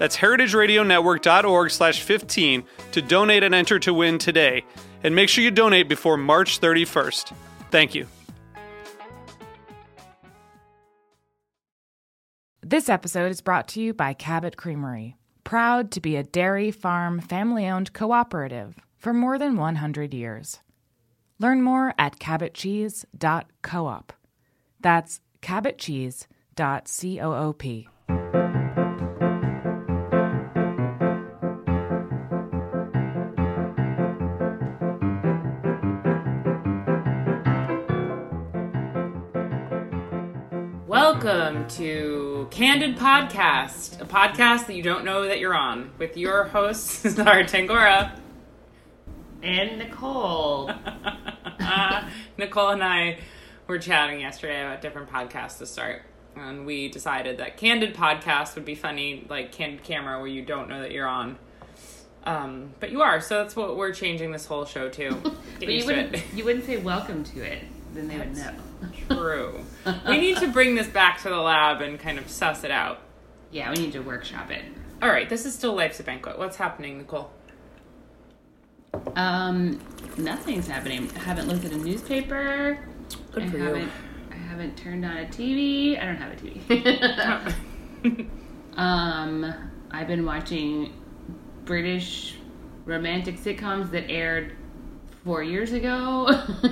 That's 0.00 0.16
heritageradionetwork.org 0.16 1.70
slash 1.70 2.02
15 2.02 2.64
to 2.92 3.02
donate 3.02 3.42
and 3.42 3.54
enter 3.54 3.78
to 3.80 3.92
win 3.92 4.16
today. 4.16 4.64
And 5.04 5.14
make 5.14 5.28
sure 5.28 5.44
you 5.44 5.50
donate 5.50 5.90
before 5.90 6.16
March 6.16 6.58
31st. 6.58 7.34
Thank 7.70 7.94
you. 7.94 8.06
This 12.62 12.88
episode 12.88 13.30
is 13.30 13.42
brought 13.42 13.68
to 13.68 13.82
you 13.82 13.92
by 13.92 14.14
Cabot 14.14 14.56
Creamery, 14.56 15.18
proud 15.44 15.90
to 15.90 16.00
be 16.00 16.16
a 16.16 16.22
dairy 16.22 16.70
farm 16.70 17.20
family 17.20 17.68
owned 17.68 17.92
cooperative 17.92 18.76
for 18.96 19.12
more 19.12 19.38
than 19.38 19.58
100 19.58 20.14
years. 20.14 20.60
Learn 21.38 21.60
more 21.60 21.92
at 21.98 22.18
cabotcheese.coop. 22.18 24.12
That's 24.80 25.20
cabotcheese.coop. 25.42 27.90
Welcome 41.22 41.68
to 41.68 42.48
Candid 42.50 42.96
Podcast, 42.96 44.00
a 44.00 44.06
podcast 44.06 44.68
that 44.68 44.74
you 44.74 44.82
don't 44.82 45.04
know 45.04 45.26
that 45.26 45.38
you're 45.38 45.54
on, 45.54 45.90
with 45.98 46.16
your 46.16 46.44
hosts, 46.44 47.02
Zara 47.10 47.44
Tangora. 47.44 48.18
And 49.42 49.78
Nicole. 49.78 50.70
Uh, 51.60 52.08
Nicole 52.38 52.70
and 52.70 52.82
I 52.82 53.18
were 53.66 53.78
chatting 53.78 54.20
yesterday 54.20 54.62
about 54.62 54.80
different 54.80 55.10
podcasts 55.10 55.58
to 55.58 55.66
start. 55.66 56.02
And 56.34 56.64
we 56.64 56.88
decided 56.88 57.36
that 57.36 57.58
Candid 57.58 57.94
Podcast 57.94 58.54
would 58.54 58.64
be 58.64 58.74
funny, 58.74 59.26
like 59.28 59.52
Candid 59.52 59.82
Camera, 59.82 60.18
where 60.18 60.26
you 60.26 60.42
don't 60.42 60.70
know 60.70 60.80
that 60.80 60.90
you're 60.90 61.06
on. 61.06 61.38
Um, 62.24 62.72
but 62.80 62.90
you 62.90 63.02
are, 63.02 63.20
so 63.20 63.42
that's 63.42 63.54
what 63.54 63.76
we're 63.76 63.92
changing 63.92 64.32
this 64.32 64.46
whole 64.46 64.64
show 64.64 64.88
to. 64.88 65.10
But 65.58 65.68
you 65.68 65.84
wouldn't, 65.84 66.14
it. 66.14 66.24
you 66.34 66.44
wouldn't 66.46 66.64
say 66.64 66.78
welcome 66.78 67.24
to 67.24 67.42
it, 67.42 67.62
then 67.92 68.08
they 68.08 68.16
would 68.16 68.34
know. 68.34 68.54
True. 69.08 69.60
we 70.08 70.18
need 70.18 70.38
to 70.38 70.48
bring 70.48 70.74
this 70.74 70.88
back 70.88 71.20
to 71.22 71.28
the 71.28 71.36
lab 71.36 71.80
and 71.80 71.98
kind 71.98 72.18
of 72.18 72.28
suss 72.28 72.64
it 72.64 72.70
out. 72.70 73.00
Yeah, 73.50 73.70
we 73.70 73.76
need 73.76 73.92
to 73.92 74.00
workshop 74.00 74.50
it. 74.50 74.64
All 75.02 75.08
right, 75.08 75.28
this 75.28 75.46
is 75.46 75.54
still 75.54 75.74
Life's 75.74 75.98
a 76.00 76.02
Banquet. 76.02 76.38
What's 76.38 76.56
happening, 76.56 76.98
Nicole? 76.98 77.30
Um, 79.16 79.80
nothing's 80.16 80.66
happening. 80.66 81.10
I 81.16 81.18
haven't 81.20 81.48
looked 81.48 81.64
at 81.64 81.72
a 81.72 81.76
newspaper. 81.76 82.78
Good 83.32 83.44
I 83.44 83.48
for 83.48 83.56
you. 83.58 83.64
haven't, 83.64 83.90
I 84.30 84.34
haven't 84.34 84.76
turned 84.76 85.04
on 85.04 85.16
a 85.16 85.26
TV. 85.26 86.00
I 86.00 86.04
don't 86.04 86.16
have 86.16 86.32
a 86.32 86.36
TV. 86.36 88.28
um, 88.76 89.54
I've 89.90 90.06
been 90.06 90.24
watching 90.24 90.92
British 91.64 92.36
romantic 92.84 93.36
sitcoms 93.38 93.90
that 93.92 94.10
aired 94.10 94.54
four 95.24 95.42
years 95.42 95.72
ago. 95.72 96.28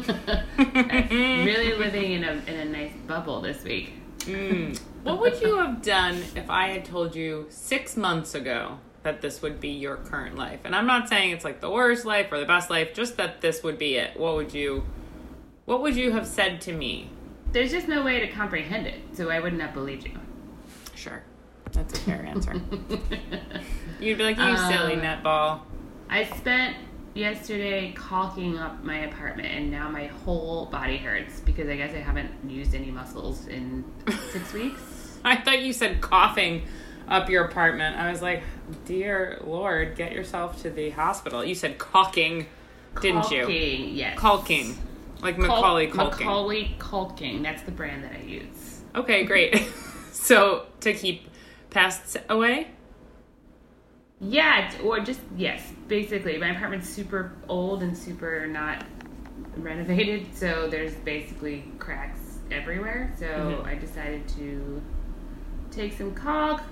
Really 1.11 1.75
living 1.75 2.13
in 2.13 2.25
a 2.25 2.33
in 2.47 2.55
a 2.61 2.65
nice 2.65 2.93
bubble 3.07 3.41
this 3.41 3.63
week. 3.65 3.93
Mm. 4.21 4.79
What 5.05 5.21
would 5.21 5.41
you 5.41 5.57
have 5.59 5.81
done 5.83 6.17
if 6.37 6.51
I 6.51 6.69
had 6.69 6.85
told 6.85 7.15
you 7.15 7.47
six 7.49 7.97
months 7.97 8.35
ago 8.35 8.79
that 9.03 9.21
this 9.23 9.41
would 9.41 9.61
be 9.61 9.71
your 9.71 9.97
current 9.97 10.37
life? 10.37 10.61
And 10.65 10.75
I'm 10.77 10.87
not 10.87 11.09
saying 11.09 11.31
it's 11.31 11.45
like 11.45 11.61
the 11.61 11.71
worst 11.71 12.05
life 12.05 12.31
or 12.31 12.39
the 12.39 12.45
best 12.47 12.69
life, 12.71 12.93
just 12.93 13.17
that 13.17 13.41
this 13.41 13.63
would 13.63 13.79
be 13.79 13.95
it. 13.97 14.19
What 14.19 14.35
would 14.37 14.53
you 14.53 14.85
what 15.65 15.81
would 15.83 15.97
you 15.97 16.13
have 16.13 16.27
said 16.27 16.61
to 16.63 16.73
me? 16.73 17.11
There's 17.53 17.71
just 17.71 17.89
no 17.89 18.05
way 18.05 18.21
to 18.21 18.29
comprehend 18.29 18.87
it, 18.87 19.01
so 19.15 19.31
I 19.31 19.41
wouldn't 19.41 19.63
have 19.63 19.73
believed 19.73 20.05
you. 20.05 20.19
Sure. 20.95 21.23
That's 21.73 21.99
a 21.99 22.03
fair 22.03 22.25
answer. 22.27 22.53
You'd 24.01 24.19
be 24.19 24.25
like, 24.25 24.37
you 24.39 24.57
silly 24.57 24.95
Um, 24.95 25.01
nutball. 25.01 25.61
I 26.11 26.25
spent 26.25 26.77
yesterday 27.19 27.93
caulking 27.93 28.59
up 28.59 28.83
my 28.85 29.01
apartment, 29.01 29.49
and 29.49 29.71
now 29.71 29.89
my 29.89 30.07
whole 30.07 30.67
body 30.67 30.97
hurts 30.97 31.41
because 31.41 31.69
I 31.69 31.77
guess 31.77 31.95
I 31.95 31.99
haven't 31.99 32.31
used 32.49 32.75
any 32.75 32.91
muscles 32.91 33.47
in 33.47 33.85
six 34.33 34.53
weeks. 34.55 35.19
I 35.25 35.37
thought 35.37 35.61
you 35.61 35.73
said 35.73 36.01
coughing 36.01 36.67
up 37.09 37.29
your 37.29 37.45
apartment. 37.45 37.97
I 37.97 38.11
was 38.11 38.23
like, 38.23 38.43
dear 38.85 39.41
Lord, 39.45 39.97
get 39.97 40.13
yourself 40.13 40.63
to 40.63 40.71
the 40.71 40.91
hospital. 40.91 41.45
You 41.45 41.55
said 41.55 41.79
caulking, 41.79 42.47
didn't 43.01 43.31
you? 43.31 43.43
Caulking, 43.43 43.95
yes. 43.95 44.19
Caulking. 44.19 44.79
Like 45.21 45.37
Caul- 45.37 45.47
Macaulay 45.47 45.87
Culkin. 45.89 46.19
Macaulay 46.19 46.77
Culkin. 46.79 47.43
That's 47.43 47.63
the 47.63 47.73
brand 47.73 48.05
that 48.05 48.13
I 48.13 48.23
use. 48.23 48.83
Okay, 48.95 49.25
great. 49.25 49.57
so 50.13 50.67
to 50.81 50.93
keep 50.93 51.29
pests 51.71 52.17
away? 52.29 52.69
Yeah, 54.21 54.67
it's- 54.67 54.81
or 54.83 55.01
just 55.01 55.21
yes. 55.37 55.73
Basically, 55.87 56.37
my 56.39 56.49
apartment's 56.49 56.89
super 56.89 57.33
old 57.49 57.83
and 57.83 57.97
super 57.97 58.47
not 58.47 58.85
renovated, 59.57 60.27
so 60.35 60.69
there's 60.69 60.95
basically 60.97 61.65
cracks 61.79 62.39
everywhere. 62.51 63.13
So 63.19 63.27
Mhm. 63.27 63.67
I 63.67 63.75
decided 63.75 64.27
to 64.37 64.83
take 65.71 65.93
some 65.93 66.15
caulk, 66.15 66.63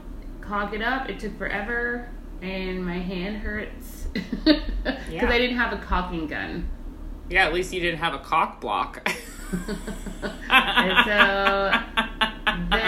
caulk 0.40 0.72
it 0.74 0.82
up. 0.82 1.08
It 1.08 1.18
took 1.20 1.36
forever, 1.38 2.08
and 2.42 2.84
my 2.84 2.98
hand 2.98 3.38
hurts 3.38 4.08
because 4.12 4.60
Yeah. 5.10 5.28
I 5.30 5.38
didn't 5.38 5.56
have 5.56 5.72
a 5.72 5.78
caulking 5.78 6.26
gun. 6.26 6.68
Yeah, 7.28 7.46
at 7.46 7.52
least 7.54 7.72
you 7.72 7.80
didn't 7.80 7.98
have 8.00 8.14
a 8.14 8.18
cock 8.18 8.60
block. 8.60 9.08
And 10.50 11.04
so 11.04 11.72
then 12.70 12.70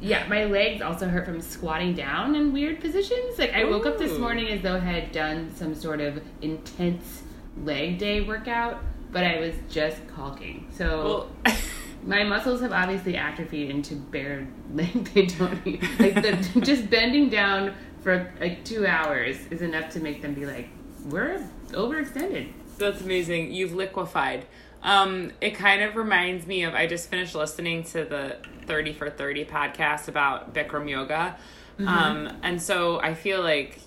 yeah 0.00 0.26
my 0.28 0.44
legs 0.44 0.82
also 0.82 1.08
hurt 1.08 1.24
from 1.24 1.40
squatting 1.40 1.94
down 1.94 2.34
in 2.34 2.52
weird 2.52 2.80
positions. 2.80 3.38
Like 3.38 3.52
i 3.52 3.64
woke 3.64 3.86
up 3.86 3.98
this 3.98 4.18
morning 4.18 4.48
as 4.48 4.62
though 4.62 4.76
i 4.76 4.80
had 4.80 5.12
done 5.12 5.54
some 5.54 5.74
sort 5.74 6.00
of 6.00 6.22
intense 6.42 7.22
leg 7.64 7.98
day 7.98 8.20
workout 8.20 8.82
but 9.10 9.24
i 9.24 9.40
was 9.40 9.54
just 9.68 10.06
caulking. 10.08 10.68
So 10.72 11.28
well, 11.44 11.54
my 12.04 12.24
muscles 12.24 12.60
have 12.60 12.72
obviously 12.72 13.16
atrophied 13.16 13.70
into 13.70 13.94
bare 13.96 14.46
leg 14.72 15.04
they 15.14 15.26
don't 15.26 15.64
need 15.64 15.82
like 15.98 16.14
the, 16.14 16.60
just 16.60 16.88
bending 16.90 17.28
down 17.28 17.74
for 18.00 18.32
like 18.40 18.64
two 18.64 18.86
hours 18.86 19.36
is 19.50 19.62
enough 19.62 19.90
to 19.90 20.00
make 20.00 20.22
them 20.22 20.34
be 20.34 20.46
like 20.46 20.68
we're 21.06 21.44
overextended. 21.70 22.52
That's 22.76 23.00
amazing. 23.00 23.52
You've 23.52 23.74
liquefied. 23.74 24.46
Um, 24.82 25.32
it 25.40 25.54
kind 25.56 25.82
of 25.82 25.96
reminds 25.96 26.46
me 26.46 26.62
of 26.64 26.74
I 26.74 26.86
just 26.86 27.10
finished 27.10 27.34
listening 27.34 27.82
to 27.84 28.04
the 28.04 28.36
30 28.66 28.92
for 28.94 29.10
30 29.10 29.44
podcast 29.46 30.08
about 30.08 30.54
Bikram 30.54 30.88
yoga. 30.88 31.36
Um, 31.86 32.28
and 32.42 32.60
so 32.60 33.00
I 33.00 33.14
feel 33.14 33.40
like 33.42 33.78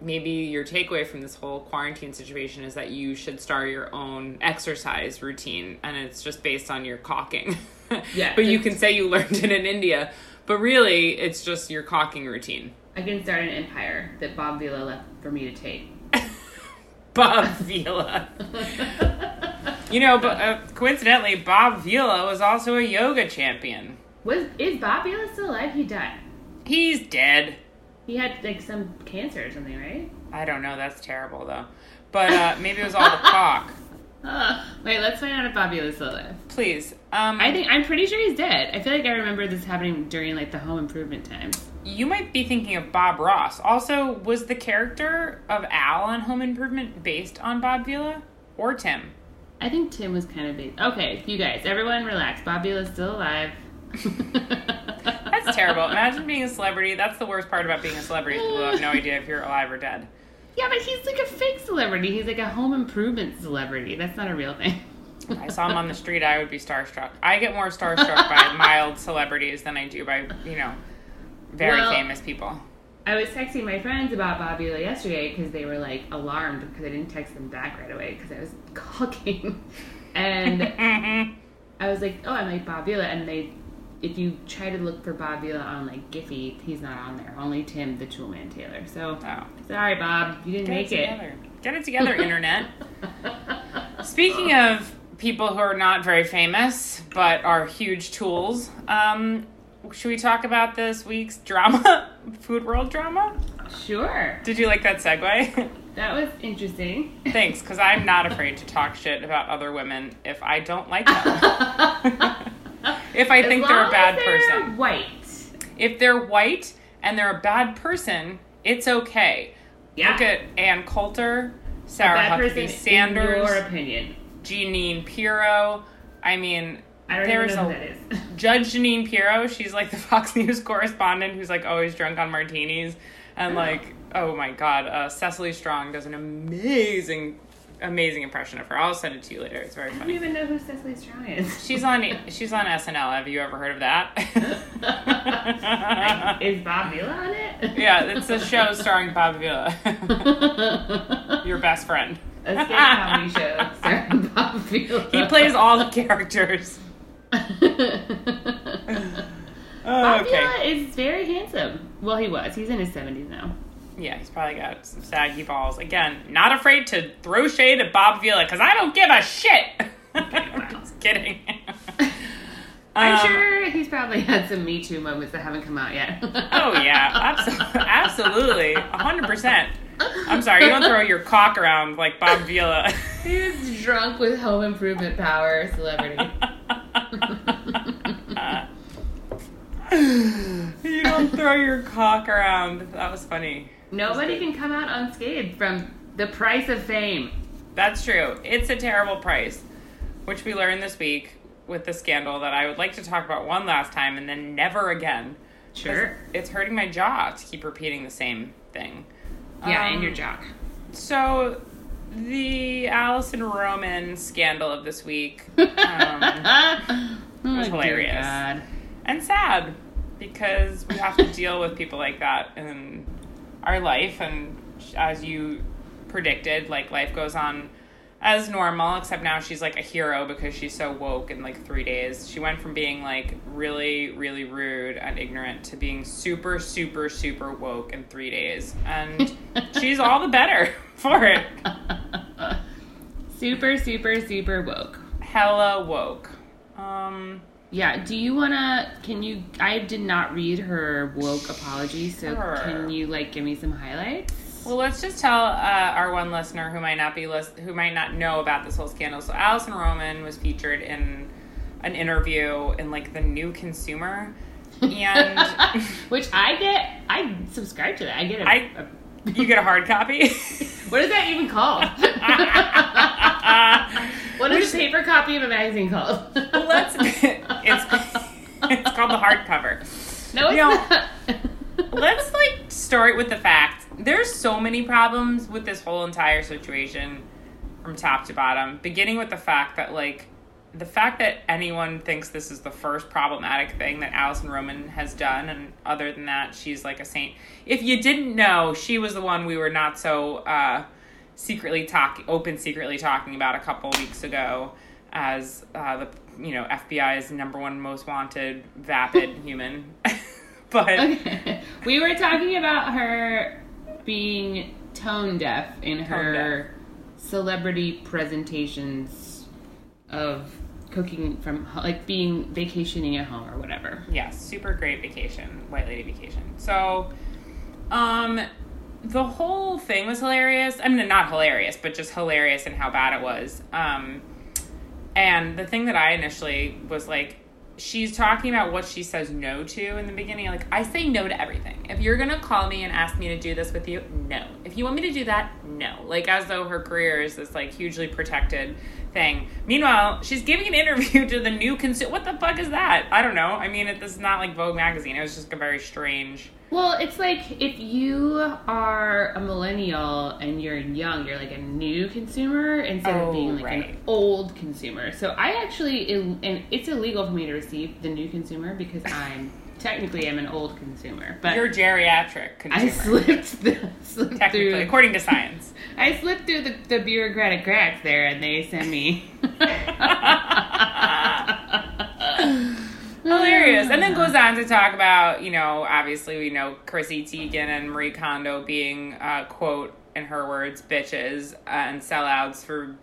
maybe 0.00 0.30
your 0.30 0.64
takeaway 0.64 1.06
from 1.06 1.20
this 1.20 1.34
whole 1.34 1.60
quarantine 1.60 2.12
situation 2.12 2.62
is 2.64 2.74
that 2.74 2.90
you 2.90 3.14
should 3.14 3.40
start 3.40 3.68
your 3.70 3.92
own 3.94 4.38
exercise 4.40 5.20
routine 5.20 5.78
and 5.82 5.96
it's 5.96 6.22
just 6.22 6.42
based 6.42 6.70
on 6.70 6.84
your 6.84 6.96
caulking. 6.98 7.56
Yeah, 8.14 8.34
but 8.36 8.44
you 8.44 8.60
can 8.60 8.76
say 8.78 8.92
you 8.92 9.08
learned 9.08 9.32
it 9.32 9.50
in 9.50 9.66
India, 9.66 10.12
but 10.46 10.58
really 10.58 11.18
it's 11.18 11.42
just 11.44 11.70
your 11.72 11.82
caulking 11.82 12.24
routine. 12.24 12.72
i 12.94 13.02
can 13.02 13.20
start 13.24 13.42
an 13.42 13.48
empire 13.48 14.12
that 14.20 14.36
bob 14.36 14.60
vila 14.60 14.84
left 14.84 15.02
for 15.20 15.32
me 15.32 15.50
to 15.50 15.56
take 15.56 15.88
Bob 17.14 17.48
Vila. 17.56 18.28
You 19.90 20.00
know, 20.00 20.18
but 20.18 20.40
uh, 20.40 20.60
coincidentally, 20.74 21.34
Bob 21.36 21.80
Vila 21.80 22.26
was 22.26 22.40
also 22.40 22.76
a 22.76 22.82
yoga 22.82 23.28
champion. 23.28 23.96
Was 24.24 24.46
is 24.58 24.80
Bob 24.80 25.04
Vila 25.04 25.26
still 25.32 25.50
alive? 25.50 25.74
He 25.74 25.84
died. 25.84 26.20
He's 26.64 27.06
dead. 27.08 27.56
He 28.06 28.16
had 28.16 28.42
like 28.44 28.60
some 28.60 28.94
cancer 29.04 29.46
or 29.46 29.50
something, 29.50 29.76
right? 29.76 30.10
I 30.32 30.44
don't 30.44 30.62
know. 30.62 30.76
That's 30.76 31.00
terrible, 31.00 31.44
though. 31.46 31.64
But 32.12 32.32
uh, 32.32 32.56
maybe 32.60 32.80
it 32.80 32.84
was 32.84 32.94
all 32.94 33.10
the 33.10 33.16
cock. 33.16 33.72
Uh, 34.22 34.62
wait, 34.84 35.00
let's 35.00 35.18
find 35.18 35.32
out 35.32 35.46
if 35.46 35.54
Bobby 35.54 35.78
is 35.78 35.94
still 35.94 36.10
alive. 36.10 36.34
Please. 36.48 36.92
Um, 37.10 37.40
I 37.40 37.52
think 37.52 37.68
I'm 37.70 37.82
pretty 37.84 38.04
sure 38.04 38.18
he's 38.20 38.36
dead. 38.36 38.76
I 38.76 38.82
feel 38.82 38.92
like 38.92 39.06
I 39.06 39.12
remember 39.12 39.48
this 39.48 39.64
happening 39.64 40.10
during 40.10 40.36
like 40.36 40.52
the 40.52 40.58
home 40.58 40.78
improvement 40.78 41.24
times. 41.24 41.64
you 41.84 42.04
might 42.04 42.30
be 42.30 42.44
thinking 42.44 42.76
of 42.76 42.92
Bob 42.92 43.18
Ross. 43.18 43.60
Also, 43.60 44.12
was 44.18 44.44
the 44.44 44.54
character 44.54 45.40
of 45.48 45.64
Al 45.70 46.02
on 46.02 46.20
Home 46.20 46.42
Improvement 46.42 47.02
based 47.02 47.40
on 47.42 47.62
Bob 47.62 47.86
Vila 47.86 48.22
or 48.58 48.74
Tim? 48.74 49.12
I 49.60 49.68
think 49.68 49.90
Tim 49.92 50.12
was 50.12 50.24
kind 50.24 50.48
of 50.48 50.56
big. 50.56 50.80
Okay, 50.80 51.22
you 51.26 51.36
guys, 51.36 51.62
everyone 51.64 52.04
relax. 52.04 52.40
Bob 52.42 52.62
Vila's 52.62 52.88
still 52.88 53.16
alive. 53.16 53.50
That's 55.04 55.56
terrible. 55.56 55.84
Imagine 55.84 56.26
being 56.26 56.42
a 56.44 56.48
celebrity. 56.48 56.94
That's 56.94 57.18
the 57.18 57.26
worst 57.26 57.48
part 57.48 57.64
about 57.64 57.82
being 57.82 57.96
a 57.96 58.02
celebrity. 58.02 58.38
People 58.38 58.58
have 58.70 58.80
no 58.80 58.90
idea 58.90 59.18
if 59.20 59.26
you're 59.28 59.42
alive 59.42 59.70
or 59.70 59.76
dead. 59.76 60.06
Yeah, 60.56 60.68
but 60.68 60.78
he's 60.78 61.04
like 61.06 61.18
a 61.18 61.26
fake 61.26 61.60
celebrity. 61.60 62.10
He's 62.12 62.26
like 62.26 62.38
a 62.38 62.48
home 62.48 62.72
improvement 62.72 63.40
celebrity. 63.40 63.94
That's 63.96 64.16
not 64.16 64.30
a 64.30 64.34
real 64.34 64.54
thing. 64.54 64.80
If 65.28 65.38
I 65.38 65.48
saw 65.48 65.68
him 65.70 65.76
on 65.76 65.86
the 65.88 65.94
street, 65.94 66.22
I 66.22 66.38
would 66.38 66.50
be 66.50 66.58
starstruck. 66.58 67.10
I 67.22 67.38
get 67.38 67.54
more 67.54 67.68
starstruck 67.68 68.28
by 68.28 68.52
mild 68.58 68.98
celebrities 68.98 69.62
than 69.62 69.76
I 69.76 69.86
do 69.88 70.04
by, 70.04 70.26
you 70.44 70.56
know, 70.56 70.72
very 71.52 71.80
Well- 71.80 71.92
famous 71.92 72.20
people. 72.20 72.60
I 73.10 73.16
was 73.16 73.28
texting 73.30 73.64
my 73.64 73.80
friends 73.80 74.12
about 74.12 74.38
Bob 74.38 74.58
Vila 74.58 74.78
yesterday 74.78 75.30
because 75.34 75.50
they 75.50 75.64
were 75.64 75.78
like 75.78 76.02
alarmed 76.12 76.60
because 76.70 76.84
I 76.84 76.90
didn't 76.90 77.08
text 77.10 77.34
them 77.34 77.48
back 77.48 77.80
right 77.80 77.90
away 77.90 78.14
because 78.14 78.30
I 78.36 78.40
was 78.40 78.50
cooking. 78.74 79.60
And 80.14 80.62
I 81.80 81.88
was 81.88 82.00
like, 82.02 82.16
oh, 82.24 82.30
I'm 82.32 82.50
like 82.50 82.64
Bob 82.64 82.84
Vila. 82.84 83.02
And 83.04 83.26
they, 83.28 83.50
if 84.00 84.16
you 84.16 84.36
try 84.46 84.70
to 84.70 84.78
look 84.78 85.02
for 85.02 85.12
Bob 85.12 85.40
Vila 85.42 85.58
on 85.58 85.86
like 85.86 86.08
Giphy, 86.12 86.60
he's 86.60 86.80
not 86.82 86.98
on 86.98 87.16
there. 87.16 87.34
Only 87.36 87.64
Tim, 87.64 87.98
the 87.98 88.06
Toolman 88.06 88.54
Taylor. 88.54 88.86
So 88.86 89.18
Oh. 89.24 89.46
sorry, 89.66 89.96
Bob. 89.96 90.46
You 90.46 90.52
didn't 90.52 90.66
Get 90.66 90.72
make 90.74 90.92
it 90.92 91.10
it. 91.10 91.62
Get 91.62 91.74
it 91.74 91.84
together, 91.84 92.14
internet. 92.22 92.66
Speaking 94.04 94.52
of 94.54 94.94
people 95.18 95.48
who 95.48 95.58
are 95.58 95.76
not 95.76 96.04
very 96.04 96.24
famous 96.24 97.02
but 97.12 97.44
are 97.44 97.66
huge 97.66 98.12
tools, 98.12 98.70
um, 98.88 99.46
should 99.92 100.08
we 100.08 100.16
talk 100.16 100.44
about 100.44 100.74
this 100.74 101.04
week's 101.04 101.38
drama, 101.38 102.10
Food 102.40 102.64
World 102.64 102.90
drama? 102.90 103.38
Sure. 103.84 104.40
Did 104.44 104.58
you 104.58 104.66
like 104.66 104.82
that 104.82 104.96
segue? 104.98 105.70
That 105.96 106.14
was 106.14 106.28
interesting. 106.40 107.20
Thanks, 107.32 107.60
because 107.60 107.80
I'm 107.80 108.06
not 108.06 108.24
afraid 108.24 108.56
to 108.58 108.64
talk 108.64 108.94
shit 108.94 109.24
about 109.24 109.48
other 109.48 109.72
women 109.72 110.12
if 110.24 110.40
I 110.40 110.60
don't 110.60 110.88
like 110.88 111.04
them. 111.06 111.16
if 113.12 113.30
I 113.30 113.42
think 113.42 113.66
they're 113.66 113.86
a 113.86 113.90
bad 113.90 114.16
they're 114.16 114.38
person. 114.38 114.76
White. 114.76 115.50
If 115.76 115.98
they're 115.98 116.24
white 116.24 116.72
and 117.02 117.18
they're 117.18 117.36
a 117.36 117.40
bad 117.40 117.74
person, 117.76 118.38
it's 118.62 118.86
okay. 118.86 119.54
Yeah. 119.96 120.12
Look 120.12 120.20
at 120.20 120.40
Ann 120.56 120.84
Coulter, 120.84 121.54
Sarah 121.86 122.20
Huckabee 122.20 122.86
in 122.86 123.14
your 123.16 123.56
opinion. 123.56 124.16
Jeanine 124.44 125.04
Pirro. 125.04 125.82
I 126.22 126.36
mean, 126.36 126.82
I 127.10 127.18
don't 127.18 127.28
there's 127.28 127.52
even 127.52 127.64
know 127.64 127.70
a 127.70 127.74
who 127.74 127.80
that 127.80 127.90
is. 127.90 127.96
Judge 128.36 128.72
Jeanine 128.72 129.08
Pirro. 129.08 129.46
She's 129.48 129.74
like 129.74 129.90
the 129.90 129.96
Fox 130.10 130.36
News 130.36 130.60
correspondent 130.60 131.34
who's 131.34 131.50
like 131.50 131.64
always 131.66 131.94
drunk 131.94 132.18
on 132.18 132.30
martinis, 132.30 132.96
and 133.36 133.54
like, 133.54 133.94
oh 134.14 134.36
my 134.36 134.52
god, 134.52 134.86
uh, 134.86 135.08
Cecily 135.08 135.52
Strong 135.52 135.92
does 135.92 136.06
an 136.06 136.14
amazing, 136.14 137.38
amazing 137.82 138.22
impression 138.22 138.60
of 138.60 138.66
her. 138.68 138.78
I'll 138.78 138.94
send 138.94 139.16
it 139.16 139.24
to 139.24 139.34
you 139.34 139.42
later. 139.42 139.56
It's 139.56 139.74
very 139.74 139.90
I 139.90 139.98
don't 139.98 140.10
even 140.10 140.32
know 140.32 140.46
who 140.46 140.58
Cecily 140.58 140.94
Strong 140.94 141.26
is. 141.26 141.64
She's 141.66 141.82
on 141.82 142.04
she's 142.28 142.52
on 142.52 142.66
SNL. 142.66 142.94
Have 142.94 143.26
you 143.26 143.40
ever 143.40 143.58
heard 143.58 143.72
of 143.72 143.80
that? 143.80 144.12
is 146.40 146.62
Bob 146.62 146.92
Vila 146.92 147.10
on 147.10 147.30
it? 147.34 147.76
yeah, 147.76 148.04
it's 148.04 148.30
a 148.30 148.38
show 148.38 148.72
starring 148.72 149.12
Bob 149.12 149.36
Vila, 149.40 149.74
your 151.44 151.58
best 151.58 151.86
friend. 151.86 152.18
A 152.46 152.54
skate 152.54 152.68
comedy 152.76 153.30
show 153.32 153.68
starring 153.78 154.28
Bob 154.28 154.54
Vila. 154.60 155.08
He 155.10 155.26
plays 155.26 155.54
all 155.54 155.76
the 155.78 155.90
characters. 155.90 156.78
Oh, 159.82 160.02
Bob 160.02 160.26
okay. 160.26 160.72
Is 160.72 160.94
very 160.94 161.24
handsome. 161.24 161.88
Well, 162.02 162.16
he 162.18 162.28
was. 162.28 162.54
He's 162.54 162.68
in 162.68 162.78
his 162.78 162.90
70s 162.90 163.28
now. 163.28 163.54
Yeah, 163.98 164.18
he's 164.18 164.30
probably 164.30 164.54
got 164.56 164.86
some 164.86 165.02
saggy 165.02 165.42
balls. 165.42 165.78
Again, 165.78 166.18
not 166.28 166.52
afraid 166.52 166.86
to 166.88 167.10
throw 167.22 167.48
shade 167.48 167.80
at 167.80 167.92
Bob 167.92 168.20
Vila 168.22 168.44
because 168.44 168.60
I 168.60 168.74
don't 168.74 168.94
give 168.94 169.10
a 169.10 169.22
shit. 169.22 169.64
I'm 170.14 170.70
just 170.70 170.98
kidding. 171.00 171.38
I'm 172.96 173.14
Um, 173.14 173.26
sure 173.32 173.70
he's 173.70 173.88
probably 173.88 174.20
had 174.20 174.48
some 174.48 174.64
Me 174.64 174.82
Too 174.82 175.00
moments 175.00 175.32
that 175.32 175.40
haven't 175.42 175.62
come 175.62 175.78
out 175.78 175.94
yet. 175.94 176.18
Oh 176.52 176.72
yeah, 176.82 177.34
abso- 177.36 177.86
absolutely, 177.86 178.74
hundred 178.74 179.26
percent. 179.26 179.70
I'm 180.26 180.42
sorry, 180.42 180.64
you 180.64 180.70
don't 180.70 180.82
throw 180.82 181.00
your 181.00 181.20
cock 181.20 181.56
around 181.56 181.96
like 181.96 182.18
Bob 182.18 182.40
Vila. 182.40 182.90
He's 183.22 183.82
drunk 183.84 184.18
with 184.18 184.40
home 184.40 184.64
improvement 184.64 185.16
power 185.16 185.70
celebrity. 185.74 186.28
You 189.92 191.02
don't 191.02 191.28
throw 191.30 191.54
your 191.54 191.82
cock 191.82 192.28
around. 192.28 192.92
That 192.92 193.10
was 193.10 193.24
funny. 193.24 193.70
Nobody 193.90 194.38
can 194.38 194.54
come 194.54 194.72
out 194.72 194.88
unscathed 194.88 195.56
from 195.56 195.90
the 196.16 196.26
price 196.28 196.68
of 196.68 196.82
fame. 196.82 197.30
That's 197.74 198.04
true. 198.04 198.38
It's 198.44 198.70
a 198.70 198.76
terrible 198.76 199.16
price, 199.16 199.62
which 200.24 200.44
we 200.44 200.54
learned 200.54 200.82
this 200.82 200.98
week 200.98 201.32
with 201.66 201.84
the 201.84 201.92
scandal 201.92 202.40
that 202.40 202.52
I 202.52 202.66
would 202.66 202.78
like 202.78 202.94
to 202.94 203.02
talk 203.02 203.24
about 203.24 203.46
one 203.46 203.66
last 203.66 203.92
time 203.92 204.16
and 204.16 204.28
then 204.28 204.54
never 204.54 204.90
again. 204.90 205.36
Sure. 205.72 206.16
It's 206.34 206.50
hurting 206.50 206.74
my 206.74 206.88
jaw 206.88 207.30
to 207.30 207.46
keep 207.46 207.62
repeating 207.64 208.02
the 208.04 208.10
same 208.10 208.54
thing. 208.72 209.06
Yeah, 209.66 209.86
Um, 209.86 209.94
and 209.94 210.02
your 210.02 210.12
jock. 210.12 210.42
So, 210.92 211.60
the 212.14 212.88
Alison 212.88 213.42
Roman 213.42 214.16
scandal 214.16 214.70
of 214.70 214.84
this 214.84 215.04
week 215.04 215.44
um, 215.58 215.68
oh, 217.44 217.56
was 217.56 217.68
hilarious. 217.68 218.26
And 219.04 219.22
sad 219.22 219.74
because 220.18 220.86
we 220.88 220.96
have 220.96 221.16
to 221.16 221.32
deal 221.32 221.60
with 221.60 221.76
people 221.76 221.98
like 221.98 222.20
that 222.20 222.50
in 222.56 223.06
our 223.62 223.80
life. 223.80 224.20
And 224.20 224.56
as 224.96 225.24
you 225.24 225.64
predicted, 226.08 226.68
like 226.68 226.90
life 226.90 227.14
goes 227.14 227.34
on 227.34 227.70
as 228.22 228.48
normal, 228.50 228.96
except 228.96 229.22
now 229.22 229.40
she's 229.40 229.62
like 229.62 229.76
a 229.78 229.82
hero 229.82 230.26
because 230.26 230.54
she's 230.54 230.74
so 230.74 230.92
woke 230.92 231.30
in 231.30 231.42
like 231.42 231.64
three 231.64 231.84
days. 231.84 232.28
She 232.28 232.38
went 232.38 232.60
from 232.60 232.74
being 232.74 233.02
like 233.02 233.34
really, 233.46 234.10
really 234.10 234.44
rude 234.44 234.96
and 234.98 235.18
ignorant 235.18 235.64
to 235.64 235.76
being 235.76 236.04
super, 236.04 236.58
super, 236.58 237.08
super 237.08 237.52
woke 237.52 237.92
in 237.94 238.04
three 238.04 238.30
days. 238.30 238.74
And 238.84 239.34
she's 239.80 239.98
all 239.98 240.20
the 240.20 240.28
better 240.28 240.74
for 240.96 241.24
it. 241.24 241.46
super, 243.38 243.76
super, 243.78 244.20
super 244.20 244.62
woke. 244.62 244.98
Hella 245.20 245.84
woke. 245.84 246.30
Um, 246.76 247.40
Yeah, 247.70 248.04
do 248.04 248.16
you 248.16 248.34
wanna? 248.34 248.92
Can 249.02 249.22
you? 249.22 249.44
I 249.60 249.78
did 249.78 250.00
not 250.00 250.34
read 250.34 250.58
her 250.58 251.12
woke 251.16 251.48
apology, 251.48 252.10
so 252.10 252.34
Sure. 252.34 252.60
can 252.64 252.90
you 252.90 253.06
like 253.06 253.32
give 253.32 253.44
me 253.44 253.54
some 253.54 253.70
highlights? 253.72 254.34
Well, 254.70 254.78
let's 254.78 255.00
just 255.02 255.18
tell 255.18 255.46
uh, 255.46 255.92
our 255.96 256.12
one 256.12 256.30
listener 256.30 256.70
who 256.70 256.78
might 256.78 256.94
not 256.94 257.16
be 257.16 257.26
list- 257.26 257.58
who 257.58 257.74
might 257.74 257.92
not 257.92 258.14
know 258.14 258.38
about 258.38 258.64
this 258.64 258.76
whole 258.76 258.86
scandal. 258.86 259.20
So, 259.20 259.32
Alison 259.32 259.74
Roman 259.74 260.22
was 260.22 260.36
featured 260.36 260.80
in 260.80 261.28
an 261.82 261.96
interview 261.96 262.70
in 262.78 262.92
like 262.92 263.12
the 263.12 263.20
New 263.20 263.50
Consumer, 263.50 264.32
and 264.80 265.40
Which 266.08 266.28
I 266.32 266.54
get. 266.60 266.88
I 267.08 267.34
subscribe 267.50 267.96
to 267.96 268.04
that. 268.04 268.16
I 268.16 268.26
get 268.26 268.42
a. 268.42 268.48
I- 268.48 268.70
a- 268.78 268.86
you 269.32 269.44
get 269.44 269.58
a 269.58 269.62
hard 269.64 269.86
copy. 269.86 270.28
what 270.88 271.02
is 271.02 271.10
that 271.10 271.26
even 271.28 271.48
called? 271.48 271.82
what 274.38 274.52
is 274.52 274.72
a 274.72 274.78
paper 274.78 275.02
copy 275.02 275.34
of 275.36 275.42
a 275.42 275.48
magazine 275.48 275.90
called? 275.90 276.22
let's 276.34 276.94
it's 276.96 277.84
it's 278.62 278.90
called 278.96 279.10
the 279.10 279.18
hardcover. 279.18 279.80
no, 280.32 280.48
it's 280.48 280.52
You 280.52 280.56
know, 280.56 280.70
not. 280.70 281.08
Let's 281.92 282.32
like 282.32 282.64
start 282.68 283.16
with 283.16 283.28
the 283.28 283.36
fact. 283.36 283.86
There's 283.98 284.32
so 284.32 284.60
many 284.60 284.82
problems 284.82 285.48
with 285.48 285.64
this 285.64 285.82
whole 285.82 286.04
entire 286.04 286.42
situation 286.42 287.22
from 287.82 287.96
top 287.96 288.24
to 288.26 288.32
bottom, 288.32 288.78
beginning 288.82 289.18
with 289.18 289.30
the 289.30 289.36
fact 289.36 289.76
that 289.76 289.92
like 289.92 290.26
the 290.72 290.86
fact 290.86 291.18
that 291.18 291.38
anyone 291.48 291.98
thinks 292.00 292.28
this 292.28 292.50
is 292.50 292.60
the 292.60 292.70
first 292.70 293.10
problematic 293.10 293.76
thing 293.76 294.00
that 294.00 294.12
Alison 294.12 294.50
Roman 294.50 294.88
has 294.88 295.14
done, 295.14 295.48
and 295.48 295.72
other 295.84 296.12
than 296.12 296.26
that, 296.26 296.54
she's 296.54 296.84
like 296.84 297.00
a 297.00 297.04
saint. 297.04 297.34
If 297.66 297.82
you 297.82 298.00
didn't 298.00 298.34
know, 298.36 298.74
she 298.74 298.98
was 298.98 299.14
the 299.14 299.20
one 299.20 299.46
we 299.46 299.56
were 299.56 299.70
not 299.70 299.98
so 299.98 300.38
uh, 300.38 300.84
secretly 301.34 301.86
talking, 301.86 302.24
open 302.28 302.58
secretly 302.58 302.98
talking 302.98 303.34
about 303.34 303.56
a 303.56 303.60
couple 303.60 303.90
weeks 303.98 304.22
ago 304.22 304.72
as 305.12 305.66
uh, 305.74 305.96
the 305.96 306.08
you 306.38 306.54
know 306.54 306.64
FBI's 306.64 307.30
number 307.30 307.58
one 307.58 307.80
most 307.80 308.06
wanted 308.06 308.64
vapid 308.76 309.30
human. 309.44 309.94
but 310.86 310.88
Okay. 310.88 311.62
We 311.84 312.00
were 312.00 312.14
talking 312.14 312.56
about 312.56 312.92
her 312.94 313.62
being 314.04 314.74
tone 314.94 315.38
deaf 315.38 315.74
in 315.82 315.98
her 316.00 316.74
celebrity 317.16 318.00
presentations 318.04 319.46
of 320.10 320.54
cooking 320.90 321.36
from 321.38 321.66
like 321.76 322.06
being 322.06 322.52
vacationing 322.52 323.16
at 323.16 323.26
home 323.26 323.48
or 323.48 323.58
whatever. 323.58 324.04
Yes, 324.10 324.40
super 324.40 324.74
great 324.74 325.00
vacation, 325.00 325.48
white 325.70 325.86
lady 325.86 326.02
vacation. 326.02 326.42
So, 326.58 327.10
um, 327.90 328.40
the 329.02 329.24
whole 329.24 329.78
thing 329.78 330.06
was 330.06 330.20
hilarious. 330.20 330.78
I 330.82 330.88
mean, 330.88 331.08
not 331.08 331.28
hilarious, 331.28 331.76
but 331.80 331.94
just 331.94 332.12
hilarious 332.12 332.66
in 332.66 332.74
how 332.74 332.90
bad 332.90 333.18
it 333.18 333.22
was. 333.22 333.62
Um, 333.72 334.22
and 335.16 335.58
the 335.58 335.66
thing 335.66 335.86
that 335.86 335.96
I 335.96 336.12
initially 336.12 336.78
was 336.88 337.08
like, 337.08 337.36
she's 337.80 338.16
talking 338.16 338.52
about 338.52 338.72
what 338.72 338.84
she 338.84 339.02
says 339.02 339.30
no 339.30 339.64
to 339.64 339.98
in 339.98 340.06
the 340.06 340.12
beginning. 340.12 340.46
Like, 340.46 340.66
I 340.70 340.82
say 340.82 341.08
no 341.08 341.26
to 341.26 341.40
everything. 341.40 341.86
If 341.88 342.00
you're 342.00 342.16
gonna 342.16 342.38
call 342.38 342.68
me 342.68 342.84
and 342.84 342.92
ask 342.92 343.18
me 343.18 343.28
to 343.28 343.38
do 343.38 343.54
this 343.54 343.72
with 343.72 343.88
you, 343.88 344.02
no. 344.28 344.46
If 344.64 344.76
you 344.76 344.84
want 344.84 344.96
me 344.96 345.02
to 345.02 345.12
do 345.12 345.24
that, 345.24 345.52
no. 345.64 346.02
Like, 346.06 346.28
as 346.28 346.46
though 346.46 346.68
her 346.68 346.80
career 346.80 347.22
is 347.22 347.36
this 347.36 347.54
like 347.54 347.72
hugely 347.72 348.06
protected 348.06 348.76
thing. 349.12 349.48
Meanwhile, 349.66 350.22
she's 350.22 350.42
giving 350.42 350.68
an 350.68 350.74
interview 350.74 351.28
to 351.28 351.40
the 351.40 351.50
new 351.50 351.76
consumer. 351.76 352.12
What 352.12 352.24
the 352.24 352.34
fuck 352.34 352.58
is 352.58 352.70
that? 352.70 353.06
I 353.10 353.22
don't 353.22 353.34
know. 353.34 353.54
I 353.56 353.68
mean, 353.68 353.88
it, 353.88 354.00
this 354.00 354.12
is 354.12 354.18
not 354.18 354.38
like 354.38 354.54
Vogue 354.54 354.76
magazine. 354.76 355.16
It 355.16 355.22
was 355.22 355.34
just 355.34 355.52
a 355.52 355.56
very 355.56 355.78
strange. 355.78 356.50
Well, 356.70 356.92
it's 357.00 357.18
like 357.18 357.60
if 357.60 357.80
you 357.80 358.38
are 358.68 359.32
a 359.32 359.40
millennial 359.40 360.30
and 360.30 360.62
you're 360.62 360.76
young, 360.78 361.26
you're 361.26 361.38
like 361.38 361.50
a 361.52 361.58
new 361.58 362.06
consumer 362.08 362.80
instead 362.80 363.16
Oh, 363.16 363.26
of 363.28 363.32
being 363.32 363.50
oh, 363.50 363.54
like 363.54 363.64
right. 363.64 363.88
an 363.90 363.98
old 364.06 364.54
consumer. 364.54 365.10
So 365.10 365.30
I 365.30 365.62
actually, 365.64 366.12
and 366.12 366.62
it's 366.70 366.86
illegal 366.88 367.26
for 367.26 367.32
me 367.32 367.46
to 367.46 367.52
receive 367.54 368.00
the 368.02 368.08
new 368.08 368.28
consumer 368.28 368.74
because 368.74 369.02
I'm 369.06 369.50
technically 369.80 370.26
am 370.28 370.38
an 370.38 370.46
old 370.46 370.76
consumer. 370.76 371.38
But 371.42 371.56
You're 371.56 371.68
geriatric 371.70 372.58
consumer. 372.60 372.84
I 372.84 372.90
slipped, 372.90 373.62
the, 373.62 373.90
slipped 374.02 374.36
technically, 374.36 374.70
through. 374.70 374.80
according 374.82 375.12
to 375.14 375.20
science. 375.20 375.72
I 375.96 376.16
slipped 376.20 376.46
through 376.46 376.62
the, 376.62 376.74
the 376.88 376.98
bureaucratic 377.00 377.64
cracks 377.64 378.00
there, 378.04 378.26
and 378.26 378.40
they 378.42 378.62
sent 378.70 378.88
me. 378.88 379.24
Hilarious. 383.30 383.88
And 383.90 384.02
then 384.02 384.14
goes 384.14 384.34
on 384.34 384.56
to 384.56 384.64
talk 384.64 384.94
about, 384.94 385.42
you 385.42 385.50
know, 385.50 385.86
obviously 385.88 386.38
we 386.38 386.50
know 386.50 386.76
Chrissy 386.86 387.24
Teigen 387.24 387.66
and 387.66 387.90
Marie 387.90 388.10
Kondo 388.10 388.62
being, 388.62 389.14
uh, 389.14 389.46
quote, 389.48 389.94
in 390.14 390.24
her 390.24 390.48
words, 390.48 390.82
bitches 390.82 391.54
uh, 391.54 391.58
and 391.70 392.00
sellouts 392.00 392.64
for 392.64 392.96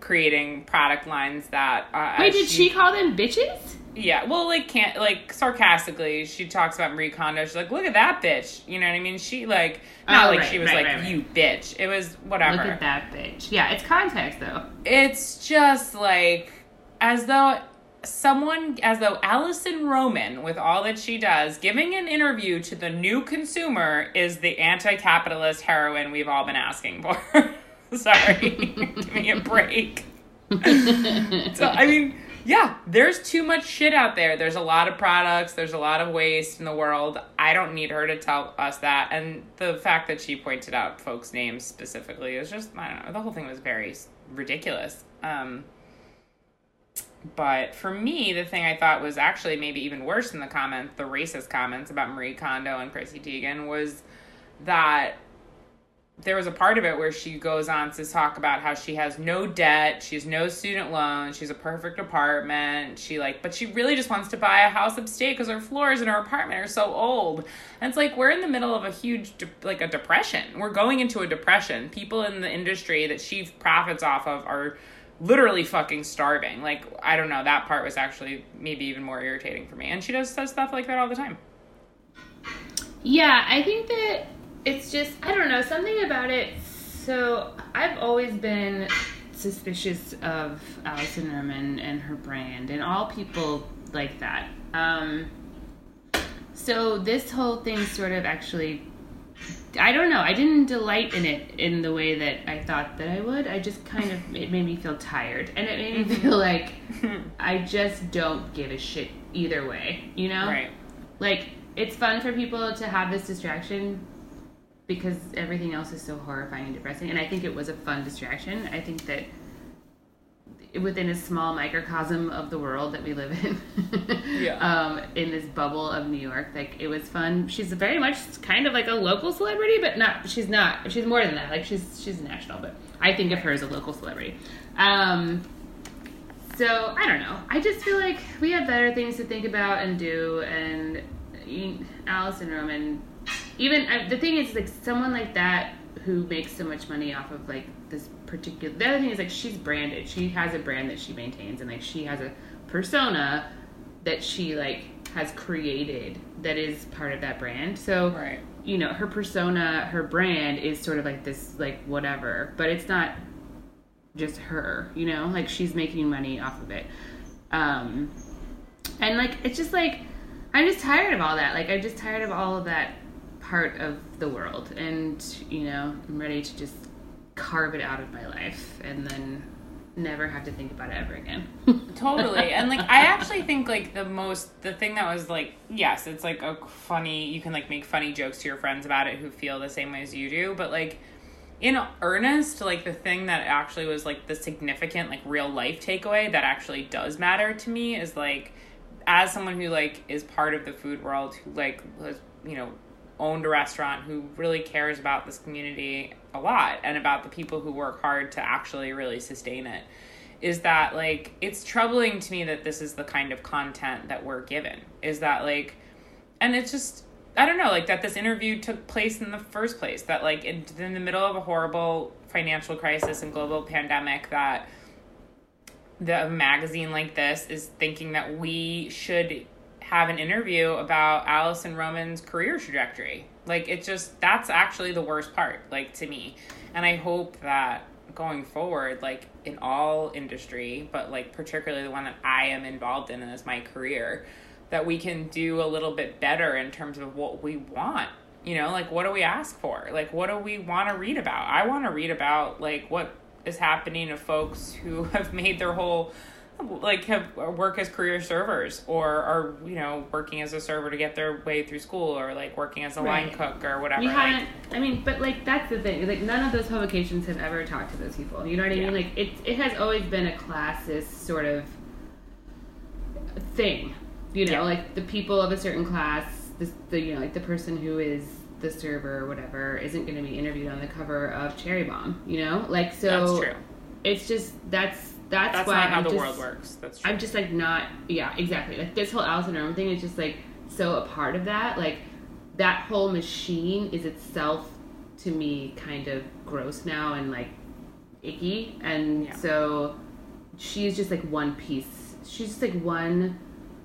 creating 0.00 0.64
product 0.64 1.06
lines 1.06 1.46
that. 1.48 1.86
Uh, 1.92 2.16
Wait, 2.18 2.32
did 2.32 2.48
she 2.48 2.70
call 2.70 2.92
them 2.92 3.16
bitches? 3.16 3.58
Yeah, 3.94 4.24
well, 4.24 4.46
like 4.46 4.68
can't 4.68 4.98
like 4.98 5.32
sarcastically, 5.32 6.26
she 6.26 6.46
talks 6.46 6.76
about 6.76 6.92
Marie 6.92 7.10
Kondo. 7.10 7.44
She's 7.46 7.56
like, 7.56 7.70
"Look 7.70 7.86
at 7.86 7.94
that 7.94 8.20
bitch," 8.22 8.60
you 8.68 8.78
know 8.78 8.86
what 8.86 8.94
I 8.94 8.98
mean? 9.00 9.16
She 9.16 9.46
like 9.46 9.80
not 10.06 10.26
Oh, 10.26 10.30
like 10.30 10.40
right, 10.40 10.50
she 10.50 10.58
was 10.58 10.68
right, 10.68 10.84
like 10.84 10.96
right. 10.96 11.08
you 11.08 11.24
bitch. 11.34 11.76
It 11.78 11.86
was 11.86 12.12
whatever. 12.24 12.58
Look 12.58 12.66
at 12.66 12.80
that 12.80 13.10
bitch. 13.10 13.50
Yeah, 13.50 13.72
it's 13.72 13.82
context 13.82 14.38
though. 14.38 14.64
It's 14.84 15.46
just 15.48 15.94
like 15.94 16.52
as 17.00 17.24
though 17.24 17.58
someone, 18.06 18.78
as 18.82 18.98
though 18.98 19.18
Alison 19.22 19.86
Roman, 19.86 20.42
with 20.42 20.56
all 20.56 20.82
that 20.84 20.98
she 20.98 21.18
does, 21.18 21.58
giving 21.58 21.94
an 21.94 22.08
interview 22.08 22.60
to 22.60 22.74
the 22.74 22.90
new 22.90 23.22
consumer 23.22 24.08
is 24.14 24.38
the 24.38 24.58
anti-capitalist 24.58 25.62
heroine 25.62 26.10
we've 26.10 26.28
all 26.28 26.44
been 26.44 26.56
asking 26.56 27.02
for. 27.02 27.20
Sorry, 27.96 28.50
give 28.96 29.14
me 29.14 29.30
a 29.30 29.40
break. 29.40 30.04
so 30.50 31.66
I 31.66 31.86
mean, 31.86 32.14
yeah, 32.44 32.76
there's 32.86 33.20
too 33.28 33.42
much 33.42 33.66
shit 33.66 33.92
out 33.92 34.14
there. 34.14 34.36
There's 34.36 34.54
a 34.54 34.60
lot 34.60 34.86
of 34.86 34.96
products. 34.96 35.54
There's 35.54 35.72
a 35.72 35.78
lot 35.78 36.00
of 36.00 36.14
waste 36.14 36.60
in 36.60 36.64
the 36.64 36.74
world. 36.74 37.18
I 37.38 37.52
don't 37.52 37.74
need 37.74 37.90
her 37.90 38.06
to 38.06 38.18
tell 38.18 38.54
us 38.56 38.78
that. 38.78 39.08
And 39.10 39.44
the 39.56 39.74
fact 39.74 40.06
that 40.08 40.20
she 40.20 40.36
pointed 40.36 40.72
out 40.72 41.00
folks' 41.00 41.32
names 41.32 41.64
specifically 41.64 42.36
is 42.36 42.48
just 42.48 42.70
I 42.76 42.88
don't 42.88 43.06
know. 43.06 43.12
The 43.12 43.20
whole 43.20 43.32
thing 43.32 43.46
was 43.46 43.58
very 43.58 43.94
ridiculous. 44.32 45.04
Um, 45.24 45.64
but 47.34 47.74
for 47.74 47.90
me, 47.90 48.32
the 48.32 48.44
thing 48.44 48.64
I 48.64 48.76
thought 48.76 49.02
was 49.02 49.18
actually 49.18 49.56
maybe 49.56 49.80
even 49.84 50.04
worse 50.04 50.30
than 50.30 50.40
the 50.40 50.46
comments, 50.46 50.94
the 50.96 51.04
racist 51.04 51.48
comments 51.48 51.90
about 51.90 52.10
Marie 52.10 52.34
Kondo 52.34 52.78
and 52.78 52.92
Chrissy 52.92 53.18
Teigen, 53.18 53.66
was 53.66 54.02
that 54.64 55.16
there 56.22 56.36
was 56.36 56.46
a 56.46 56.50
part 56.50 56.78
of 56.78 56.84
it 56.84 56.96
where 56.96 57.12
she 57.12 57.38
goes 57.38 57.68
on 57.68 57.90
to 57.90 58.04
talk 58.04 58.38
about 58.38 58.60
how 58.60 58.72
she 58.72 58.94
has 58.94 59.18
no 59.18 59.46
debt, 59.46 60.02
she 60.02 60.14
has 60.14 60.24
no 60.24 60.48
student 60.48 60.90
loans, 60.90 61.36
she's 61.36 61.50
a 61.50 61.54
perfect 61.54 61.98
apartment. 61.98 62.98
She 62.98 63.18
like, 63.18 63.42
but 63.42 63.54
she 63.54 63.66
really 63.66 63.96
just 63.96 64.08
wants 64.08 64.28
to 64.28 64.38
buy 64.38 64.60
a 64.60 64.70
house 64.70 64.96
upstate 64.96 65.36
because 65.36 65.48
her 65.48 65.60
floors 65.60 66.00
in 66.00 66.08
her 66.08 66.18
apartment 66.18 66.64
are 66.64 66.68
so 66.68 66.86
old. 66.86 67.44
And 67.80 67.90
it's 67.90 67.98
like 67.98 68.16
we're 68.16 68.30
in 68.30 68.40
the 68.40 68.48
middle 68.48 68.74
of 68.74 68.84
a 68.84 68.90
huge 68.90 69.36
de- 69.36 69.48
like 69.62 69.82
a 69.82 69.86
depression. 69.86 70.58
We're 70.58 70.70
going 70.70 71.00
into 71.00 71.20
a 71.20 71.26
depression. 71.26 71.90
People 71.90 72.22
in 72.22 72.40
the 72.40 72.50
industry 72.50 73.06
that 73.08 73.20
she 73.20 73.50
profits 73.58 74.02
off 74.02 74.26
of 74.26 74.46
are 74.46 74.78
literally 75.20 75.64
fucking 75.64 76.04
starving. 76.04 76.62
Like 76.62 76.84
I 77.02 77.16
don't 77.16 77.28
know, 77.28 77.44
that 77.44 77.66
part 77.66 77.84
was 77.84 77.96
actually 77.96 78.44
maybe 78.58 78.86
even 78.86 79.02
more 79.02 79.22
irritating 79.22 79.66
for 79.68 79.76
me. 79.76 79.86
And 79.86 80.02
she 80.02 80.12
does 80.12 80.30
says 80.30 80.50
stuff 80.50 80.72
like 80.72 80.86
that 80.86 80.98
all 80.98 81.08
the 81.08 81.16
time. 81.16 81.38
Yeah, 83.02 83.44
I 83.48 83.62
think 83.62 83.88
that 83.88 84.26
it's 84.64 84.90
just 84.90 85.12
I 85.22 85.34
don't 85.34 85.48
know 85.48 85.62
something 85.62 86.04
about 86.04 86.30
it. 86.30 86.54
So 86.60 87.54
I've 87.74 87.98
always 87.98 88.34
been 88.34 88.88
suspicious 89.32 90.14
of 90.22 90.60
Alison 90.84 91.30
Nerman 91.30 91.80
and 91.80 92.00
her 92.00 92.16
brand 92.16 92.70
and 92.70 92.82
all 92.82 93.06
people 93.06 93.66
like 93.92 94.18
that. 94.18 94.48
Um, 94.74 95.30
so 96.54 96.98
this 96.98 97.30
whole 97.30 97.58
thing 97.58 97.84
sort 97.84 98.12
of 98.12 98.24
actually 98.24 98.82
I 99.78 99.92
don't 99.92 100.10
know. 100.10 100.20
I 100.20 100.32
didn't 100.32 100.66
delight 100.66 101.14
in 101.14 101.24
it 101.24 101.58
in 101.58 101.82
the 101.82 101.92
way 101.92 102.18
that 102.18 102.50
I 102.50 102.62
thought 102.64 102.96
that 102.98 103.08
I 103.08 103.20
would. 103.20 103.46
I 103.46 103.58
just 103.58 103.84
kind 103.84 104.10
of 104.10 104.34
it 104.34 104.50
made 104.50 104.64
me 104.64 104.76
feel 104.76 104.96
tired, 104.96 105.50
and 105.54 105.66
it 105.68 105.78
made 105.78 106.06
me 106.06 106.14
mm-hmm. 106.14 106.22
feel 106.22 106.38
like 106.38 106.74
I 107.40 107.58
just 107.58 108.10
don't 108.10 108.52
give 108.54 108.70
a 108.70 108.78
shit 108.78 109.10
either 109.34 109.68
way. 109.68 110.10
You 110.14 110.30
know, 110.30 110.46
Right. 110.46 110.70
like 111.20 111.50
it's 111.76 111.94
fun 111.94 112.20
for 112.20 112.32
people 112.32 112.74
to 112.74 112.86
have 112.86 113.10
this 113.10 113.26
distraction 113.26 114.00
because 114.86 115.18
everything 115.34 115.74
else 115.74 115.92
is 115.92 116.00
so 116.00 116.16
horrifying 116.16 116.66
and 116.66 116.74
depressing 116.74 117.10
and 117.10 117.18
i 117.18 117.26
think 117.26 117.44
it 117.44 117.54
was 117.54 117.68
a 117.68 117.74
fun 117.74 118.04
distraction 118.04 118.68
i 118.72 118.80
think 118.80 119.04
that 119.06 119.24
within 120.82 121.08
a 121.10 121.14
small 121.14 121.54
microcosm 121.54 122.30
of 122.30 122.50
the 122.50 122.58
world 122.58 122.94
that 122.94 123.02
we 123.02 123.14
live 123.14 123.32
in 123.44 123.60
Yeah. 124.42 124.58
um, 124.58 125.00
in 125.14 125.30
this 125.30 125.44
bubble 125.46 125.90
of 125.90 126.06
new 126.08 126.16
york 126.18 126.48
like 126.54 126.76
it 126.78 126.88
was 126.88 127.02
fun 127.08 127.48
she's 127.48 127.72
very 127.72 127.98
much 127.98 128.16
kind 128.42 128.66
of 128.66 128.72
like 128.72 128.86
a 128.88 128.94
local 128.94 129.32
celebrity 129.32 129.78
but 129.80 129.96
not 129.98 130.28
she's 130.28 130.48
not 130.48 130.90
she's 130.92 131.06
more 131.06 131.24
than 131.24 131.34
that 131.34 131.50
like 131.50 131.64
she's 131.64 132.00
she's 132.02 132.20
national 132.20 132.58
but 132.60 132.74
i 133.00 133.14
think 133.14 133.32
of 133.32 133.38
her 133.40 133.52
as 133.52 133.62
a 133.62 133.66
local 133.66 133.92
celebrity 133.92 134.34
um, 134.76 135.42
so 136.56 136.94
I 136.96 137.06
don't 137.06 137.20
know. 137.20 137.38
I 137.50 137.60
just 137.60 137.80
feel 137.84 137.98
like 137.98 138.18
we 138.40 138.50
have 138.52 138.66
better 138.66 138.94
things 138.94 139.16
to 139.16 139.24
think 139.24 139.44
about 139.44 139.78
and 139.84 139.98
do. 139.98 140.40
And 140.40 141.02
you- 141.46 141.84
Alison 142.06 142.50
Roman, 142.50 143.02
even 143.58 143.86
I, 143.86 144.08
the 144.08 144.16
thing 144.16 144.36
is, 144.38 144.54
like 144.54 144.68
someone 144.68 145.12
like 145.12 145.34
that 145.34 145.74
who 146.04 146.24
makes 146.26 146.52
so 146.52 146.64
much 146.64 146.88
money 146.88 147.14
off 147.14 147.30
of 147.30 147.48
like 147.48 147.66
this 147.88 148.08
particular. 148.26 148.74
The 148.76 148.86
other 148.88 148.98
thing 149.00 149.10
is 149.10 149.18
like 149.18 149.30
she's 149.30 149.56
branded. 149.56 150.08
She 150.08 150.28
has 150.30 150.54
a 150.54 150.58
brand 150.58 150.90
that 150.90 150.98
she 150.98 151.12
maintains, 151.12 151.60
and 151.60 151.70
like 151.70 151.82
she 151.82 152.04
has 152.04 152.20
a 152.20 152.32
persona 152.68 153.50
that 154.04 154.22
she 154.22 154.54
like 154.54 154.84
has 155.14 155.32
created 155.32 156.18
that 156.42 156.56
is 156.56 156.84
part 156.86 157.12
of 157.12 157.20
that 157.22 157.38
brand. 157.38 157.78
So 157.78 158.10
Right. 158.10 158.40
you 158.64 158.78
know, 158.78 158.88
her 158.92 159.06
persona, 159.06 159.86
her 159.86 160.02
brand 160.02 160.58
is 160.58 160.80
sort 160.80 160.98
of 160.98 161.04
like 161.04 161.24
this, 161.24 161.54
like 161.58 161.82
whatever, 161.84 162.52
but 162.56 162.68
it's 162.68 162.88
not 162.88 163.12
just 164.16 164.36
her, 164.38 164.90
you 164.94 165.06
know, 165.06 165.26
like 165.26 165.48
she's 165.48 165.74
making 165.74 166.08
money 166.08 166.40
off 166.40 166.60
of 166.62 166.70
it. 166.70 166.86
Um, 167.52 168.10
and 169.00 169.16
like, 169.16 169.36
it's 169.44 169.56
just 169.56 169.72
like, 169.72 170.00
I'm 170.54 170.66
just 170.66 170.80
tired 170.80 171.12
of 171.14 171.20
all 171.20 171.36
that. 171.36 171.54
Like, 171.54 171.68
I'm 171.68 171.82
just 171.82 171.96
tired 171.96 172.22
of 172.22 172.30
all 172.30 172.56
of 172.56 172.64
that 172.64 172.92
part 173.48 173.80
of 173.80 173.98
the 174.18 174.28
world. 174.28 174.72
And, 174.76 175.24
you 175.48 175.64
know, 175.64 175.94
I'm 176.08 176.18
ready 176.18 176.42
to 176.42 176.56
just 176.56 176.74
carve 177.34 177.74
it 177.74 177.80
out 177.80 178.00
of 178.00 178.12
my 178.12 178.26
life 178.28 178.80
and 178.82 179.06
then 179.06 179.44
never 179.94 180.28
have 180.28 180.44
to 180.44 180.52
think 180.52 180.72
about 180.72 180.90
it 180.90 180.94
ever 180.94 181.14
again. 181.14 181.46
totally 181.96 182.52
and 182.52 182.68
like 182.68 182.80
i 182.80 183.06
actually 183.06 183.40
think 183.42 183.66
like 183.66 183.94
the 183.94 184.04
most 184.04 184.60
the 184.60 184.72
thing 184.74 184.94
that 184.96 185.12
was 185.12 185.30
like 185.30 185.54
yes 185.70 186.06
it's 186.06 186.22
like 186.22 186.42
a 186.42 186.54
funny 186.66 187.30
you 187.32 187.40
can 187.40 187.52
like 187.54 187.70
make 187.70 187.82
funny 187.82 188.12
jokes 188.12 188.38
to 188.38 188.48
your 188.48 188.58
friends 188.58 188.84
about 188.84 189.06
it 189.06 189.18
who 189.18 189.30
feel 189.30 189.58
the 189.58 189.68
same 189.68 189.90
way 189.92 190.02
as 190.02 190.14
you 190.14 190.28
do 190.28 190.54
but 190.54 190.70
like 190.70 190.98
in 191.62 191.80
earnest 192.02 192.60
like 192.60 192.84
the 192.84 192.92
thing 192.92 193.26
that 193.26 193.46
actually 193.46 193.86
was 193.86 194.04
like 194.04 194.26
the 194.26 194.34
significant 194.34 195.08
like 195.08 195.20
real 195.24 195.48
life 195.48 195.80
takeaway 195.80 196.30
that 196.30 196.44
actually 196.44 196.82
does 196.82 197.18
matter 197.18 197.54
to 197.54 197.70
me 197.70 197.96
is 197.98 198.14
like 198.14 198.52
as 199.06 199.32
someone 199.32 199.58
who 199.58 199.68
like 199.68 200.02
is 200.08 200.22
part 200.22 200.52
of 200.54 200.66
the 200.66 200.72
food 200.74 201.02
world 201.02 201.34
who 201.36 201.50
like 201.52 201.82
was 201.98 202.16
you 202.44 202.56
know 202.56 202.70
owned 203.18 203.46
a 203.46 203.48
restaurant 203.48 204.04
who 204.04 204.24
really 204.36 204.60
cares 204.60 204.98
about 204.98 205.26
this 205.26 205.38
community 205.38 206.12
a 206.34 206.40
lot 206.40 206.78
and 206.84 206.98
about 206.98 207.22
the 207.22 207.28
people 207.28 207.60
who 207.60 207.72
work 207.72 208.00
hard 208.02 208.32
to 208.32 208.40
actually 208.40 208.92
really 208.92 209.20
sustain 209.20 209.66
it 209.66 209.84
is 210.42 210.60
that 210.60 210.94
like 210.94 211.32
it's 211.40 211.64
troubling 211.64 212.20
to 212.20 212.30
me 212.30 212.44
that 212.44 212.62
this 212.62 212.82
is 212.82 212.94
the 212.94 213.04
kind 213.04 213.32
of 213.32 213.42
content 213.42 214.08
that 214.08 214.22
we're 214.24 214.42
given. 214.42 214.80
Is 215.00 215.20
that 215.20 215.44
like 215.44 215.76
and 216.40 216.54
it's 216.54 216.70
just 216.70 217.04
i 217.36 217.46
don't 217.46 217.58
know 217.58 217.70
like 217.70 217.86
that 217.86 218.02
this 218.02 218.16
interview 218.16 218.60
took 218.60 218.86
place 218.86 219.20
in 219.20 219.30
the 219.30 219.38
first 219.38 219.78
place 219.78 220.02
that 220.02 220.22
like 220.22 220.44
in, 220.44 220.64
in 220.78 220.94
the 220.94 221.00
middle 221.00 221.24
of 221.24 221.36
a 221.36 221.40
horrible 221.40 222.12
financial 222.28 222.76
crisis 222.76 223.22
and 223.22 223.32
global 223.32 223.62
pandemic 223.62 224.28
that 224.30 224.68
the 226.00 226.28
magazine 226.28 226.90
like 226.90 227.14
this 227.14 227.46
is 227.48 227.66
thinking 227.78 228.12
that 228.12 228.38
we 228.38 228.88
should 228.90 229.46
have 229.88 230.08
an 230.08 230.18
interview 230.18 230.72
about 230.72 231.28
Alison 231.28 231.76
Roman's 231.76 232.20
career 232.20 232.58
trajectory. 232.58 233.26
Like 233.46 233.68
it's 233.68 233.86
just 233.86 234.20
that's 234.20 234.50
actually 234.50 234.92
the 234.92 235.02
worst 235.02 235.32
part, 235.34 235.60
like 235.70 235.94
to 235.94 236.06
me. 236.06 236.34
And 236.74 236.84
I 236.84 236.96
hope 236.96 237.40
that 237.40 237.84
going 238.14 238.44
forward, 238.44 239.00
like 239.00 239.28
in 239.44 239.58
all 239.58 240.10
industry, 240.12 240.88
but 240.90 241.12
like 241.12 241.32
particularly 241.32 241.84
the 241.84 241.90
one 241.90 242.04
that 242.04 242.16
I 242.24 242.46
am 242.46 242.64
involved 242.64 243.10
in 243.10 243.22
and 243.22 243.32
is 243.32 243.46
my 243.46 243.60
career, 243.60 244.26
that 244.70 244.84
we 244.84 244.98
can 244.98 245.28
do 245.28 245.62
a 245.62 245.66
little 245.68 245.92
bit 245.92 246.18
better 246.18 246.56
in 246.56 246.72
terms 246.72 246.98
of 246.98 247.14
what 247.14 247.40
we 247.40 247.56
want. 247.56 248.08
You 248.44 248.56
know, 248.56 248.72
like 248.72 248.90
what 248.90 249.04
do 249.04 249.12
we 249.12 249.22
ask 249.22 249.58
for? 249.60 249.88
Like 249.92 250.12
what 250.12 250.28
do 250.28 250.36
we 250.36 250.58
want 250.58 250.88
to 250.88 250.96
read 250.96 251.16
about? 251.16 251.48
I 251.48 251.64
want 251.68 251.84
to 251.84 251.92
read 251.92 252.10
about 252.10 252.60
like 252.60 252.90
what 252.90 253.14
is 253.44 253.58
happening 253.58 254.08
to 254.08 254.16
folks 254.16 254.72
who 254.72 255.04
have 255.14 255.32
made 255.32 255.60
their 255.60 255.74
whole 255.74 256.12
like 256.64 257.04
have 257.04 257.26
uh, 257.38 257.50
work 257.50 257.78
as 257.78 257.88
career 257.88 258.20
servers 258.20 258.82
or 258.86 259.06
are 259.06 259.54
you 259.64 259.74
know 259.74 260.06
working 260.10 260.40
as 260.40 260.52
a 260.52 260.60
server 260.60 260.90
to 260.90 260.96
get 260.96 261.14
their 261.14 261.42
way 261.44 261.62
through 261.62 261.78
school 261.78 262.18
or 262.18 262.34
like 262.34 262.56
working 262.56 262.84
as 262.84 262.96
a 262.96 263.02
right. 263.02 263.26
line 263.26 263.36
cook 263.36 263.64
or 263.64 263.80
whatever. 263.80 264.00
We 264.00 264.08
haven't. 264.08 264.48
Like, 264.70 264.74
I 264.74 264.78
mean, 264.78 265.02
but 265.04 265.20
like 265.20 265.44
that's 265.44 265.68
the 265.70 265.80
thing. 265.80 266.06
Like 266.06 266.20
none 266.20 266.44
of 266.44 266.52
those 266.52 266.66
publications 266.66 267.26
have 267.26 267.38
ever 267.38 267.64
talked 267.64 267.90
to 267.92 267.96
those 267.98 268.16
people. 268.16 268.46
You 268.46 268.56
know 268.56 268.62
what 268.62 268.72
I 268.72 268.76
mean? 268.76 268.94
Like 268.94 269.16
it. 269.16 269.30
It 269.44 269.56
has 269.56 269.78
always 269.78 270.04
been 270.04 270.28
a 270.28 270.36
classist 270.36 271.12
sort 271.12 271.44
of 271.44 271.64
thing. 273.54 273.94
You 274.32 274.46
know, 274.46 274.52
yeah. 274.52 274.62
like 274.62 274.94
the 274.94 275.02
people 275.02 275.40
of 275.40 275.52
a 275.52 275.56
certain 275.56 275.84
class. 275.84 276.24
This, 276.58 276.72
the 276.88 276.98
you 276.98 277.14
know 277.14 277.20
like 277.20 277.34
the 277.34 277.40
person 277.40 277.76
who 277.76 277.98
is 277.98 278.24
the 278.60 278.70
server 278.70 279.18
or 279.18 279.28
whatever 279.28 279.76
isn't 279.76 280.06
going 280.06 280.16
to 280.16 280.22
be 280.22 280.38
interviewed 280.38 280.72
on 280.72 280.80
the 280.80 280.86
cover 280.86 281.28
of 281.32 281.54
Cherry 281.56 281.84
Bombe. 281.84 282.22
You 282.26 282.44
know, 282.44 282.66
like 282.68 282.94
so. 282.94 283.26
That's 283.26 283.38
true. 283.38 283.54
It's 284.04 284.28
just 284.28 284.54
that's 284.70 285.15
that's, 285.28 285.56
that's 285.56 285.68
why 285.68 285.74
not 285.74 285.90
how 285.90 285.96
I'm 285.98 286.04
the 286.04 286.10
just, 286.10 286.20
world 286.20 286.38
works. 286.38 286.74
That's 286.80 286.98
true. 287.00 287.10
I'm 287.10 287.18
just 287.18 287.34
like 287.34 287.50
not 287.50 287.88
yeah 288.08 288.34
exactly 288.36 288.76
like 288.76 288.94
this 288.94 289.10
whole 289.10 289.22
Alice 289.22 289.46
Alison 289.46 289.54
Roman 289.56 289.74
thing 289.74 289.90
is 289.90 290.00
just 290.00 290.18
like 290.18 290.36
so 290.68 290.96
a 290.96 291.06
part 291.06 291.36
of 291.36 291.44
that 291.44 291.78
like 291.78 291.98
that 292.56 292.82
whole 292.82 293.10
machine 293.10 293.90
is 293.92 294.04
itself 294.04 294.70
to 295.18 295.30
me 295.30 295.74
kind 295.76 296.08
of 296.08 296.22
gross 296.44 296.84
now 296.84 297.14
and 297.14 297.30
like 297.30 297.48
icky 298.22 298.78
and 298.82 299.26
yeah. 299.26 299.36
so 299.36 299.96
she's 300.56 300.96
just 300.96 301.10
like 301.10 301.22
one 301.22 301.54
piece 301.56 302.16
she's 302.26 302.48
just 302.48 302.62
like 302.62 302.80
one 302.82 303.38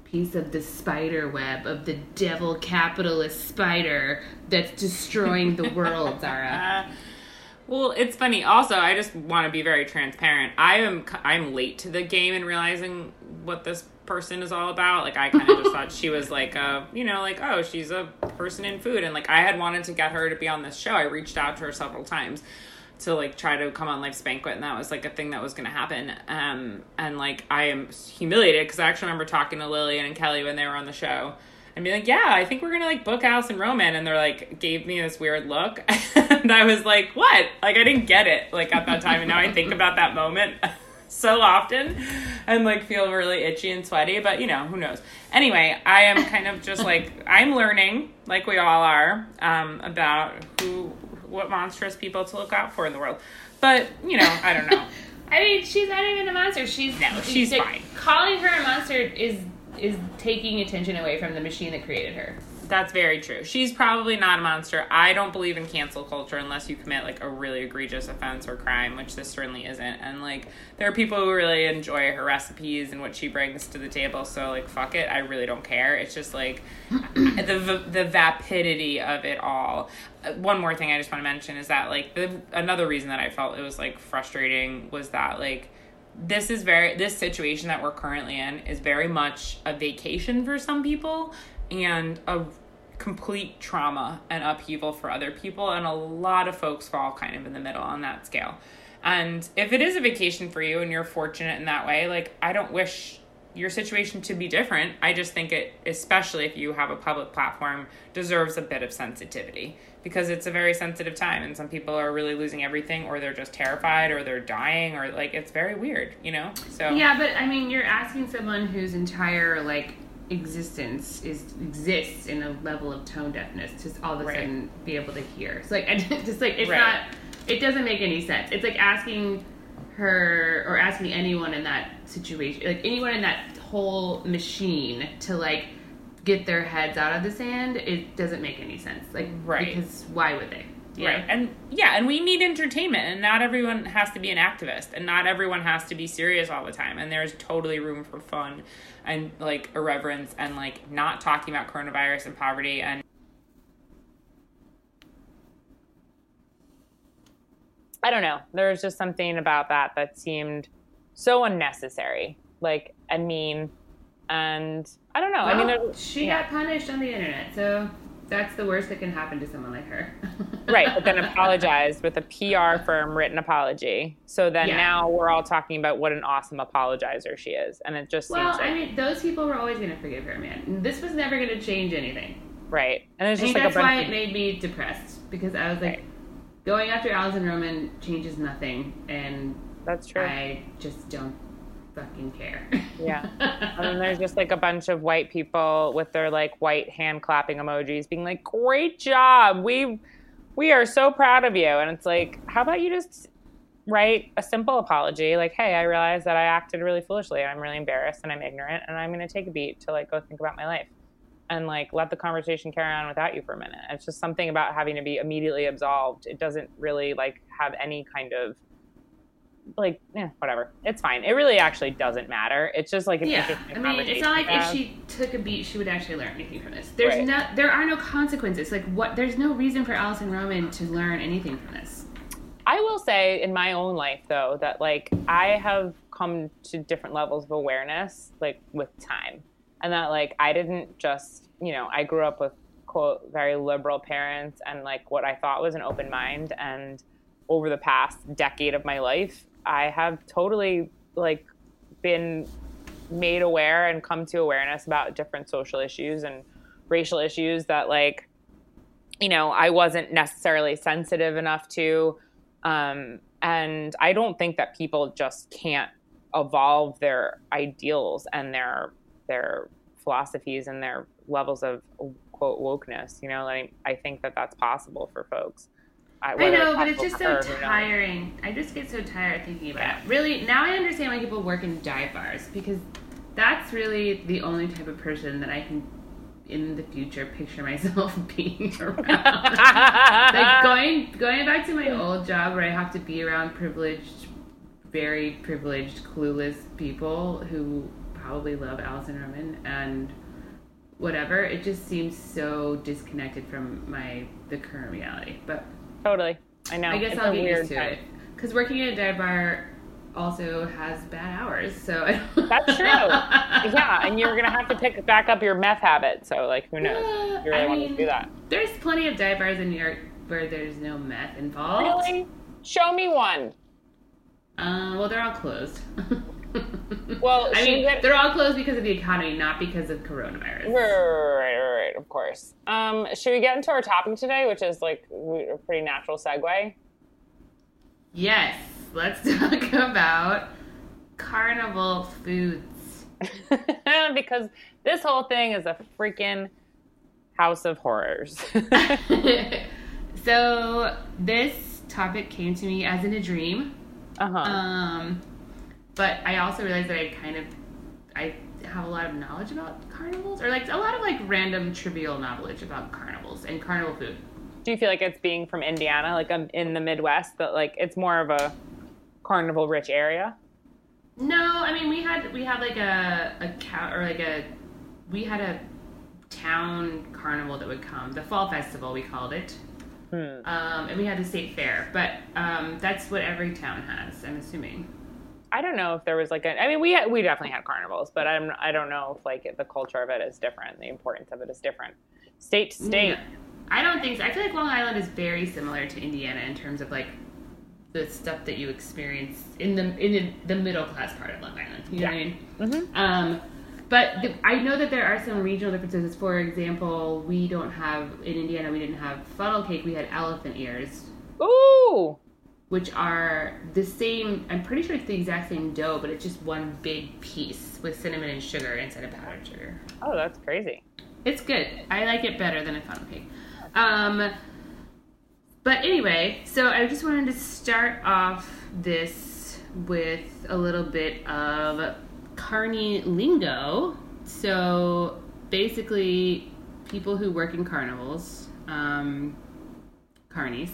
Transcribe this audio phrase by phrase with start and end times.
[0.03, 6.89] piece of the spider web of the devil capitalist spider that's destroying the world Zara
[7.71, 8.43] Well, it's funny.
[8.43, 10.51] Also, I just want to be very transparent.
[10.57, 13.13] I am I'm late to the game and realizing
[13.45, 15.05] what this person is all about.
[15.05, 17.89] Like I kind of just thought she was like a, you know, like oh, she's
[17.89, 20.63] a person in food and like I had wanted to get her to be on
[20.63, 20.91] this show.
[20.91, 22.43] I reached out to her several times
[22.99, 25.41] to like try to come on Life's Banquet and that was like a thing that
[25.41, 26.11] was going to happen.
[26.27, 30.43] Um and like I am humiliated cuz I actually remember talking to Lillian and Kelly
[30.43, 31.35] when they were on the show
[31.75, 34.59] and be like, yeah, I think we're gonna like book Alison Roman, and they're like
[34.59, 35.83] gave me this weird look,
[36.15, 37.45] and I was like, what?
[37.61, 40.15] Like I didn't get it like at that time, and now I think about that
[40.15, 40.55] moment
[41.07, 42.03] so often,
[42.47, 44.19] and like feel really itchy and sweaty.
[44.19, 45.01] But you know, who knows?
[45.31, 50.33] Anyway, I am kind of just like I'm learning, like we all are, um, about
[50.59, 50.91] who,
[51.27, 53.17] what monstrous people to look out for in the world.
[53.59, 54.85] But you know, I don't know.
[55.31, 56.67] I mean, she's not even a monster.
[56.67, 57.81] She's no, she's, she's fine.
[57.95, 59.39] Calling her a monster is
[59.77, 62.35] is taking attention away from the machine that created her.
[62.71, 63.43] That's very true.
[63.43, 64.85] She's probably not a monster.
[64.89, 68.55] I don't believe in cancel culture unless you commit like a really egregious offense or
[68.55, 69.83] crime, which this certainly isn't.
[69.83, 73.77] And like there are people who really enjoy her recipes and what she brings to
[73.77, 74.23] the table.
[74.23, 75.95] So like fuck it, I really don't care.
[75.95, 76.61] It's just like
[77.13, 79.89] the the vapidity of it all.
[80.23, 83.09] Uh, one more thing I just want to mention is that like the another reason
[83.09, 85.71] that I felt it was like frustrating was that like
[86.21, 90.59] this is very this situation that we're currently in is very much a vacation for
[90.59, 91.33] some people
[91.69, 92.45] and a
[92.97, 95.71] complete trauma and upheaval for other people.
[95.71, 98.55] And a lot of folks fall kind of in the middle on that scale.
[99.03, 102.35] And if it is a vacation for you and you're fortunate in that way like
[102.39, 103.21] i don't wish
[103.53, 104.93] your situation to be different.
[105.01, 108.93] I just think it especially if you have a public platform deserves a bit of
[108.93, 113.19] sensitivity because it's a very sensitive time and some people are really losing everything or
[113.19, 117.17] they're just terrified or they're dying or like it's very weird you know so yeah
[117.17, 119.93] but i mean you're asking someone whose entire like
[120.29, 124.37] existence is exists in a level of tone deafness to all of a right.
[124.37, 126.79] sudden be able to hear so like i just like it's right.
[126.79, 127.01] not
[127.47, 129.43] it doesn't make any sense it's like asking
[129.97, 135.65] her or asking anyone in that situation like anyone in that whole machine to like
[136.23, 139.05] get their heads out of the sand, it doesn't make any sense.
[139.13, 139.75] Like, right?
[139.75, 140.65] Because why would they?
[140.97, 141.23] Right.
[141.27, 145.05] And yeah, and we need entertainment, and not everyone has to be an activist, and
[145.05, 146.97] not everyone has to be serious all the time.
[146.97, 148.63] And there's totally room for fun
[149.05, 153.03] and like irreverence and like not talking about coronavirus and poverty and.
[158.03, 158.39] I don't know.
[158.53, 160.67] There's just something about that that seemed
[161.13, 163.71] so unnecessary, like and mean
[164.29, 165.45] and I don't know.
[165.45, 166.41] Well, I mean, she yeah.
[166.41, 167.89] got punished on the internet, so
[168.31, 170.13] that's the worst that can happen to someone like her.
[170.69, 174.17] right, but then apologized with a PR firm written apology.
[174.25, 174.77] So then yeah.
[174.77, 178.45] now we're all talking about what an awesome apologizer she is, and it just well,
[178.45, 180.81] like, Well, I mean, those people were always going to forgive her, man.
[180.81, 182.41] This was never going to change anything.
[182.69, 184.07] Right, and it's I just like that's why of...
[184.07, 186.05] it made me depressed because I was like, right.
[186.65, 190.21] going after Alison Roman changes nothing, and that's true.
[190.21, 191.35] I just don't
[191.95, 192.67] fucking care.
[192.99, 193.27] yeah.
[193.77, 197.21] And then there's just like a bunch of white people with their like white hand
[197.21, 199.63] clapping emojis being like, Great job.
[199.63, 199.99] We
[200.55, 201.65] we are so proud of you.
[201.65, 203.27] And it's like, how about you just
[203.87, 207.77] write a simple apology like, hey, I realize that I acted really foolishly I'm really
[207.77, 210.55] embarrassed and I'm ignorant and I'm gonna take a beat to like go think about
[210.55, 210.87] my life.
[211.49, 213.79] And like let the conversation carry on without you for a minute.
[213.89, 216.25] It's just something about having to be immediately absolved.
[216.25, 218.55] It doesn't really like have any kind of
[219.77, 220.71] like eh, whatever.
[220.83, 221.23] It's fine.
[221.23, 222.71] It really actually doesn't matter.
[222.75, 225.65] It's just like an Yeah, I mean, it's not like if she took a beat,
[225.65, 226.91] she would actually learn anything from this.
[226.95, 227.25] There's Right.
[227.25, 228.71] no, there are no consequences.
[228.71, 229.15] Like what?
[229.15, 232.05] There's no reason for Alison Roman to learn anything from this.
[232.65, 237.15] I will say in my own life though that like I have come to different
[237.15, 239.41] levels of awareness like with time.
[239.81, 242.53] And that like I didn't just, you know, I grew up with
[242.85, 247.01] quote very liberal parents and like what I thought was an open mind and
[247.49, 251.45] over the past decade of my life, I have totally like
[252.01, 252.47] been
[253.09, 256.43] made aware and come to awareness about different social issues and
[256.87, 258.27] racial issues that like
[259.19, 262.17] you know I wasn't necessarily sensitive enough to
[262.63, 265.89] um, and I don't think that people just can't
[266.35, 268.93] evolve their ideals and their
[269.27, 269.69] their
[270.03, 271.81] philosophies and their levels of
[272.31, 273.21] quote wokeness.
[273.21, 275.69] You know, like I think that that's possible for folks.
[276.21, 277.61] I whether know, but it's just so her, who knows?
[277.61, 278.39] tiring.
[278.43, 280.07] I just get so tired thinking about it.
[280.07, 282.77] Really, now I understand why people work in dive bars because
[283.33, 285.83] that's really the only type of person that I can,
[286.47, 289.07] in the future, picture myself being around.
[289.07, 294.27] like going going back to my old job where I have to be around privileged,
[294.91, 300.13] very privileged, clueless people who probably love Alison Roman and
[300.99, 301.43] whatever.
[301.43, 305.65] It just seems so disconnected from my the current reality, but.
[306.03, 306.37] Totally.
[306.71, 306.89] I know.
[306.89, 307.93] I guess It's I'll get used to time.
[307.93, 307.99] it.
[308.35, 309.69] Because working at a dive bar
[310.15, 312.85] also has bad hours, so I That's true.
[312.85, 316.25] yeah, and you're gonna have to pick back up your meth habit.
[316.25, 317.03] So like, who knows?
[317.05, 318.29] Yeah, You really I want to mean, do that?
[318.49, 322.07] There's plenty of dive bars in New York where there's no meth involved.
[322.07, 322.27] Really?
[322.63, 323.53] Show me one.
[324.57, 325.79] Uh, well, they're all closed.
[327.21, 330.65] Well, I mean, get- they're all closed because of the economy, not because of coronavirus.
[330.67, 332.55] Right, right, right, right, of course.
[332.65, 336.73] Um, should we get into our topic today, which is like a pretty natural segue?
[338.13, 338.55] Yes,
[338.93, 340.49] let's talk about
[341.17, 343.05] carnival foods.
[344.15, 344.47] because
[344.83, 346.49] this whole thing is a freaking
[347.37, 348.35] house of horrors.
[350.23, 353.75] so this topic came to me as in a dream.
[354.17, 354.37] uh-huh.
[354.39, 355.21] Um,
[355.95, 357.45] but I also realized that I kind of
[358.15, 361.73] I have a lot of knowledge about carnivals, or like a lot of like random
[361.73, 364.17] trivial knowledge about carnivals and carnival food.
[364.63, 367.73] Do you feel like it's being from Indiana, like I'm in the Midwest, that like
[367.77, 368.53] it's more of a
[369.23, 370.35] carnival-rich area?
[371.17, 374.43] No, I mean we had we had like a a cow or like a
[375.09, 375.59] we had a
[376.29, 379.55] town carnival that would come, the fall festival we called it.
[380.13, 384.25] Um, and we had the state fair, but um, that's what every town has.
[384.25, 384.85] I'm assuming.
[385.51, 386.61] I don't know if there was like a.
[386.61, 389.65] I mean, we we definitely had carnivals, but I'm I don't know if like the
[389.65, 390.79] culture of it is different.
[390.79, 391.93] The importance of it is different,
[392.39, 393.09] state to state.
[393.09, 393.23] Yeah.
[393.69, 394.23] I don't think so.
[394.23, 397.07] I feel like Long Island is very similar to Indiana in terms of like
[397.93, 401.51] the stuff that you experience in the in the, the middle class part of Long
[401.57, 401.83] Island.
[401.91, 402.37] You know what I mean?
[402.59, 402.95] Mhm.
[402.95, 403.41] Um,
[403.89, 406.15] but the, I know that there are some regional differences.
[406.15, 408.71] For example, we don't have in Indiana.
[408.71, 409.83] We didn't have funnel cake.
[409.83, 411.07] We had elephant ears,
[411.41, 412.17] Ooh,
[412.71, 414.45] which are the same.
[414.49, 417.99] I'm pretty sure it's the exact same dough, but it's just one big piece with
[417.99, 419.81] cinnamon and sugar instead of powdered sugar.
[420.01, 420.81] oh, that's crazy.
[421.25, 421.67] It's good.
[421.91, 423.27] I like it better than a funnel cake.
[423.75, 424.31] Um,
[425.65, 428.49] but anyway, so I just wanted to start off
[428.81, 431.97] this with a little bit of
[432.37, 433.97] carny lingo.
[434.23, 436.53] So basically,
[436.87, 439.35] people who work in carnivals, um,
[440.33, 440.69] carnies,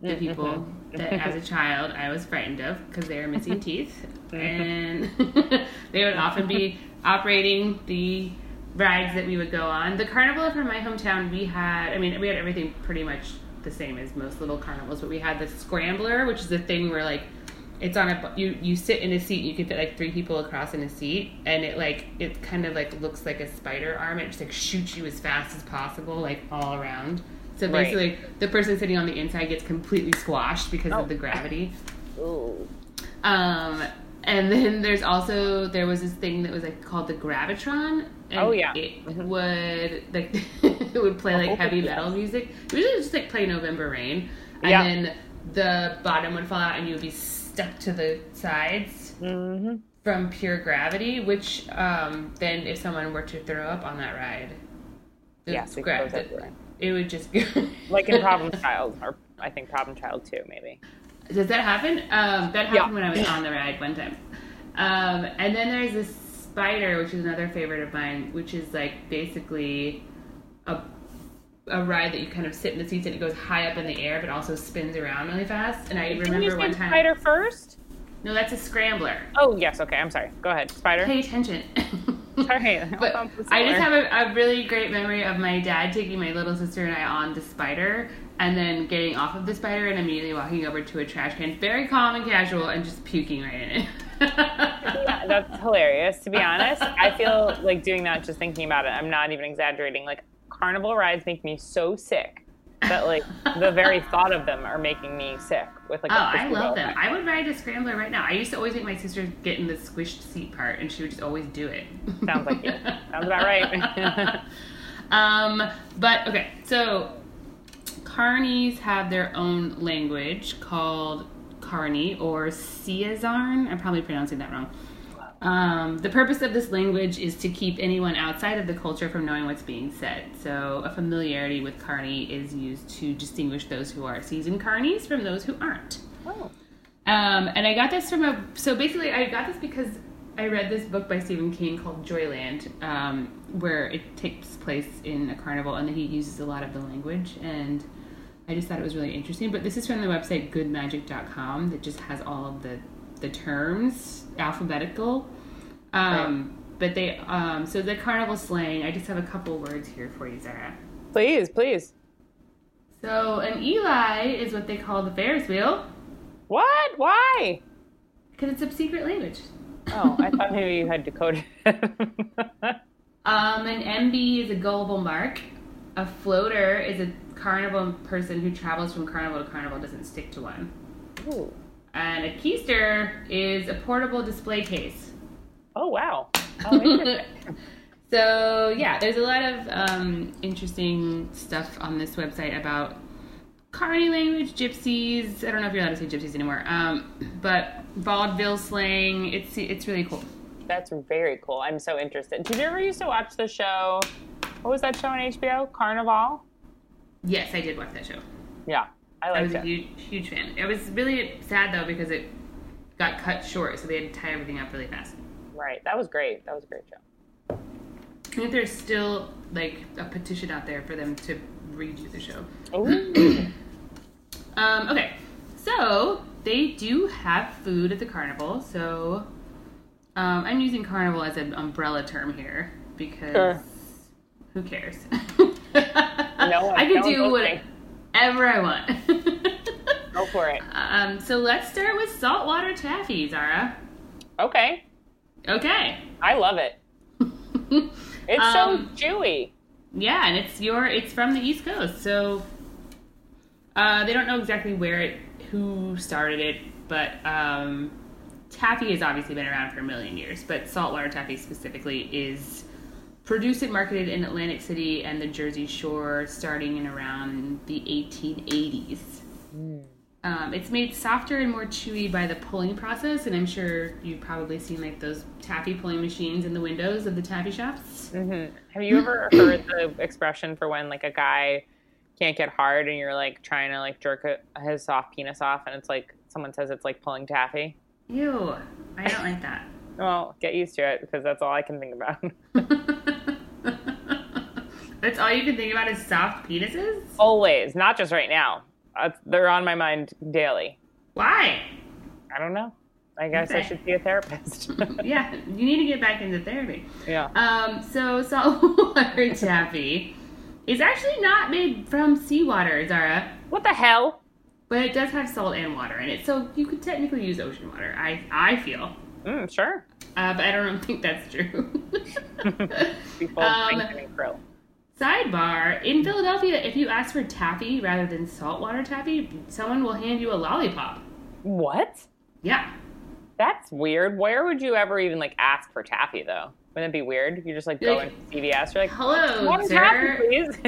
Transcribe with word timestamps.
the 0.00 0.14
people 0.14 0.64
that 0.96 1.12
as 1.12 1.34
a 1.34 1.46
child 1.54 1.92
I 1.92 2.10
was 2.10 2.24
frightened 2.24 2.60
of 2.60 2.78
because 2.88 3.08
they 3.08 3.18
were 3.20 3.28
missing 3.28 3.60
teeth, 3.68 4.06
mm-hmm. 4.28 4.36
and 4.36 5.66
they 5.92 6.04
would 6.04 6.16
often 6.16 6.46
be 6.46 6.78
operating 7.04 7.78
the 7.86 8.30
rides 8.74 9.14
that 9.14 9.26
we 9.26 9.36
would 9.36 9.50
go 9.50 9.66
on. 9.66 9.96
The 9.96 10.06
carnival 10.06 10.50
from 10.50 10.66
my 10.66 10.80
hometown, 10.80 11.30
we 11.30 11.44
had, 11.44 11.92
I 11.92 11.98
mean, 11.98 12.18
we 12.20 12.28
had 12.28 12.36
everything 12.36 12.74
pretty 12.82 13.04
much 13.04 13.32
the 13.62 13.70
same 13.70 13.98
as 13.98 14.14
most 14.16 14.40
little 14.40 14.58
carnivals, 14.58 15.00
but 15.00 15.08
we 15.08 15.18
had 15.18 15.38
the 15.38 15.48
scrambler, 15.48 16.26
which 16.26 16.40
is 16.40 16.48
the 16.48 16.58
thing 16.58 16.90
where 16.90 17.04
like 17.04 17.22
it's 17.80 17.96
on 17.96 18.08
a 18.08 18.32
you 18.36 18.56
you 18.62 18.76
sit 18.76 19.00
in 19.00 19.12
a 19.12 19.20
seat, 19.20 19.42
you 19.42 19.54
can 19.54 19.66
fit 19.66 19.76
like 19.76 19.96
three 19.96 20.12
people 20.12 20.38
across 20.38 20.74
in 20.74 20.82
a 20.82 20.88
seat, 20.88 21.32
and 21.44 21.64
it 21.64 21.76
like 21.76 22.06
it 22.18 22.40
kind 22.42 22.64
of 22.64 22.74
like 22.74 23.00
looks 23.00 23.26
like 23.26 23.40
a 23.40 23.56
spider 23.56 23.96
arm. 23.98 24.18
It 24.18 24.28
just 24.28 24.40
like 24.40 24.52
shoots 24.52 24.96
you 24.96 25.06
as 25.06 25.18
fast 25.18 25.56
as 25.56 25.62
possible, 25.64 26.16
like 26.16 26.40
all 26.52 26.74
around. 26.74 27.22
So 27.56 27.66
Right. 27.68 27.84
basically, 27.84 28.18
the 28.40 28.48
person 28.48 28.78
sitting 28.78 28.96
on 28.98 29.06
the 29.06 29.18
inside 29.18 29.46
gets 29.46 29.64
completely 29.64 30.12
squashed 30.18 30.70
because 30.70 30.92
Oh. 30.92 31.00
of 31.00 31.08
the 31.08 31.14
gravity. 31.14 31.72
Ooh. 32.18 32.68
Um, 33.22 33.82
and 34.24 34.50
then 34.50 34.82
there's 34.82 35.02
also 35.02 35.68
there 35.68 35.86
was 35.86 36.00
this 36.02 36.12
thing 36.12 36.42
that 36.44 36.52
was 36.52 36.62
like 36.62 36.82
called 36.82 37.06
the 37.08 37.14
gravitron. 37.14 38.06
And 38.30 38.40
Oh, 38.40 38.52
yeah. 38.52 38.72
it 38.74 39.04
Mhm. 39.06 39.26
would 39.26 40.02
like 40.12 40.34
it 40.94 41.02
would 41.02 41.18
play 41.18 41.34
like 41.36 41.50
Oh, 41.50 41.56
heavy 41.56 41.80
metal 41.82 42.10
music. 42.10 42.48
Usually 42.72 42.96
just 42.98 43.12
like 43.14 43.28
play 43.28 43.46
November 43.46 43.90
Rain, 43.90 44.28
and 44.62 44.70
Yeah. 44.70 44.82
then 44.82 45.12
the 45.52 45.96
bottom 46.02 46.34
would 46.34 46.46
fall 46.46 46.58
out, 46.58 46.78
and 46.78 46.88
you 46.88 46.94
would 46.94 47.02
be 47.02 47.10
stuck 47.10 47.78
to 47.80 47.92
the 47.92 48.18
sides 48.32 49.12
hmm 49.20 49.76
from 50.02 50.28
pure 50.30 50.58
gravity. 50.58 51.20
Which 51.20 51.66
um, 51.70 52.32
then 52.40 52.66
if 52.66 52.78
someone 52.78 53.12
were 53.12 53.22
to 53.22 53.42
throw 53.44 53.64
up 53.64 53.84
on 53.86 53.98
that 53.98 54.14
ride, 54.14 54.50
the 55.44 55.52
Yes, 55.52 55.76
gra- 55.76 56.00
everywhere. 56.12 56.50
It 56.88 56.92
would 56.92 57.10
just 57.10 57.32
be 57.32 57.44
Like 57.88 58.08
in 58.08 58.20
Problem 58.20 58.50
Child, 58.60 58.98
or 59.02 59.16
I 59.38 59.50
think 59.50 59.68
Problem 59.70 59.96
Child 59.96 60.24
too, 60.24 60.40
maybe. 60.48 60.80
Does 61.32 61.46
that 61.46 61.60
happen? 61.60 61.98
Um, 62.10 62.52
that 62.52 62.66
happened 62.66 62.74
Yeah. 62.74 62.90
when 62.92 63.02
I 63.02 63.10
was 63.10 63.26
on 63.26 63.42
the 63.42 63.50
ride 63.50 63.80
one 63.80 63.94
time. 63.94 64.16
Um, 64.76 65.24
and 65.38 65.54
then 65.54 65.70
there's 65.70 65.92
this 65.92 66.14
spider, 66.14 66.98
which 67.02 67.14
is 67.14 67.24
another 67.24 67.48
favorite 67.48 67.80
of 67.82 67.92
mine, 67.92 68.30
which 68.32 68.54
is 68.54 68.72
like 68.74 69.08
basically 69.08 70.02
a 70.66 70.80
a 71.68 71.82
ride 71.82 72.12
that 72.12 72.20
you 72.20 72.26
kind 72.28 72.44
of 72.44 72.54
sit 72.54 72.74
in 72.74 72.78
the 72.78 72.86
seats 72.86 73.06
and 73.06 73.14
it 73.14 73.18
goes 73.18 73.32
high 73.32 73.70
up 73.70 73.78
in 73.78 73.86
the 73.86 73.98
air, 74.04 74.20
but 74.20 74.28
also 74.28 74.54
spins 74.54 74.96
around 74.98 75.28
really 75.28 75.46
fast. 75.46 75.88
And 75.90 75.98
I 75.98 76.10
Didn't 76.10 76.24
remember 76.30 76.58
one 76.58 76.72
time. 76.72 76.90
spider 76.90 77.14
first? 77.14 77.78
No, 78.22 78.34
that's 78.34 78.52
a 78.52 78.56
scrambler. 78.58 79.18
Oh 79.38 79.56
yes, 79.56 79.80
okay. 79.80 79.96
I'm 79.96 80.10
sorry. 80.10 80.30
Go 80.42 80.50
ahead, 80.50 80.70
spider. 80.70 81.06
Pay 81.06 81.20
attention. 81.20 81.62
But 82.98 83.14
I 83.50 83.64
just 83.64 83.80
have 83.80 83.92
a, 83.92 84.30
a 84.30 84.34
really 84.34 84.64
great 84.64 84.90
memory 84.90 85.22
of 85.24 85.38
my 85.38 85.60
dad 85.60 85.92
taking 85.92 86.18
my 86.18 86.32
little 86.32 86.56
sister 86.56 86.84
and 86.84 86.94
I 86.94 87.04
on 87.04 87.32
the 87.32 87.40
spider 87.40 88.10
and 88.40 88.56
then 88.56 88.86
getting 88.88 89.14
off 89.16 89.36
of 89.36 89.46
the 89.46 89.54
spider 89.54 89.88
and 89.88 89.98
immediately 89.98 90.34
walking 90.34 90.66
over 90.66 90.82
to 90.82 90.98
a 90.98 91.06
trash 91.06 91.36
can, 91.36 91.58
very 91.60 91.86
calm 91.86 92.16
and 92.16 92.24
casual, 92.24 92.68
and 92.68 92.84
just 92.84 93.04
puking 93.04 93.42
right 93.42 93.54
in 93.54 93.70
it. 93.70 93.88
Yeah, 94.20 95.24
that's 95.28 95.56
hilarious. 95.60 96.18
To 96.20 96.30
be 96.30 96.38
honest, 96.38 96.82
I 96.82 97.16
feel 97.16 97.56
like 97.62 97.82
doing 97.82 98.02
that 98.04 98.24
just 98.24 98.38
thinking 98.38 98.64
about 98.64 98.86
it. 98.86 98.88
I'm 98.88 99.10
not 99.10 99.30
even 99.30 99.44
exaggerating. 99.44 100.04
Like 100.04 100.24
carnival 100.50 100.96
rides 100.96 101.26
make 101.26 101.44
me 101.44 101.56
so 101.56 101.94
sick 101.94 102.43
that 102.88 103.06
like 103.06 103.22
the 103.58 103.70
very 103.72 104.00
thought 104.00 104.32
of 104.32 104.46
them 104.46 104.64
are 104.64 104.78
making 104.78 105.16
me 105.16 105.36
sick. 105.38 105.68
With 105.88 106.02
like 106.02 106.12
Oh, 106.12 106.16
a 106.16 106.18
I 106.18 106.48
love 106.48 106.74
them. 106.74 106.88
effect. 106.90 106.98
I 106.98 107.12
would 107.12 107.26
ride 107.26 107.46
a 107.48 107.54
scrambler 107.54 107.96
right 107.96 108.10
now. 108.10 108.24
I 108.28 108.32
used 108.32 108.50
to 108.52 108.56
always 108.56 108.74
make 108.74 108.84
my 108.84 108.96
sister 108.96 109.26
get 109.42 109.58
in 109.58 109.66
the 109.66 109.74
squished 109.74 110.22
seat 110.22 110.56
part, 110.56 110.78
and 110.80 110.90
she 110.90 111.02
would 111.02 111.10
just 111.10 111.22
always 111.22 111.46
do 111.46 111.66
it. 111.68 111.84
Sounds 112.24 112.46
like 112.46 112.64
you. 112.64 112.70
Sounds 113.10 113.26
about 113.26 113.44
right. 113.44 114.40
um, 115.10 115.62
but 115.98 116.26
okay, 116.28 116.48
so 116.64 117.12
Carnies 118.02 118.78
have 118.78 119.10
their 119.10 119.34
own 119.36 119.76
language 119.78 120.60
called 120.60 121.26
Carney 121.60 122.18
or 122.18 122.48
Ciazarn. 122.48 123.68
I'm 123.68 123.78
probably 123.78 124.02
pronouncing 124.02 124.38
that 124.38 124.50
wrong. 124.52 124.70
Um, 125.44 125.98
the 125.98 126.08
purpose 126.08 126.40
of 126.40 126.54
this 126.54 126.70
language 126.70 127.18
is 127.18 127.36
to 127.36 127.50
keep 127.50 127.76
anyone 127.78 128.16
outside 128.16 128.58
of 128.58 128.66
the 128.66 128.72
culture 128.72 129.10
from 129.10 129.26
knowing 129.26 129.44
what's 129.44 129.62
being 129.62 129.92
said. 129.92 130.24
So, 130.42 130.82
a 130.86 130.90
familiarity 130.90 131.60
with 131.60 131.78
Carney 131.78 132.24
is 132.32 132.54
used 132.54 132.88
to 132.98 133.12
distinguish 133.14 133.66
those 133.66 133.90
who 133.90 134.06
are 134.06 134.22
seasoned 134.22 134.62
Carnies 134.62 135.02
from 135.06 135.22
those 135.22 135.44
who 135.44 135.54
aren't. 135.60 135.98
oh. 136.26 136.50
Um, 137.06 137.50
and 137.54 137.66
I 137.66 137.74
got 137.74 137.90
this 137.90 138.08
from 138.08 138.24
a. 138.24 138.42
So 138.54 138.74
basically, 138.74 139.12
I 139.12 139.26
got 139.26 139.46
this 139.46 139.58
because 139.58 139.88
I 140.38 140.46
read 140.46 140.70
this 140.70 140.86
book 140.86 141.06
by 141.06 141.18
Stephen 141.18 141.52
King 141.52 141.76
called 141.76 142.06
Joyland, 142.06 142.82
um, 142.82 143.26
where 143.52 143.88
it 143.88 144.16
takes 144.16 144.56
place 144.56 144.88
in 145.04 145.28
a 145.28 145.34
carnival, 145.34 145.74
and 145.74 145.90
he 145.90 146.02
uses 146.02 146.40
a 146.40 146.46
lot 146.46 146.62
of 146.62 146.72
the 146.72 146.80
language. 146.80 147.34
And 147.42 147.84
I 148.48 148.54
just 148.54 148.68
thought 148.68 148.78
it 148.78 148.82
was 148.82 148.96
really 148.96 149.14
interesting. 149.14 149.52
But 149.52 149.62
this 149.62 149.76
is 149.76 149.86
from 149.86 150.00
the 150.00 150.06
website 150.06 150.50
goodmagic.com 150.50 151.68
that 151.70 151.82
just 151.82 152.00
has 152.00 152.22
all 152.22 152.46
of 152.46 152.62
the 152.62 152.78
the 153.20 153.28
terms 153.28 154.23
alphabetical. 154.38 155.28
Um, 155.92 156.58
But 156.78 156.94
they, 156.94 157.18
um, 157.18 157.66
so 157.66 157.80
the 157.82 157.94
carnival 157.96 158.36
slang. 158.36 158.82
I 158.82 158.90
just 158.90 159.06
have 159.06 159.16
a 159.16 159.22
couple 159.22 159.58
words 159.58 159.86
here 159.88 160.10
for 160.18 160.26
you, 160.28 160.40
Zara. 160.40 160.76
Please, 161.12 161.48
please. 161.48 161.94
So 163.00 163.38
an 163.40 163.62
Eli 163.62 164.26
is 164.28 164.52
what 164.52 164.66
they 164.66 164.76
call 164.76 165.02
the 165.02 165.10
Ferris 165.12 165.46
wheel 165.48 165.86
What? 166.48 166.92
Why? 166.98 167.60
because 168.32 168.50
it's 168.50 168.62
a 168.62 168.76
secret 168.76 169.06
language. 169.06 169.38
Oh, 169.92 170.16
I 170.18 170.30
thought 170.30 170.50
maybe 170.58 170.74
you 170.76 170.88
had 170.88 171.04
decoded 171.04 171.44
it. 171.64 171.90
Um, 173.26 173.66
an 173.66 173.80
MB 174.10 174.44
is 174.44 174.50
a 174.50 174.54
gullible 174.54 175.00
mark. 175.00 175.40
A 175.96 176.04
floater 176.04 176.78
is 176.78 177.00
a 177.00 177.10
carnival 177.34 177.94
person 178.04 178.40
who 178.40 178.50
travels 178.50 178.92
from 178.92 179.06
carnival 179.06 179.42
to 179.42 179.50
carnival, 179.50 179.78
doesn't 179.78 180.04
stick 180.04 180.30
to 180.32 180.42
one. 180.42 180.70
Ooh. 181.28 181.50
And 181.94 182.24
a 182.24 182.34
keister 182.36 183.28
is 183.30 183.68
a 183.68 183.74
portable 183.74 184.22
display 184.22 184.62
case. 184.62 185.12
Oh 185.76 185.88
wow. 185.88 186.28
Oh. 186.66 187.18
So 188.10 188.72
yeah, 188.76 189.00
there's 189.00 189.16
a 189.16 189.22
lot 189.22 189.42
of 189.42 189.68
um, 189.70 190.32
interesting 190.40 191.28
stuff 191.32 191.76
on 191.80 191.98
this 191.98 192.14
website 192.14 192.56
about 192.58 192.96
Carney 193.72 194.08
language, 194.08 194.54
gypsies. 194.54 195.42
I 195.42 195.50
don't 195.50 195.62
know 195.62 195.66
if 195.66 195.74
you're 195.74 195.82
allowed 195.82 195.96
to 195.96 196.08
say 196.08 196.16
gypsies 196.16 196.36
anymore. 196.36 196.62
Um, 196.64 197.12
but 197.42 197.82
vaudeville 197.96 198.56
slang. 198.56 199.32
It's 199.32 199.58
it's 199.58 199.88
really 199.88 200.04
cool. 200.04 200.22
That's 200.68 200.92
very 201.08 201.38
cool. 201.42 201.60
I'm 201.60 201.80
so 201.80 201.98
interested. 201.98 202.44
Did 202.44 202.56
you 202.56 202.62
ever 202.62 202.80
used 202.80 203.00
to 203.00 203.06
watch 203.06 203.36
the 203.36 203.48
show? 203.48 204.00
What 204.62 204.70
was 204.70 204.80
that 204.82 204.96
show 204.96 205.08
on 205.08 205.18
HBO? 205.18 205.72
Carnival. 205.72 206.44
Yes, 207.24 207.52
I 207.52 207.60
did 207.60 207.76
watch 207.76 207.92
that 207.94 208.06
show. 208.06 208.20
Yeah, 208.66 208.86
I 209.24 209.38
I 209.38 209.42
was 209.42 209.54
a 209.54 209.60
huge, 209.60 209.86
huge 209.96 210.28
fan. 210.28 210.56
It 210.58 210.66
was 210.66 210.90
really 210.90 211.38
sad 211.48 211.72
though 211.74 211.86
because 211.86 212.10
it 212.10 212.26
got 212.98 213.18
cut 213.18 213.44
short, 213.44 213.78
so 213.78 213.86
they 213.86 214.02
had 214.04 214.12
to 214.14 214.20
tie 214.20 214.30
everything 214.32 214.58
up 214.58 214.72
really 214.72 214.86
fast. 214.86 215.14
Right. 215.54 215.82
That 215.84 215.96
was 215.96 216.08
great. 216.08 216.44
That 216.46 216.54
was 216.54 216.64
a 216.64 216.66
great 216.66 216.82
show. 216.88 217.56
I 217.56 218.36
think 218.36 218.50
there's 218.52 218.72
still 218.72 219.32
like 219.52 219.84
a 219.96 220.04
petition 220.04 220.50
out 220.50 220.66
there 220.66 220.82
for 220.82 220.96
them 220.96 221.14
to 221.16 221.40
redo 221.72 222.10
the 222.10 222.20
show. 222.20 222.44
Ooh. 222.74 223.46
Um, 224.56 224.88
okay, 224.88 225.16
so 225.56 226.22
they 226.44 226.68
do 226.68 227.08
have 227.08 227.54
food 227.64 227.90
at 227.90 227.98
the 227.98 228.06
carnival. 228.06 228.60
So 228.60 229.26
um, 230.14 230.44
I'm 230.44 230.60
using 230.60 230.84
carnival 230.84 231.24
as 231.24 231.36
an 231.36 231.54
umbrella 231.54 232.04
term 232.04 232.32
here 232.38 232.72
because 232.96 233.32
Sure. 233.32 233.62
who 234.52 234.62
cares? 234.62 234.96
No 235.74 236.70
I 236.76 236.84
can 236.84 236.94
no 236.94 237.00
one's 237.00 237.06
do 237.16 237.26
listening. 237.26 237.60
Whatever 238.14 238.46
I 238.46 238.60
want. 238.60 238.86
Go 240.12 240.26
for 240.26 240.48
it. 240.48 240.62
um, 240.72 241.20
so 241.20 241.38
let's 241.38 241.70
start 241.70 241.96
with 241.96 242.10
saltwater 242.10 242.74
taffy, 242.74 243.28
Zara. 243.28 243.76
Okay. 244.38 244.84
Okay. 245.48 245.98
I 246.22 246.34
love 246.34 246.58
it. 246.58 246.78
It's 248.26 248.42
Um, 248.42 248.88
so 248.96 249.06
chewy. 249.06 249.50
Yeah, 249.92 250.26
and 250.26 250.38
it's 250.38 250.58
your 250.58 250.86
it's 250.86 251.12
from 251.12 251.34
the 251.34 251.40
East 251.40 251.62
Coast, 251.62 252.02
so 252.02 252.42
uh, 253.76 254.06
they 254.06 254.14
don't 254.14 254.26
know 254.26 254.38
exactly 254.38 254.72
where 254.72 255.02
it 255.02 255.18
who 255.50 255.94
started 255.98 256.40
it, 256.40 256.56
but 256.88 257.24
um, 257.26 257.90
taffy 258.48 258.92
has 258.92 259.02
obviously 259.02 259.34
been 259.34 259.46
around 259.46 259.72
for 259.72 259.80
a 259.80 259.82
million 259.82 260.16
years. 260.16 260.42
But 260.42 260.68
saltwater 260.68 261.10
taffy 261.10 261.36
specifically 261.36 262.08
is 262.12 262.63
produced 263.24 263.62
and 263.62 263.72
marketed 263.72 264.08
in 264.08 264.24
Atlantic 264.24 264.60
City 264.60 265.04
and 265.04 265.20
the 265.20 265.26
Jersey 265.26 265.66
Shore 265.66 266.26
starting 266.26 266.76
in 266.76 266.86
around 266.86 267.60
the 267.66 267.80
1880s. 267.80 268.98
Um, 270.24 270.54
it's 270.54 270.70
made 270.70 270.94
softer 270.94 271.38
and 271.38 271.50
more 271.50 271.66
chewy 271.66 272.10
by 272.10 272.26
the 272.26 272.36
pulling 272.36 272.74
process, 272.74 273.26
and 273.26 273.36
I'm 273.36 273.44
sure 273.44 273.92
you've 274.02 274.20
probably 274.20 274.58
seen 274.58 274.80
like 274.80 274.98
those 274.98 275.24
taffy 275.42 275.74
pulling 275.74 276.00
machines 276.00 276.46
in 276.46 276.54
the 276.54 276.60
windows 276.60 277.06
of 277.06 277.14
the 277.14 277.20
taffy 277.20 277.50
shops. 277.50 278.08
hmm 278.08 278.46
Have 278.72 278.82
you 278.82 278.98
ever 278.98 279.28
heard 279.32 279.64
the 279.66 279.94
expression 279.98 280.56
for 280.56 280.68
when 280.68 280.88
like 280.88 281.04
a 281.04 281.10
guy 281.10 281.66
can't 282.18 282.36
get 282.36 282.48
hard 282.48 282.88
and 282.88 282.96
you're 282.96 283.14
like 283.14 283.42
trying 283.42 283.70
to 283.70 283.80
like 283.80 284.00
jerk 284.00 284.26
his 284.64 284.82
soft 284.82 285.14
penis 285.14 285.42
off 285.42 285.62
and 285.66 285.74
it's 285.74 285.88
like 285.88 286.14
someone 286.28 286.54
says 286.54 286.70
it's 286.70 286.86
like 286.86 287.02
pulling 287.02 287.26
taffy? 287.26 287.76
Ew, 288.08 288.54
I 288.96 289.08
don't 289.08 289.24
like 289.24 289.42
that. 289.42 289.66
Well, 289.98 290.36
get 290.40 290.54
used 290.54 290.74
to 290.76 290.88
it 290.88 291.02
because 291.02 291.22
that's 291.22 291.42
all 291.42 291.52
I 291.52 291.62
can 291.62 291.78
think 291.78 291.94
about. 291.94 292.18
That's 295.04 295.18
all 295.18 295.30
you 295.30 295.44
can 295.44 295.54
think 295.54 295.70
about 295.70 295.86
is 295.90 295.98
soft 296.06 296.48
penises? 296.48 297.02
Always, 297.18 297.74
not 297.74 297.98
just 297.98 298.10
right 298.10 298.30
now. 298.30 298.62
Uh, 298.98 299.10
they're 299.26 299.48
on 299.48 299.62
my 299.62 299.74
mind 299.74 300.14
daily. 300.30 300.78
Why? 301.12 301.60
I 302.34 302.38
don't 302.38 302.54
know. 302.54 302.72
I 303.18 303.28
guess 303.28 303.50
I 303.50 303.60
should 303.60 303.84
see 303.84 303.92
a 303.92 303.98
therapist. 303.98 304.70
Yeah, 305.04 305.34
you 305.34 305.66
need 305.66 305.76
to 305.76 305.84
get 305.84 306.00
back 306.00 306.22
into 306.22 306.40
therapy. 306.40 306.86
yeah. 307.06 307.26
Um, 307.34 307.82
so 307.82 308.22
saltwater 308.22 309.34
taffy 309.34 310.16
is 310.66 310.80
actually 310.80 311.20
not 311.20 311.50
made 311.50 311.86
from 311.86 312.16
seawater, 312.16 312.88
Zara, 312.88 313.30
What 313.50 313.62
the 313.62 313.74
hell? 313.74 314.22
but 314.70 314.78
it 314.78 314.94
does 314.94 315.10
have 315.10 315.28
salt 315.28 315.54
and 315.54 315.76
water 315.76 315.98
in 315.98 316.08
it, 316.08 316.24
so 316.24 316.48
you 316.56 316.66
could 316.66 316.82
technically 316.82 317.22
use 317.26 317.38
ocean 317.40 317.68
water. 317.70 317.94
I 317.98 318.22
I 318.32 318.56
feel, 318.56 318.96
Mm, 319.26 319.52
sure. 319.52 319.84
uh, 320.16 320.32
but 320.32 320.44
I 320.46 320.50
don't 320.52 320.78
think 320.84 321.02
that's 321.02 321.30
true. 321.30 321.70
People 323.18 323.42
Um. 323.42 323.82
Sidebar: 325.00 325.82
In 325.84 326.04
Philadelphia, 326.04 326.56
if 326.62 326.76
you 326.76 326.88
ask 326.88 327.12
for 327.12 327.22
taffy 327.24 327.80
rather 327.80 328.06
than 328.06 328.26
saltwater 328.26 328.82
taffy, 328.82 329.28
someone 329.48 329.82
will 329.82 329.92
hand 329.94 330.20
you 330.20 330.32
a 330.32 330.34
lollipop. 330.36 331.00
What? 331.42 332.04
Yeah. 332.42 332.70
That's 333.36 333.72
weird. 333.72 334.16
Where 334.16 334.44
would 334.44 334.62
you 334.62 334.76
ever 334.76 334.98
even 335.00 335.18
like 335.18 335.34
ask 335.38 335.72
for 335.72 335.82
taffy 335.82 336.22
though? 336.22 336.50
Wouldn't 336.74 336.90
it 336.94 336.96
be 336.96 337.02
weird? 337.02 337.44
You 337.44 337.54
just 337.54 337.66
like 337.66 337.80
go 337.80 337.96
Like, 337.96 338.12
into 338.30 338.48
CVS. 338.48 338.74
You're 338.74 338.84
like, 338.84 338.90
Hello, 338.90 339.44
"One 339.46 339.66
sir." 339.66 339.74
taffy, 339.74 340.26
please. 340.28 340.58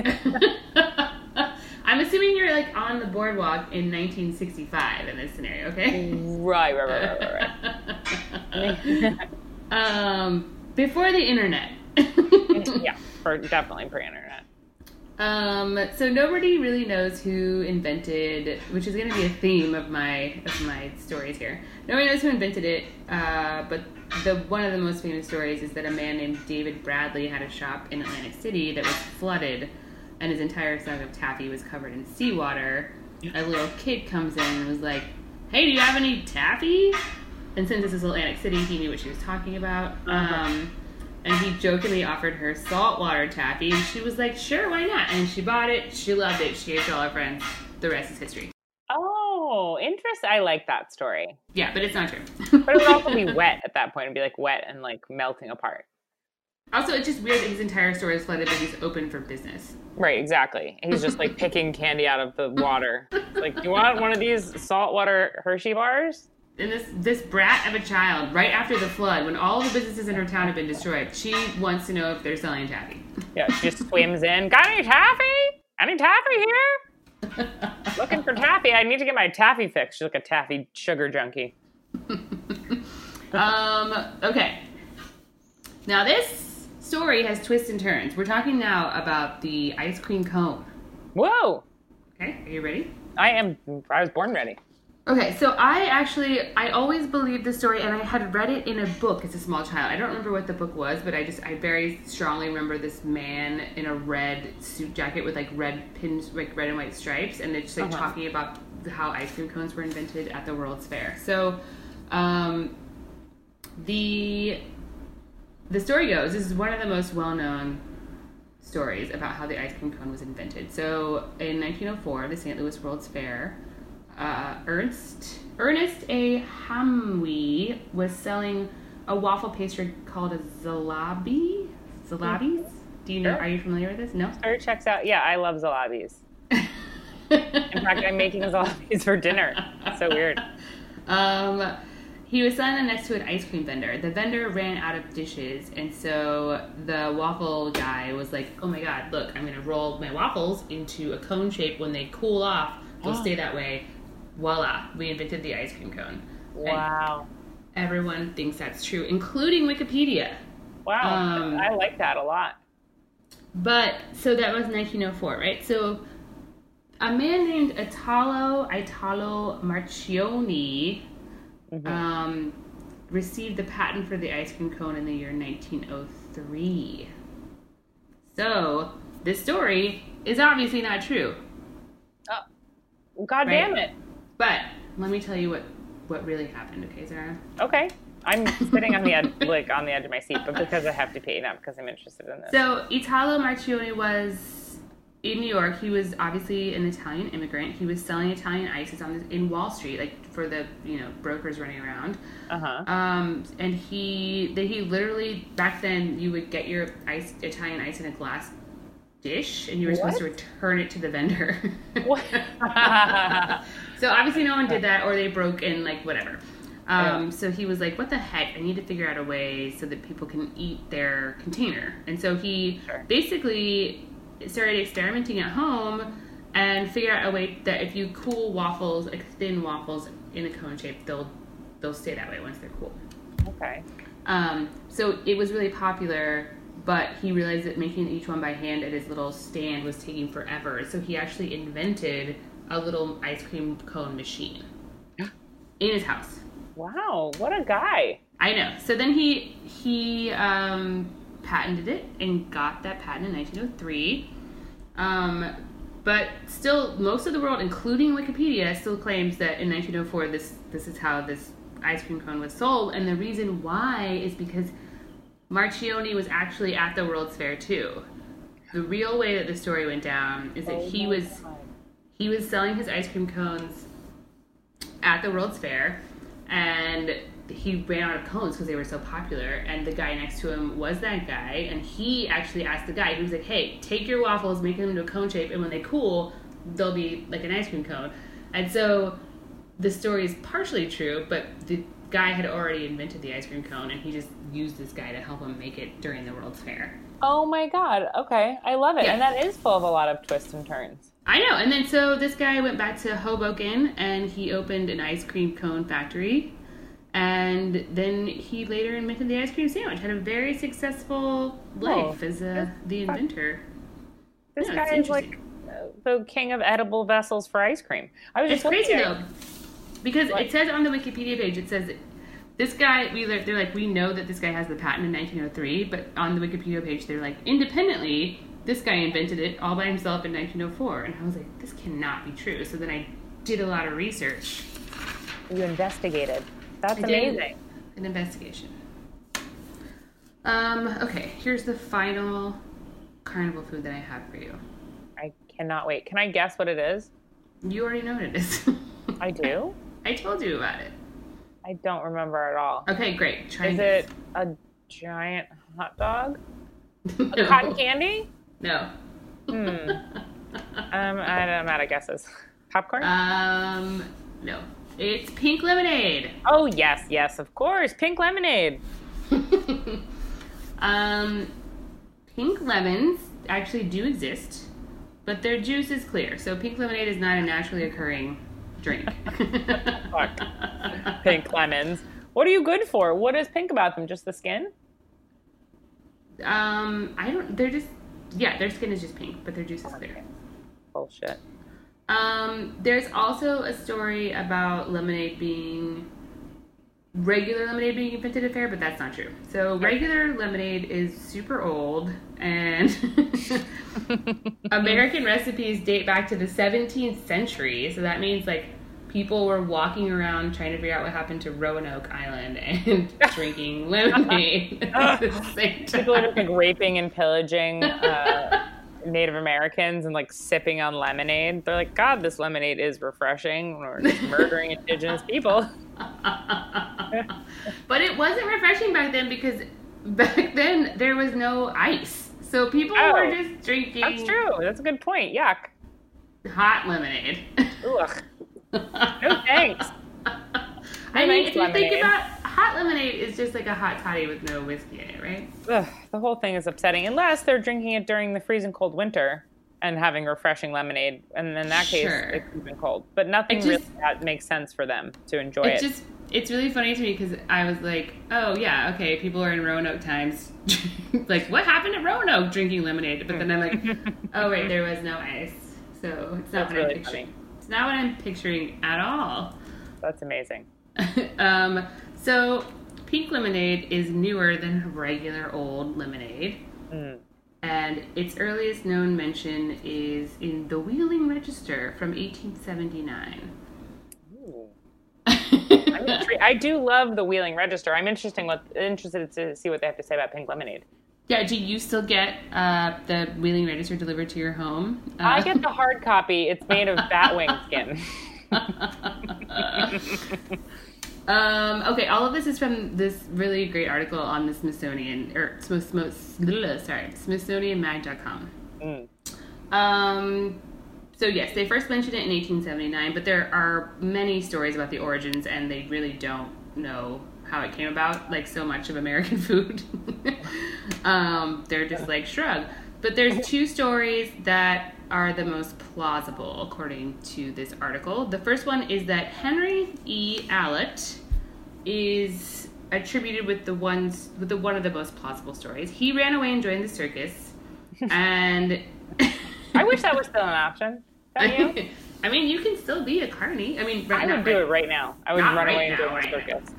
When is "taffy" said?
31.11-31.49, 36.23-36.93, 43.27-43.73, 72.67-73.03, 74.83-75.23, 75.97-76.37, 78.33-78.73, 79.29-79.69, 80.21-80.69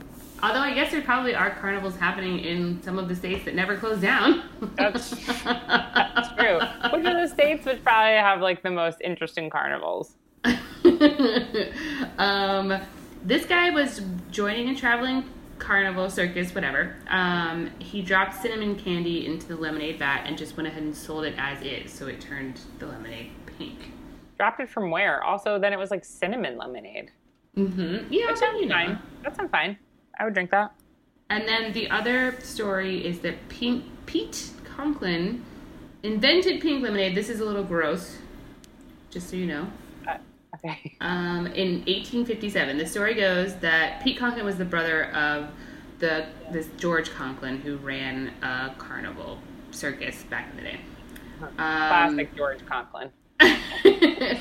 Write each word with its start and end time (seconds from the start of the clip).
Although 0.43 0.59
I 0.59 0.73
guess 0.73 0.91
there 0.91 1.01
probably 1.01 1.33
are 1.33 1.49
carnivals 1.49 1.95
happening 1.95 2.39
in 2.39 2.81
some 2.83 2.99
of 2.99 3.09
the 3.09 3.15
states 3.15 3.45
that 3.45 3.55
never 3.55 3.75
close 3.75 3.99
down. 3.99 4.43
That's, 4.75 5.09
that's 5.43 6.29
true. 6.35 6.59
Which 6.91 7.05
of 7.05 7.17
the 7.17 7.27
states 7.27 7.65
would 7.65 7.83
probably 7.83 8.17
have 8.17 8.41
like 8.41 8.61
the 8.61 8.71
most 8.71 9.01
interesting 9.01 9.49
carnivals? 9.49 10.15
um, 12.17 12.79
this 13.23 13.45
guy 13.45 13.71
was 13.71 14.01
joining 14.31 14.69
a 14.69 14.75
traveling 14.75 15.23
carnival 15.57 16.09
circus, 16.09 16.53
whatever. 16.53 16.95
Um, 17.09 17.71
he 17.79 18.01
dropped 18.01 18.41
cinnamon 18.41 18.75
candy 18.75 19.25
into 19.25 19.47
the 19.47 19.55
lemonade 19.55 19.99
vat 19.99 20.23
and 20.25 20.37
just 20.37 20.55
went 20.55 20.67
ahead 20.67 20.83
and 20.83 20.95
sold 20.95 21.25
it 21.25 21.33
as 21.37 21.61
is, 21.61 21.91
so 21.91 22.07
it 22.07 22.21
turned 22.21 22.61
the 22.79 22.85
lemonade 22.85 23.31
pink. 23.57 23.91
Dropped 24.37 24.59
it 24.59 24.69
from 24.69 24.91
where? 24.91 25.23
Also, 25.23 25.57
then 25.57 25.73
it 25.73 25.79
was 25.79 25.89
like 25.89 26.05
cinnamon 26.05 26.57
lemonade. 26.57 27.11
Mm-hmm. 27.57 28.13
Yeah, 28.13 28.27
but, 28.27 28.37
sounds 28.37 28.61
know. 28.61 28.67
fine. 28.67 28.99
That 29.23 29.35
sounds 29.35 29.49
fine. 29.49 29.77
I 30.17 30.25
would 30.25 30.33
drink 30.33 30.51
that. 30.51 30.73
And 31.29 31.47
then 31.47 31.73
the 31.73 31.89
other 31.89 32.39
story 32.41 33.05
is 33.05 33.19
that 33.19 33.49
Pink, 33.49 33.83
Pete 34.05 34.51
Conklin 34.63 35.43
invented 36.03 36.61
pink 36.61 36.83
lemonade. 36.83 37.15
This 37.15 37.29
is 37.29 37.39
a 37.39 37.45
little 37.45 37.63
gross, 37.63 38.17
just 39.09 39.29
so 39.29 39.35
you 39.35 39.45
know. 39.45 39.67
Uh, 40.07 40.17
okay. 40.55 40.95
Um, 41.01 41.47
in 41.47 41.79
1857, 41.85 42.77
the 42.77 42.85
story 42.85 43.13
goes 43.13 43.55
that 43.57 44.03
Pete 44.03 44.17
Conklin 44.17 44.45
was 44.45 44.57
the 44.57 44.65
brother 44.65 45.11
of 45.11 45.49
the 45.99 46.27
this 46.51 46.69
George 46.77 47.11
Conklin 47.11 47.59
who 47.59 47.77
ran 47.77 48.31
a 48.41 48.73
carnival 48.77 49.39
circus 49.71 50.23
back 50.23 50.49
in 50.51 50.57
the 50.57 50.63
day. 50.63 50.79
Um, 51.41 51.49
Classic 51.57 52.35
George 52.35 52.65
Conklin. 52.65 53.11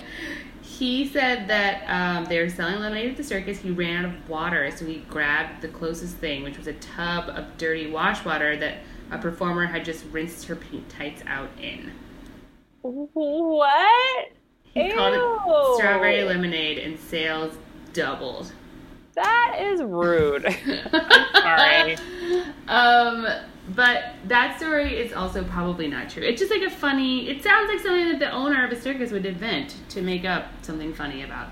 he 0.78 1.08
said 1.08 1.48
that 1.48 1.84
um, 1.88 2.26
they 2.26 2.38
were 2.38 2.50
selling 2.50 2.80
lemonade 2.80 3.10
at 3.10 3.16
the 3.16 3.24
circus. 3.24 3.58
He 3.58 3.70
ran 3.70 4.04
out 4.04 4.14
of 4.14 4.28
water, 4.28 4.70
so 4.70 4.84
he 4.84 4.96
grabbed 5.08 5.62
the 5.62 5.68
closest 5.68 6.16
thing, 6.16 6.42
which 6.42 6.58
was 6.58 6.66
a 6.66 6.74
tub 6.74 7.30
of 7.30 7.56
dirty 7.56 7.90
wash 7.90 8.24
water 8.24 8.56
that 8.58 8.78
a 9.10 9.16
performer 9.18 9.66
had 9.66 9.84
just 9.84 10.04
rinsed 10.12 10.46
her 10.46 10.56
pink 10.56 10.84
tights 10.88 11.22
out 11.26 11.48
in. 11.60 11.92
What? 12.82 14.32
He 14.64 14.92
called 14.92 15.14
it 15.14 15.78
strawberry 15.78 16.22
lemonade, 16.24 16.78
and 16.78 16.98
sales 16.98 17.56
doubled. 17.94 18.52
That 19.14 19.56
is 19.58 19.80
rude. 19.82 20.44
Sorry. 21.32 21.96
Um, 22.68 23.28
but 23.74 24.14
that 24.26 24.58
story 24.58 24.96
is 24.96 25.12
also 25.12 25.44
probably 25.44 25.88
not 25.88 26.10
true. 26.10 26.22
It's 26.22 26.40
just 26.40 26.50
like 26.52 26.62
a 26.62 26.70
funny. 26.70 27.28
It 27.28 27.42
sounds 27.42 27.68
like 27.68 27.80
something 27.80 28.08
that 28.10 28.18
the 28.18 28.30
owner 28.30 28.64
of 28.64 28.72
a 28.72 28.80
circus 28.80 29.10
would 29.10 29.26
invent 29.26 29.76
to 29.90 30.02
make 30.02 30.24
up 30.24 30.46
something 30.62 30.94
funny 30.94 31.22
about 31.22 31.50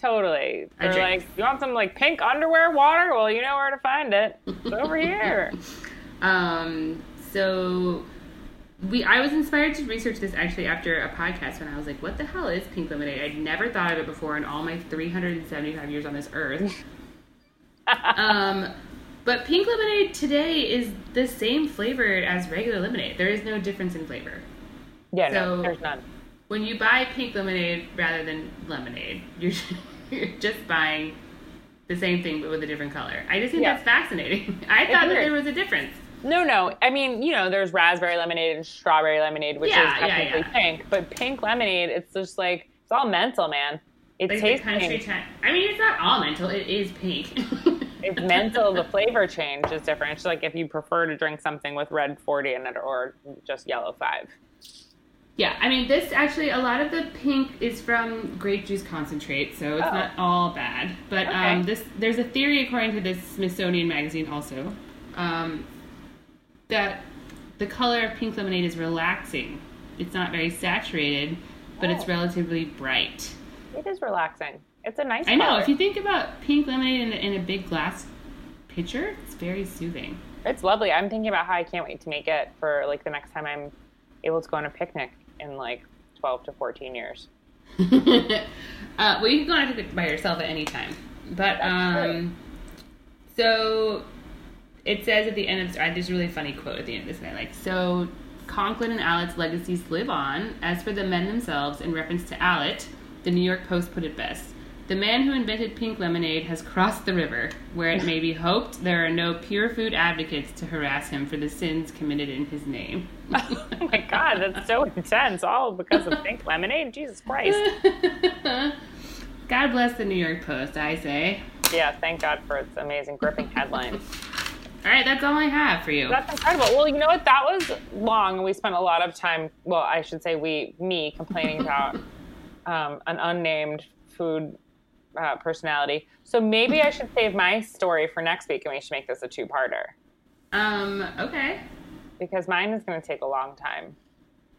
Totally. 0.00 0.68
They're 0.78 0.92
like, 0.94 1.26
you 1.36 1.42
want 1.42 1.60
some 1.60 1.74
like 1.74 1.96
pink 1.96 2.22
underwear 2.22 2.70
water? 2.70 3.10
Well, 3.12 3.30
you 3.30 3.42
know 3.42 3.56
where 3.56 3.70
to 3.70 3.78
find 3.78 4.14
it. 4.14 4.38
It's 4.46 4.72
over 4.72 4.96
here. 5.00 5.52
Um, 6.22 7.02
so 7.32 8.04
we 8.88 9.02
I 9.02 9.20
was 9.20 9.32
inspired 9.32 9.74
to 9.76 9.84
research 9.84 10.20
this 10.20 10.34
actually 10.34 10.66
after 10.66 11.02
a 11.02 11.08
podcast 11.10 11.58
when 11.58 11.68
I 11.68 11.76
was 11.76 11.86
like, 11.86 12.00
what 12.00 12.16
the 12.16 12.24
hell 12.24 12.46
is 12.46 12.62
pink 12.74 12.90
lemonade? 12.90 13.20
I'd 13.20 13.38
never 13.38 13.68
thought 13.68 13.92
of 13.92 13.98
it 13.98 14.06
before 14.06 14.36
in 14.36 14.44
all 14.44 14.62
my 14.62 14.78
375 14.78 15.90
years 15.90 16.06
on 16.06 16.14
this 16.14 16.28
earth. 16.32 16.84
um, 18.16 18.72
but 19.28 19.44
pink 19.44 19.68
lemonade 19.68 20.14
today 20.14 20.60
is 20.62 20.90
the 21.12 21.28
same 21.28 21.68
flavored 21.68 22.24
as 22.24 22.48
regular 22.48 22.80
lemonade. 22.80 23.18
There 23.18 23.28
is 23.28 23.44
no 23.44 23.60
difference 23.60 23.94
in 23.94 24.06
flavor. 24.06 24.40
Yeah, 25.12 25.28
no, 25.28 25.60
there's 25.60 25.80
none. 25.82 26.02
When 26.46 26.62
you 26.62 26.78
buy 26.78 27.04
pink 27.14 27.34
lemonade 27.34 27.88
rather 27.94 28.24
than 28.24 28.50
lemonade, 28.68 29.20
you're, 29.38 29.52
you're 30.10 30.28
just 30.40 30.66
buying 30.66 31.14
the 31.88 31.96
same 31.96 32.22
thing 32.22 32.40
but 32.40 32.48
with 32.48 32.62
a 32.62 32.66
different 32.66 32.94
color. 32.94 33.22
I 33.28 33.38
just 33.38 33.50
think 33.50 33.64
Yeah. 33.64 33.74
that's 33.74 33.84
fascinating. 33.84 34.64
I 34.70 34.86
thought 34.86 35.08
that 35.08 35.16
there 35.16 35.32
was 35.32 35.44
a 35.44 35.52
difference. 35.52 35.92
No, 36.24 36.42
no. 36.42 36.72
I 36.80 36.88
mean, 36.88 37.22
you 37.22 37.32
know, 37.32 37.50
there's 37.50 37.74
raspberry 37.74 38.16
lemonade 38.16 38.56
and 38.56 38.66
strawberry 38.66 39.20
lemonade, 39.20 39.60
which 39.60 39.72
Yeah, 39.72 39.92
is 39.92 40.00
technically 40.00 40.40
yeah. 40.40 40.52
pink. 40.52 40.86
But 40.88 41.10
pink 41.10 41.42
lemonade, 41.42 41.90
it's 41.90 42.14
just 42.14 42.38
like 42.38 42.70
it's 42.82 42.92
all 42.92 43.06
mental, 43.06 43.48
man. 43.48 43.78
It 44.18 44.30
Like 44.30 44.40
tastes 44.40 44.64
the 44.64 44.70
country 44.72 44.88
pink. 44.88 45.04
time. 45.04 45.22
I 45.42 45.52
mean, 45.52 45.68
it's 45.68 45.78
not 45.78 46.00
all 46.00 46.20
mental. 46.20 46.48
It 46.48 46.66
is 46.66 46.90
pink. 46.92 47.38
It's 48.16 48.20
mental. 48.20 48.72
The 48.72 48.84
flavor 48.84 49.26
change 49.26 49.70
is 49.72 49.82
different. 49.82 50.12
It's 50.14 50.24
like 50.24 50.42
if 50.42 50.54
you 50.54 50.66
prefer 50.68 51.06
to 51.06 51.16
drink 51.16 51.40
something 51.40 51.74
with 51.74 51.90
red 51.90 52.18
40 52.20 52.54
in 52.54 52.66
it 52.66 52.76
or 52.76 53.14
just 53.46 53.66
yellow 53.68 53.94
5. 53.98 54.28
yeah, 55.36 55.56
I 55.60 55.68
mean, 55.68 55.86
this 55.86 56.10
actually 56.12 56.50
a 56.50 56.58
lot 56.58 56.80
of 56.80 56.90
the 56.90 57.06
pink 57.14 57.52
is 57.60 57.80
from 57.80 58.36
grape 58.38 58.66
juice 58.66 58.82
concentrate, 58.82 59.56
so 59.56 59.76
it's 59.76 59.86
Oh. 59.86 59.90
not 59.94 60.10
all 60.18 60.50
bad. 60.50 60.96
But 61.08 61.28
Okay. 61.28 61.36
um, 61.36 61.62
this 61.62 61.84
there's 61.98 62.18
a 62.18 62.24
theory 62.24 62.66
according 62.66 62.92
to 62.94 63.00
this 63.00 63.22
Smithsonian 63.22 63.86
magazine 63.86 64.28
also 64.28 64.72
um, 65.16 65.64
that 66.68 67.02
the 67.58 67.66
color 67.66 68.06
of 68.06 68.16
pink 68.18 68.36
lemonade 68.36 68.64
is 68.64 68.76
relaxing. 68.76 69.60
It's 69.98 70.14
not 70.14 70.30
very 70.32 70.50
saturated, 70.50 71.36
but 71.80 71.90
it's 71.90 72.04
Oh. 72.04 72.08
relatively 72.08 72.64
bright. 72.64 73.32
It 73.76 73.86
is 73.86 74.00
relaxing. 74.02 74.60
It's 74.84 74.98
a 74.98 75.04
nice 75.04 75.26
I 75.28 75.34
know. 75.34 75.44
color. 75.44 75.60
If 75.60 75.68
you 75.68 75.76
think 75.76 75.96
about 75.96 76.40
pink 76.40 76.66
lemonade 76.66 77.00
in 77.00 77.12
a, 77.12 77.16
in 77.16 77.40
a 77.40 77.44
big 77.44 77.68
glass 77.68 78.06
pitcher, 78.68 79.16
it's 79.24 79.34
very 79.34 79.64
soothing. 79.64 80.18
It's 80.44 80.62
lovely. 80.62 80.92
I'm 80.92 81.10
thinking 81.10 81.28
about 81.28 81.46
how 81.46 81.54
I 81.54 81.64
can't 81.64 81.84
wait 81.84 82.00
to 82.02 82.08
make 82.08 82.28
it 82.28 82.50
for 82.58 82.84
like 82.86 83.04
the 83.04 83.10
next 83.10 83.32
time 83.32 83.44
I'm 83.44 83.72
able 84.24 84.40
to 84.40 84.48
go 84.48 84.56
on 84.56 84.66
a 84.66 84.70
picnic 84.70 85.10
in 85.40 85.56
like 85.56 85.82
12 86.20 86.44
to 86.44 86.52
14 86.52 86.94
years. 86.94 87.28
uh, 87.78 87.88
well, 88.98 89.28
you 89.28 89.44
can 89.44 89.46
go 89.46 89.52
on 89.54 89.72
to 89.72 89.78
it 89.78 89.94
by 89.94 90.08
yourself 90.08 90.38
at 90.38 90.46
any 90.46 90.64
time. 90.64 90.94
But 91.32 91.60
um, 91.60 92.34
so 93.36 94.04
it 94.84 95.04
says 95.04 95.26
at 95.26 95.34
the 95.34 95.46
end 95.46 95.68
of 95.68 95.76
uh, 95.76 95.92
there's 95.92 96.08
a 96.08 96.12
really 96.12 96.28
funny 96.28 96.52
quote 96.52 96.78
at 96.78 96.86
the 96.86 96.94
end 96.94 97.02
of 97.02 97.08
this 97.08 97.18
that 97.18 97.32
I 97.32 97.34
like. 97.34 97.54
So 97.54 98.08
Conklin 98.46 98.90
and 98.90 99.00
Allott's 99.00 99.36
legacies 99.36 99.88
live 99.90 100.08
on. 100.08 100.54
As 100.62 100.82
for 100.82 100.92
the 100.92 101.04
men 101.04 101.26
themselves, 101.26 101.80
in 101.80 101.92
reference 101.92 102.24
to 102.30 102.42
Allet, 102.42 102.88
the 103.22 103.30
New 103.30 103.42
York 103.42 103.66
Post 103.68 103.92
put 103.92 104.04
it 104.04 104.16
best. 104.16 104.44
The 104.88 104.96
man 104.96 105.24
who 105.24 105.32
invented 105.32 105.76
pink 105.76 105.98
lemonade 105.98 106.44
has 106.44 106.62
crossed 106.62 107.04
the 107.04 107.12
river, 107.12 107.50
where 107.74 107.90
it 107.90 108.04
may 108.04 108.20
be 108.20 108.32
hoped 108.32 108.82
there 108.82 109.04
are 109.04 109.10
no 109.10 109.34
pure 109.34 109.68
food 109.68 109.92
advocates 109.92 110.58
to 110.60 110.66
harass 110.66 111.10
him 111.10 111.26
for 111.26 111.36
the 111.36 111.50
sins 111.50 111.90
committed 111.90 112.30
in 112.30 112.46
his 112.46 112.66
name. 112.66 113.08
Oh 113.80 113.88
my 113.92 113.98
god, 113.98 114.38
that's 114.40 114.66
so 114.66 114.84
intense. 114.84 115.44
All 115.44 115.72
because 115.72 116.06
of 116.06 116.22
pink 116.24 116.44
lemonade? 116.46 116.92
Jesus 116.92 117.20
Christ. 117.20 117.58
God 119.48 119.68
bless 119.68 119.96
the 119.96 120.04
New 120.04 120.14
York 120.14 120.44
Post, 120.44 120.76
I 120.76 120.96
say. 120.96 121.42
Yeah, 121.72 121.92
thank 121.92 122.22
God 122.22 122.40
for 122.46 122.56
its 122.56 122.76
amazing 122.76 123.16
gripping 123.16 123.48
headline. 123.50 123.94
All 124.84 124.90
right, 124.90 125.04
that's 125.04 125.24
all 125.24 125.34
I 125.34 125.44
have 125.44 125.84
for 125.84 125.90
you. 125.90 126.08
That's 126.08 126.30
incredible. 126.30 126.66
Well, 126.76 126.88
you 126.88 126.98
know 126.98 127.06
what? 127.06 127.24
That 127.24 127.42
was 127.44 127.72
long. 127.94 128.42
We 128.42 128.52
spent 128.52 128.74
a 128.74 128.80
lot 128.80 129.02
of 129.02 129.14
time, 129.14 129.50
well, 129.64 129.80
I 129.80 130.02
should 130.02 130.22
say 130.22 130.36
we, 130.36 130.74
me, 130.78 131.12
complaining 131.16 131.60
about 131.60 131.96
um, 132.64 133.00
an 133.06 133.18
unnamed 133.18 133.84
food 134.06 134.56
uh, 135.18 135.36
personality. 135.36 136.08
So 136.24 136.40
maybe 136.40 136.82
I 136.82 136.90
should 136.90 137.08
save 137.14 137.34
my 137.34 137.60
story 137.60 138.08
for 138.12 138.22
next 138.22 138.48
week 138.48 138.62
and 138.64 138.74
we 138.74 138.80
should 138.80 138.92
make 138.92 139.06
this 139.06 139.22
a 139.22 139.28
two 139.28 139.46
parter 139.46 139.84
Um, 140.52 141.06
okay. 141.18 141.60
because 142.18 142.48
mine 142.48 142.70
is 142.70 142.82
going 142.82 143.00
to 143.00 143.06
take 143.06 143.22
a 143.22 143.26
long 143.26 143.56
time. 143.56 143.94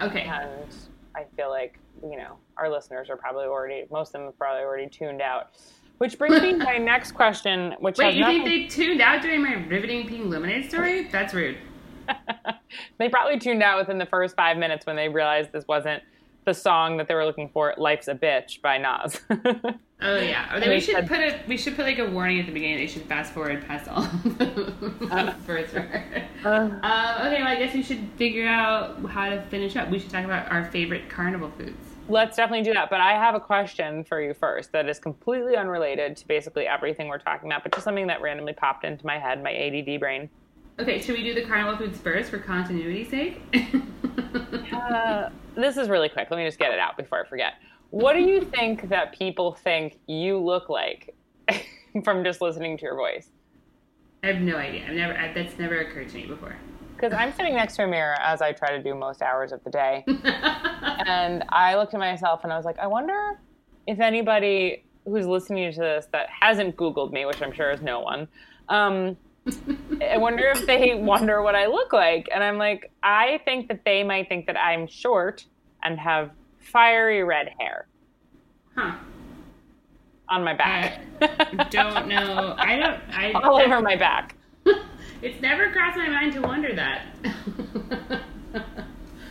Okay. 0.01 0.21
And 0.21 0.73
I 1.15 1.25
feel 1.35 1.49
like, 1.49 1.79
you 2.03 2.17
know, 2.17 2.37
our 2.57 2.69
listeners 2.69 3.09
are 3.09 3.17
probably 3.17 3.45
already, 3.45 3.85
most 3.91 4.15
of 4.15 4.21
them 4.21 4.31
probably 4.37 4.63
already 4.63 4.87
tuned 4.87 5.21
out. 5.21 5.51
Which 5.97 6.17
brings 6.17 6.41
me 6.41 6.51
to 6.53 6.57
my 6.57 6.77
next 6.93 7.11
question, 7.11 7.75
which 7.79 7.95
is 7.95 7.99
Wait, 7.99 8.13
you 8.15 8.21
nothing... 8.21 8.45
think 8.45 8.71
they 8.71 8.75
tuned 8.83 9.01
out 9.01 9.21
during 9.21 9.41
my 9.43 9.55
riveting 9.67 10.07
pink 10.07 10.25
lemonade 10.27 10.69
story? 10.69 11.09
That's 11.11 11.33
rude. 11.33 11.57
they 12.97 13.09
probably 13.09 13.37
tuned 13.37 13.61
out 13.61 13.77
within 13.77 13.97
the 13.97 14.05
first 14.05 14.35
five 14.35 14.57
minutes 14.57 14.85
when 14.85 14.95
they 14.95 15.09
realized 15.09 15.51
this 15.51 15.65
wasn't 15.67 16.01
the 16.45 16.53
song 16.53 16.97
that 16.97 17.07
they 17.07 17.13
were 17.13 17.25
looking 17.25 17.49
for, 17.49 17.73
"Life's 17.77 18.07
a 18.07 18.15
Bitch" 18.15 18.61
by 18.61 18.77
Nas. 18.77 19.19
Oh 20.01 20.17
yeah. 20.17 20.55
Or 20.55 20.59
then 20.59 20.69
we 20.69 20.79
should 20.79 20.95
said- 20.95 21.07
put 21.07 21.19
a 21.19 21.39
we 21.47 21.57
should 21.57 21.75
put 21.75 21.85
like 21.85 21.99
a 21.99 22.09
warning 22.09 22.39
at 22.39 22.45
the 22.45 22.51
beginning. 22.53 22.77
They 22.77 22.87
should 22.87 23.03
fast 23.03 23.33
forward 23.33 23.65
past 23.67 23.87
all 23.89 24.03
first 25.45 25.73
word. 25.73 26.23
Uh. 26.43 26.47
Um, 26.47 26.71
okay, 27.27 27.41
well 27.41 27.47
I 27.47 27.55
guess 27.57 27.73
we 27.73 27.83
should 27.83 28.07
figure 28.15 28.47
out 28.47 29.03
how 29.05 29.29
to 29.29 29.41
finish 29.43 29.75
up. 29.75 29.89
We 29.89 29.99
should 29.99 30.09
talk 30.09 30.23
about 30.23 30.49
our 30.51 30.65
favorite 30.71 31.09
carnival 31.09 31.51
foods. 31.57 31.75
Let's 32.07 32.37
definitely 32.37 32.63
do 32.63 32.73
that. 32.73 32.89
But 32.89 33.01
I 33.01 33.13
have 33.13 33.35
a 33.35 33.39
question 33.39 34.03
for 34.03 34.21
you 34.21 34.33
first 34.33 34.71
that 34.71 34.87
is 34.89 34.99
completely 34.99 35.55
unrelated 35.57 36.15
to 36.17 36.27
basically 36.27 36.65
everything 36.65 37.07
we're 37.07 37.19
talking 37.19 37.49
about, 37.49 37.63
but 37.63 37.71
just 37.73 37.83
something 37.83 38.07
that 38.07 38.21
randomly 38.21 38.53
popped 38.53 38.83
into 38.85 39.05
my 39.05 39.19
head, 39.19 39.43
my 39.43 39.51
ADD 39.53 39.99
brain. 39.99 40.29
Okay, 40.79 41.01
should 41.01 41.15
we 41.15 41.23
do 41.23 41.35
the 41.35 41.43
carnival 41.45 41.75
foods 41.77 41.99
first 41.99 42.29
for 42.31 42.39
continuity's 42.39 43.09
sake? 43.09 43.41
Uh, 44.71 45.29
this 45.55 45.77
is 45.77 45.89
really 45.89 46.09
quick. 46.09 46.29
Let 46.31 46.37
me 46.37 46.45
just 46.45 46.57
get 46.59 46.71
it 46.71 46.79
out 46.79 46.97
before 46.97 47.23
I 47.23 47.27
forget. 47.27 47.53
What 47.91 48.13
do 48.13 48.19
you 48.19 48.41
think 48.41 48.89
that 48.89 49.17
people 49.17 49.53
think 49.53 49.99
you 50.07 50.37
look 50.37 50.69
like 50.69 51.15
from 52.03 52.23
just 52.23 52.41
listening 52.41 52.77
to 52.77 52.83
your 52.83 52.95
voice? 52.95 53.29
I 54.23 54.27
have 54.27 54.41
no 54.41 54.57
idea. 54.57 54.85
I've 54.87 54.95
never 54.95 55.17
I, 55.17 55.33
that's 55.33 55.57
never 55.57 55.79
occurred 55.79 56.09
to 56.09 56.15
me 56.15 56.25
before. 56.25 56.55
Because 56.95 57.13
I'm 57.13 57.33
sitting 57.33 57.55
next 57.55 57.77
to 57.77 57.85
a 57.85 57.87
mirror 57.87 58.15
as 58.19 58.41
I 58.41 58.51
try 58.51 58.71
to 58.71 58.83
do 58.83 58.93
most 58.93 59.21
hours 59.21 59.53
of 59.53 59.63
the 59.63 59.69
day. 59.69 60.03
and 61.05 61.45
I 61.49 61.75
looked 61.75 61.93
at 61.93 61.99
myself 61.99 62.43
and 62.43 62.51
I 62.51 62.57
was 62.57 62.65
like, 62.65 62.77
I 62.77 62.87
wonder 62.87 63.39
if 63.87 63.99
anybody 63.99 64.83
who's 65.05 65.25
listening 65.25 65.71
to 65.71 65.79
this 65.79 66.07
that 66.11 66.27
hasn't 66.29 66.75
Googled 66.75 67.11
me, 67.11 67.25
which 67.25 67.41
I'm 67.41 67.53
sure 67.53 67.71
is 67.71 67.81
no 67.81 68.01
one, 68.01 68.27
um, 68.67 69.17
I 70.01 70.17
wonder 70.17 70.43
if 70.53 70.65
they 70.65 70.95
wonder 70.95 71.41
what 71.41 71.55
I 71.55 71.67
look 71.67 71.93
like. 71.93 72.27
And 72.33 72.43
I'm 72.43 72.57
like, 72.57 72.91
I 73.01 73.39
think 73.45 73.67
that 73.69 73.83
they 73.85 74.03
might 74.03 74.27
think 74.29 74.45
that 74.47 74.57
I'm 74.57 74.87
short 74.87 75.45
and 75.83 75.97
have 75.99 76.31
fiery 76.69 77.23
red 77.23 77.49
hair 77.59 77.87
Huh. 78.75 78.95
on 80.29 80.43
my 80.43 80.53
back. 80.53 81.01
I 81.21 81.67
don't 81.69 82.07
know. 82.07 82.55
I 82.57 82.75
don't. 82.77 83.01
I 83.11 83.31
All 83.43 83.57
over 83.59 83.81
my 83.81 83.95
back. 83.95 84.35
It's 85.21 85.41
never 85.41 85.69
crossed 85.73 85.97
my 85.97 86.07
mind 86.07 86.31
to 86.33 86.39
wonder 86.41 86.73
that. 86.75 87.05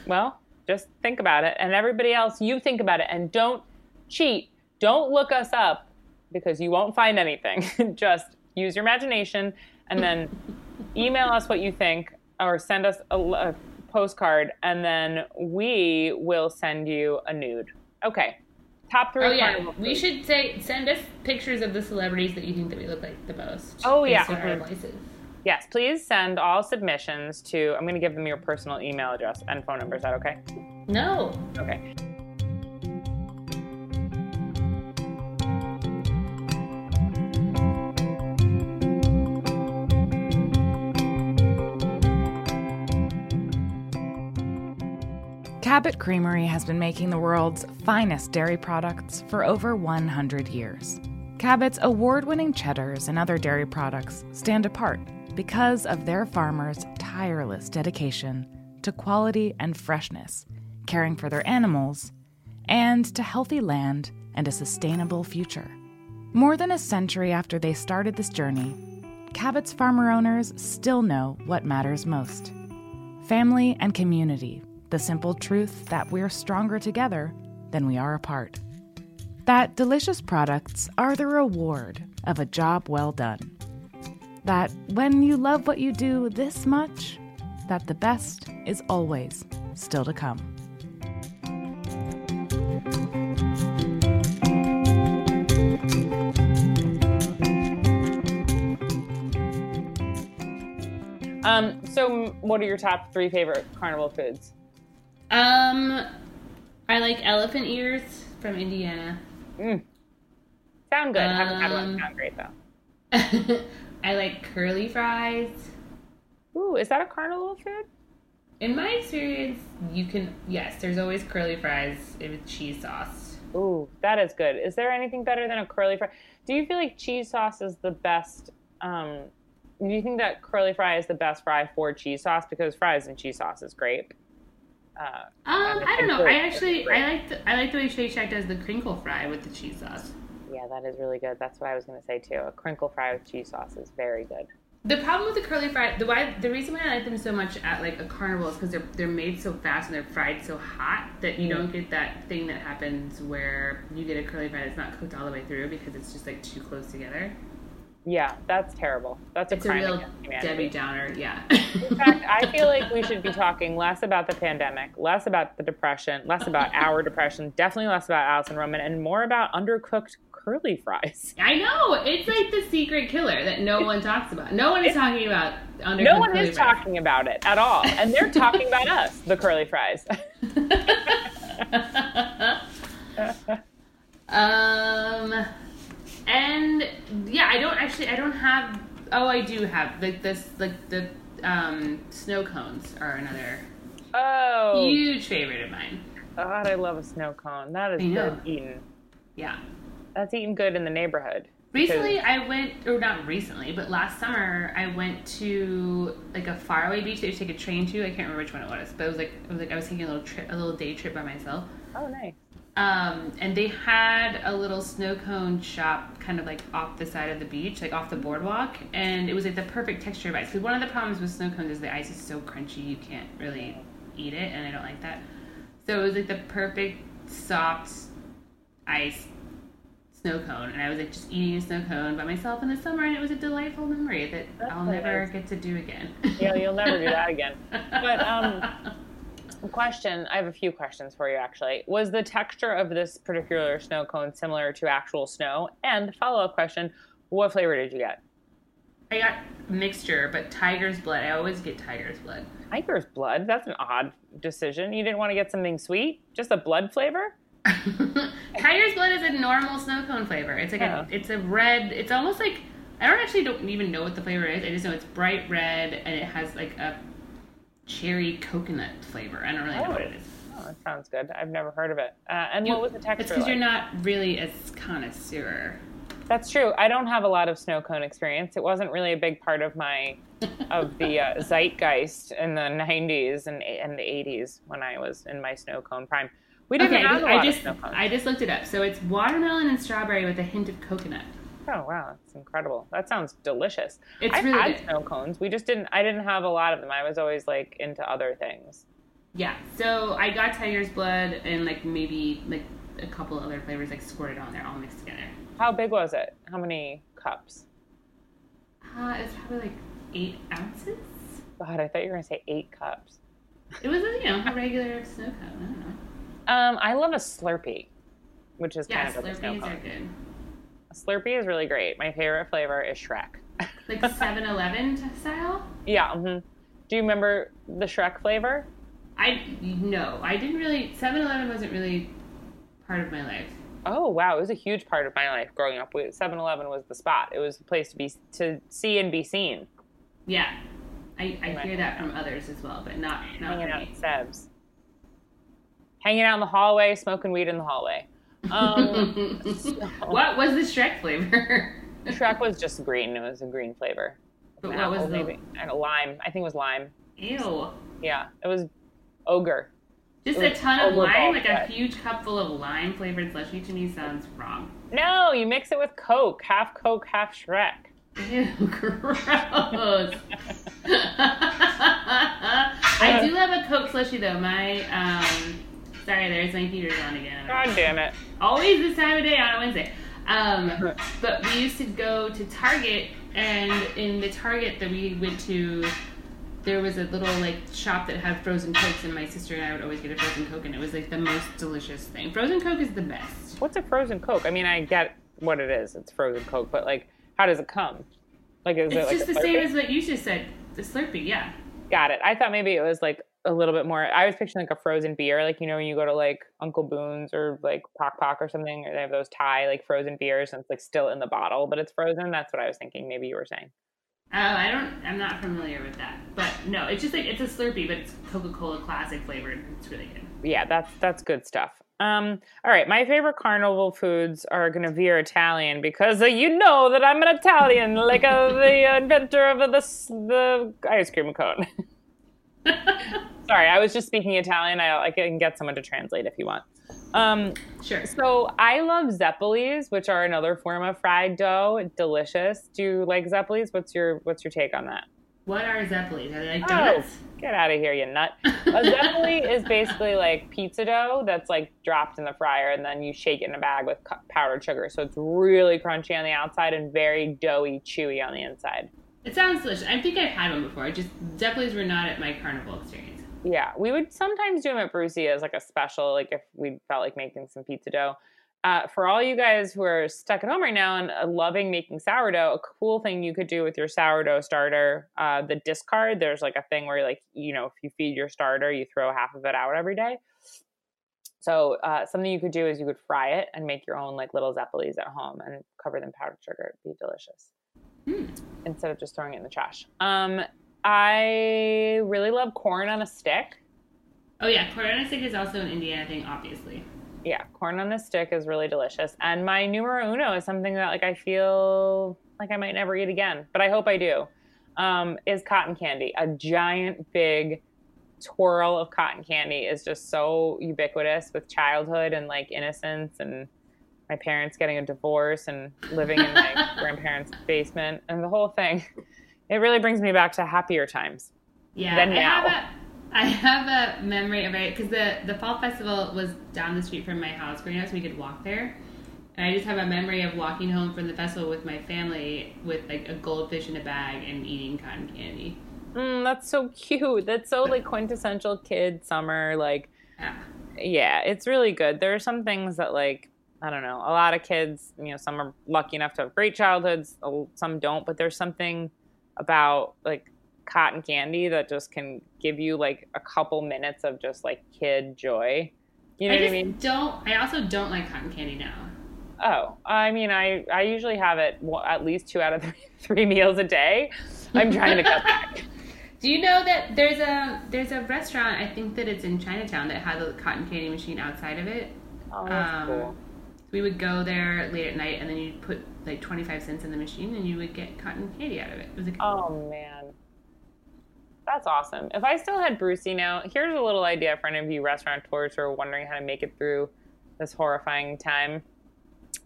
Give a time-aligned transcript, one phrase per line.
[0.07, 1.55] Well, just think about it.
[1.59, 3.07] And everybody else, you think about it.
[3.11, 3.63] And don't
[4.09, 4.51] cheat.
[4.81, 5.89] Don't look us up
[6.33, 7.95] because you won't find anything.
[7.95, 9.53] just use your imagination
[9.91, 10.29] and then
[10.97, 13.55] email us what you think or send us a, a
[13.89, 17.69] postcard and then we will send you a nude.
[18.05, 18.39] Okay.
[18.91, 19.27] Top three.
[19.27, 22.79] oh yeah, we should say send us pictures of the celebrities that you think that
[22.79, 23.83] we look like the most.
[23.85, 24.27] Oh, yeah.
[24.27, 24.93] based on our Mhm.
[25.45, 27.75] Yes, please send all submissions to.
[27.77, 29.97] I'm going to give them your personal email address and phone number.
[29.97, 30.39] Is that okay?
[30.89, 31.33] No.
[31.59, 31.95] Okay.
[45.69, 50.99] Cabot Creamery has been making the world's finest dairy products for over 100 years.
[51.39, 54.99] Cabot's award winning cheddars and other dairy products stand apart
[55.35, 58.49] because of their farmers' tireless dedication
[58.81, 60.47] to quality and freshness,
[60.87, 62.13] caring for their animals,
[62.65, 65.71] and to healthy land and a sustainable future.
[66.33, 68.75] More than a century after they started this journey,
[69.35, 72.55] Cabot's farmer owners still know what matters most
[73.27, 77.33] family and community, the simple truth that we're stronger together
[77.71, 78.59] than we are apart.
[79.45, 83.39] That delicious products are the reward of a job well done.
[84.45, 87.19] That when you love what you do this much,
[87.69, 90.39] that the best is always still to come.
[101.45, 104.53] Um, so, what are your top three favorite carnival foods?
[105.31, 106.07] Um,
[106.89, 109.19] I like elephant ears from Indiana.
[109.59, 109.83] Mm.
[110.93, 111.23] Sound good.
[111.23, 111.85] Haven't had one.
[111.95, 113.61] Um, Sound great though.
[114.05, 115.51] I like curly fries.
[116.57, 117.85] Ooh, is that a carnival food?
[118.61, 119.61] In my experience,
[119.93, 123.37] you can yes, there's always curly fries with cheese sauce.
[123.55, 124.57] Ooh, that is good.
[124.57, 126.09] Is there anything better than a curly fry?
[126.47, 128.51] Do you feel like cheese sauce is the best?
[128.81, 129.25] Um,
[129.81, 132.45] do you think that curly fry is the best fry for cheese sauce?
[132.49, 134.13] Because fries and cheese sauce is great.
[134.99, 136.25] Uh, Um, I don't know.
[136.27, 136.89] I curly fries is actually.
[136.91, 139.51] I like the, I like the way Shake Shack does the crinkle fry with the
[139.51, 140.13] cheese sauce.
[140.53, 141.37] Yeah, that is really good.
[141.39, 142.37] That's what I was going to say too.
[142.47, 144.47] A crinkle fry with cheese sauce is very good.
[144.85, 147.33] The problem with the curly fry, the why, the reason why I like them so
[147.33, 150.45] much at like a carnival is because they're they're made so fast and they're fried
[150.45, 154.49] so hot that you don't get that thing that happens where you get a curly
[154.49, 157.37] fry that's not cooked all the way through because it's just like too close together.
[158.11, 159.19] Yeah, that's terrible.
[159.35, 160.49] That's a It's a crime real against humanity.
[160.49, 161.13] Debbie Downer.
[161.15, 161.43] Yeah.
[161.51, 165.59] In fact, I feel like we should be talking less about the pandemic, less about
[165.59, 170.17] the depression, less about our depression, definitely less about Alison Roman, and more about undercooked
[170.33, 171.35] curly fries.
[171.41, 174.55] I know it's like the secret killer that no one talks about.
[174.55, 176.77] No one is talking about undercooked No one is fries.
[176.77, 180.07] talking about it at all, and they're talking about us, the curly fries.
[184.29, 185.45] um,
[186.29, 186.85] and
[187.27, 188.09] yeah, I don't actually.
[188.09, 188.81] I don't have.
[189.11, 190.49] Oh, I do have like this.
[190.59, 191.09] Like the
[191.43, 193.61] um, snow cones are another
[194.15, 196.01] Oh, huge favorite of mine.
[196.37, 197.73] God, I love a snow cone.
[197.73, 198.81] That is good eaten.
[199.37, 199.59] Yeah.
[200.15, 201.49] That's eaten good in the neighborhood.
[201.73, 207.03] Recently, I went, or not recently, but last summer, I went to like a faraway
[207.03, 208.01] beach that you take a train to.
[208.03, 209.77] I can't remember which one it was, but it was like it was like I
[209.77, 211.65] was taking a little trip, a little day trip by myself.
[211.95, 212.33] Oh, nice.
[212.79, 217.29] Um, and they had a little snow cone shop kind of like off the side
[217.29, 220.37] of the beach, like off the boardwalk, and it was like the perfect texture of
[220.37, 220.47] ice.
[220.47, 222.95] Because one of the problems with snow cones is the ice is so crunchy you
[222.95, 223.77] can't really
[224.17, 225.21] eat it, and I don't like that.
[225.89, 227.93] So it was like the perfect soft
[228.87, 229.27] ice
[230.13, 232.81] snow cone, and I was like just eating a snow cone by myself in the
[232.81, 235.03] summer, and it was a delightful memory that That's I'll nice.
[235.03, 236.15] never get to do again.
[236.39, 237.57] Yeah, you'll never do that again.
[237.73, 238.63] But um,
[239.67, 241.83] question I have a few questions for you actually.
[241.89, 245.69] Was the texture of this particular snow cone similar to actual snow?
[245.83, 246.93] And follow up question
[247.31, 248.23] What flavor did you get?
[249.11, 249.33] I got
[249.69, 251.25] mixture, but tiger's blood.
[251.25, 252.45] I always get tiger's blood.
[252.71, 253.47] Tiger's blood?
[253.47, 254.93] That's an odd decision.
[254.93, 256.21] You didn't want to get something sweet?
[256.35, 257.35] Just a blood flavor?
[257.65, 260.53] Tiger's blood is a normal snow cone flavor.
[260.59, 260.85] It's like Oh.
[260.85, 261.93] a, it's a red.
[261.93, 262.61] It's almost like
[263.01, 264.65] I don't actually don't even know what the flavor is.
[264.65, 266.99] I just know it's bright red and it has like a
[267.89, 269.43] cherry coconut flavor.
[269.45, 270.23] I don't really know what it is.
[270.57, 271.31] Oh, that sounds good.
[271.31, 272.15] I've never heard of it.
[272.29, 273.23] Uh, and what was the texture?
[273.23, 273.49] It's because like?
[273.49, 275.77] you're not really a connoisseur.
[276.27, 276.73] That's true.
[276.77, 278.57] I don't have a lot of snow cone experience.
[278.57, 280.17] It wasn't really a big part of my
[280.71, 285.41] of the uh, zeitgeist in the 90s and and the 80s when I was in
[285.41, 286.29] my snow cone prime.
[286.69, 287.95] We didn't Okay, have a I lot just of snow cones.
[287.97, 288.67] I just looked it up.
[288.67, 291.25] So it's watermelon and strawberry with a hint of coconut.
[291.71, 292.87] Oh wow, that's incredible.
[292.93, 293.99] That sounds delicious.
[294.21, 294.85] It's I've really had good.
[294.85, 295.39] snow cones.
[295.41, 295.89] We just didn't.
[295.93, 296.91] I didn't have a lot of them.
[296.91, 298.87] I was always like into other things.
[299.35, 299.57] Yeah.
[299.77, 302.63] So I got tiger's blood and like maybe like
[303.03, 305.25] a couple other flavors like squirted on there, all mixed together.
[305.59, 306.35] How big was it?
[306.51, 307.65] How many cups?
[308.97, 309.77] Uh, it's probably like
[310.15, 310.97] eight ounces.
[311.59, 313.19] God, I thought you were gonna say eight cups.
[313.83, 315.35] It was, a you know, a regular snow cone.
[315.43, 315.95] I don't know.
[316.53, 317.89] Um, I love a Slurpee,
[318.57, 319.81] which is Yeah, kind of like a snow Slurpees are cone.
[319.83, 320.09] good.
[320.95, 321.99] Slurpee is really great.
[321.99, 323.37] My favorite flavor is Shrek.
[323.89, 325.67] Like 7 Eleven style?
[325.87, 326.13] Yeah.
[326.13, 326.39] hmm
[326.89, 328.67] Do you remember the Shrek flavor?
[329.17, 332.11] I, no, I didn't really, 7 Eleven wasn't really
[332.87, 333.47] part of my life.
[333.87, 335.93] Oh wow, it was a huge part of my life growing up.
[335.95, 337.31] 7-Eleven was the spot.
[337.35, 339.67] It was the place to be to see and be seen.
[340.27, 340.59] Yeah.
[341.19, 343.95] I, I hear that from others as well, but not, not Hanging for out me.
[343.95, 344.49] Seb's.
[346.01, 348.07] Hanging out in the hallway, smoking weed in the hallway.
[348.51, 349.41] Um,
[350.07, 351.75] what was the Shrek flavor?
[352.07, 353.17] Shrek was just green.
[353.17, 354.17] It was a green flavor.
[354.63, 356.19] but what was the, maybe and a lime?
[356.21, 356.91] I think it was lime.
[357.17, 357.69] ew.
[358.03, 358.65] Yeah, it was
[359.27, 359.71] ogre.
[360.25, 363.73] Just a ton of lime, like a huge cup full of lime flavored slushy to
[363.73, 364.71] me sounds wrong.
[364.93, 367.73] No, you mix it with Coke, half Coke, half Shrek.
[368.31, 369.17] Ew, gross.
[373.01, 374.39] I do have a Coke slushy though.
[374.39, 375.61] My um,
[376.09, 377.47] sorry, there's my heaters on again.
[377.47, 378.15] God damn it!
[378.41, 379.93] Always this time of day on a Wednesday.
[380.27, 385.39] Um, but we used to go to Target, and in the Target that we went
[385.41, 385.85] to,
[386.63, 389.73] there was a little like shop that had frozen cokes, and my sister and I
[389.73, 392.33] would always get a frozen coke, and it was like the most delicious thing.
[392.33, 393.61] Frozen coke is the best.
[393.61, 394.47] What's a frozen Coke?
[394.47, 395.95] I mean, I get what it is.
[395.95, 398.05] It's frozen Coke, but like, how does it come?
[398.65, 400.47] Like, is It's it like just the same as what you just said.
[400.75, 401.53] The Slurpee, yeah.
[401.91, 402.21] Got it.
[402.25, 404.05] I thought maybe it was like a little bit more.
[404.05, 406.41] I was picturing like a frozen beer, like you know when you go to like
[406.61, 410.17] Uncle Boone's or like Pok Pok or something, or they have those Thai like frozen
[410.19, 412.31] beers and it's like still in the bottle, but it's frozen.
[412.31, 413.09] That's what I was thinking.
[413.09, 413.71] Maybe you were saying.
[414.33, 414.93] Oh, I don't.
[415.07, 418.13] I'm not familiar with that, but no, it's just like it's a Slurpee, but it's
[418.31, 419.65] Coca-Cola Classic flavored.
[419.79, 420.23] It's really good.
[420.43, 421.71] Yeah, that's that's good stuff.
[422.01, 426.91] Um, all right, my favorite carnival foods are gonna veer Italian because uh, you know
[426.93, 429.81] that I'm an Italian, like uh, the inventor of the
[430.11, 431.67] the ice cream cone.
[433.47, 434.79] Sorry, I was just speaking Italian.
[434.81, 436.65] I, I can get someone to translate if you want.
[437.15, 438.05] Um, Sure.
[438.05, 441.89] so I love zeppelis, which are another form of fried dough.
[441.97, 442.69] Delicious.
[442.75, 443.69] Do you like zeppelis?
[443.73, 445.05] What's your What's your take on that?
[445.47, 446.35] What are Zeppelis?
[446.35, 447.03] Are they like Oh,
[447.39, 448.33] get out of here, you nut.
[448.45, 453.03] A zeppeli is basically like pizza dough that's like dropped in the fryer and then
[453.03, 453.97] you shake it in a bag with
[454.29, 454.89] powdered sugar.
[454.91, 458.91] So it's really crunchy on the outside and very doughy, chewy on the inside.
[459.25, 459.87] It sounds delicious.
[459.87, 460.85] I think I've had one before.
[460.85, 463.23] I just Zeppelis were not at my carnival experience.
[463.45, 466.79] Yeah, we would sometimes do them at Brucie as like a special, like if we
[466.89, 468.15] felt like making some pizza dough.
[468.65, 471.71] Uh, for all you guys who are stuck at home right now and uh, loving
[471.71, 476.19] making sourdough, a cool thing you could do with your sourdough starter, uh, the discard.
[476.19, 479.13] There's like a thing where like you know if you feed your starter, you throw
[479.13, 480.17] half of it out every day.
[481.41, 484.17] So uh, something you could do is you could fry it and make your own
[484.17, 486.75] like little zeppelis at home and cover them powdered sugar.
[486.85, 487.53] It'd be delicious
[488.67, 489.87] instead of just throwing it in the trash.
[490.01, 490.41] Um,
[490.85, 493.57] I really love corn on a stick.
[494.41, 496.85] Oh yeah, corn on a stick is also an Indiana thing, obviously.
[497.25, 499.17] yeah, corn on a stick is really delicious.
[499.21, 503.09] And my numero uno is something that like I feel like I might never eat
[503.09, 504.27] again, but I hope I do.
[504.77, 506.13] Um, is cotton candy.
[506.17, 507.63] A giant big
[508.25, 513.49] twirl of cotton candy is just so ubiquitous with childhood and like innocence and
[514.09, 518.85] my parents getting a divorce and living in my grandparents' basement and the whole thing.
[519.51, 521.33] It really brings me back to happier times.
[521.75, 525.59] Yeah, Then I have a I have a memory of it because the the fall
[525.61, 528.77] festival was down the street from my house growing up, so we could walk there.
[529.37, 532.57] And I just have a memory of walking home from the festival with my family
[532.65, 535.57] with like a goldfish in a bag and eating cotton candy.
[535.95, 537.25] Mm, that's so cute.
[537.27, 539.57] That's so like quintessential kid summer.
[539.57, 539.89] Like,
[540.19, 540.35] Yeah.
[540.77, 542.01] yeah, it's really good.
[542.01, 543.31] There are some things that like
[543.61, 543.97] I don't know.
[543.99, 547.17] A lot of kids, you know, some are lucky enough to have great childhoods,
[547.55, 548.07] some don't.
[548.07, 548.91] But there's something
[549.37, 550.27] about like
[550.67, 555.17] cotton candy that just can give you like a couple minutes of just like kid
[555.17, 555.73] joy.
[556.19, 556.77] You know I what I mean?
[556.81, 557.29] don't.
[557.29, 558.75] I also don't like cotton candy now.
[559.43, 562.73] Oh, I mean, I I usually have it wa- at least two out of three,
[563.01, 564.11] three meals a day.
[564.55, 565.63] I'm trying to cut back.
[566.21, 569.87] Do you know that there's a there's a restaurant I think that it's in Chinatown
[569.89, 571.93] that has a cotton candy machine outside of it.
[572.33, 573.17] Oh, that's Um, cool.
[573.71, 576.91] We would go there late at night and then you'd put like 25 cents in
[576.91, 578.89] the machine and you would get cotton candy out of it.
[578.89, 580.13] It was like Oh man.
[581.47, 582.09] That's awesome.
[582.15, 585.55] If I still had Brucie now, here's a little idea for any of you restaurateurs
[585.55, 586.89] who are wondering how to make it through
[587.39, 588.63] this horrifying time.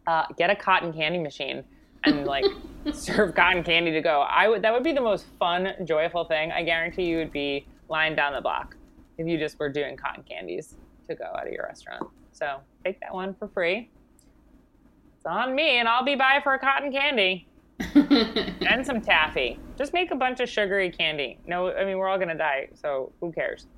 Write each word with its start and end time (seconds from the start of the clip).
Uh, 0.07 0.25
get 0.37 0.51
a 0.51 0.57
cotton 0.57 0.93
candy 0.93 1.19
machine 1.19 1.63
and 2.05 2.25
like 2.27 2.45
serve 2.93 3.35
cotton 3.35 3.63
candy 3.63 3.93
to 3.93 4.01
go. 4.01 4.23
I 4.23 4.49
would 4.49 4.63
that 4.63 4.73
would 4.73 4.83
be 4.83 4.93
the 4.93 5.01
most 5.01 5.27
fun, 5.39 5.75
joyful 5.85 6.25
thing. 6.25 6.51
I 6.53 6.63
guarantee 6.63 7.05
you 7.05 7.19
would 7.19 7.33
be 7.33 7.67
lying 7.89 8.17
down 8.17 8.33
the 8.33 8.41
block 8.41 8.77
if 9.19 9.27
you 9.27 9.39
just 9.39 9.59
were 9.59 9.69
doing 9.69 9.97
cotton 9.97 10.25
candies 10.25 10.75
to 11.09 11.15
go 11.15 11.25
out 11.25 11.47
of 11.47 11.53
your 11.53 11.65
restaurant. 11.65 12.09
So 12.33 12.59
take 12.85 13.01
that 13.01 13.15
one 13.15 13.35
for 13.35 13.49
free. 13.49 13.91
It's 15.23 15.29
on 15.29 15.55
me, 15.55 15.79
and 15.79 15.87
I'll 15.87 16.05
be 16.05 16.17
by 16.17 16.41
for 16.43 16.55
a 16.55 16.59
cotton 16.59 16.91
candy 16.91 17.47
and 17.95 18.85
some 18.85 19.01
taffy. 19.01 19.57
Just 19.79 19.93
make 19.93 20.11
a 20.11 20.17
bunch 20.17 20.41
of 20.41 20.49
sugary 20.49 20.91
candy. 20.91 21.39
No, 21.47 21.71
I 21.71 21.85
mean 21.85 21.97
we're 21.97 22.09
all 22.09 22.19
gonna 22.19 22.37
die, 22.37 22.71
so 22.75 23.13
who 23.21 23.31
cares? 23.31 23.69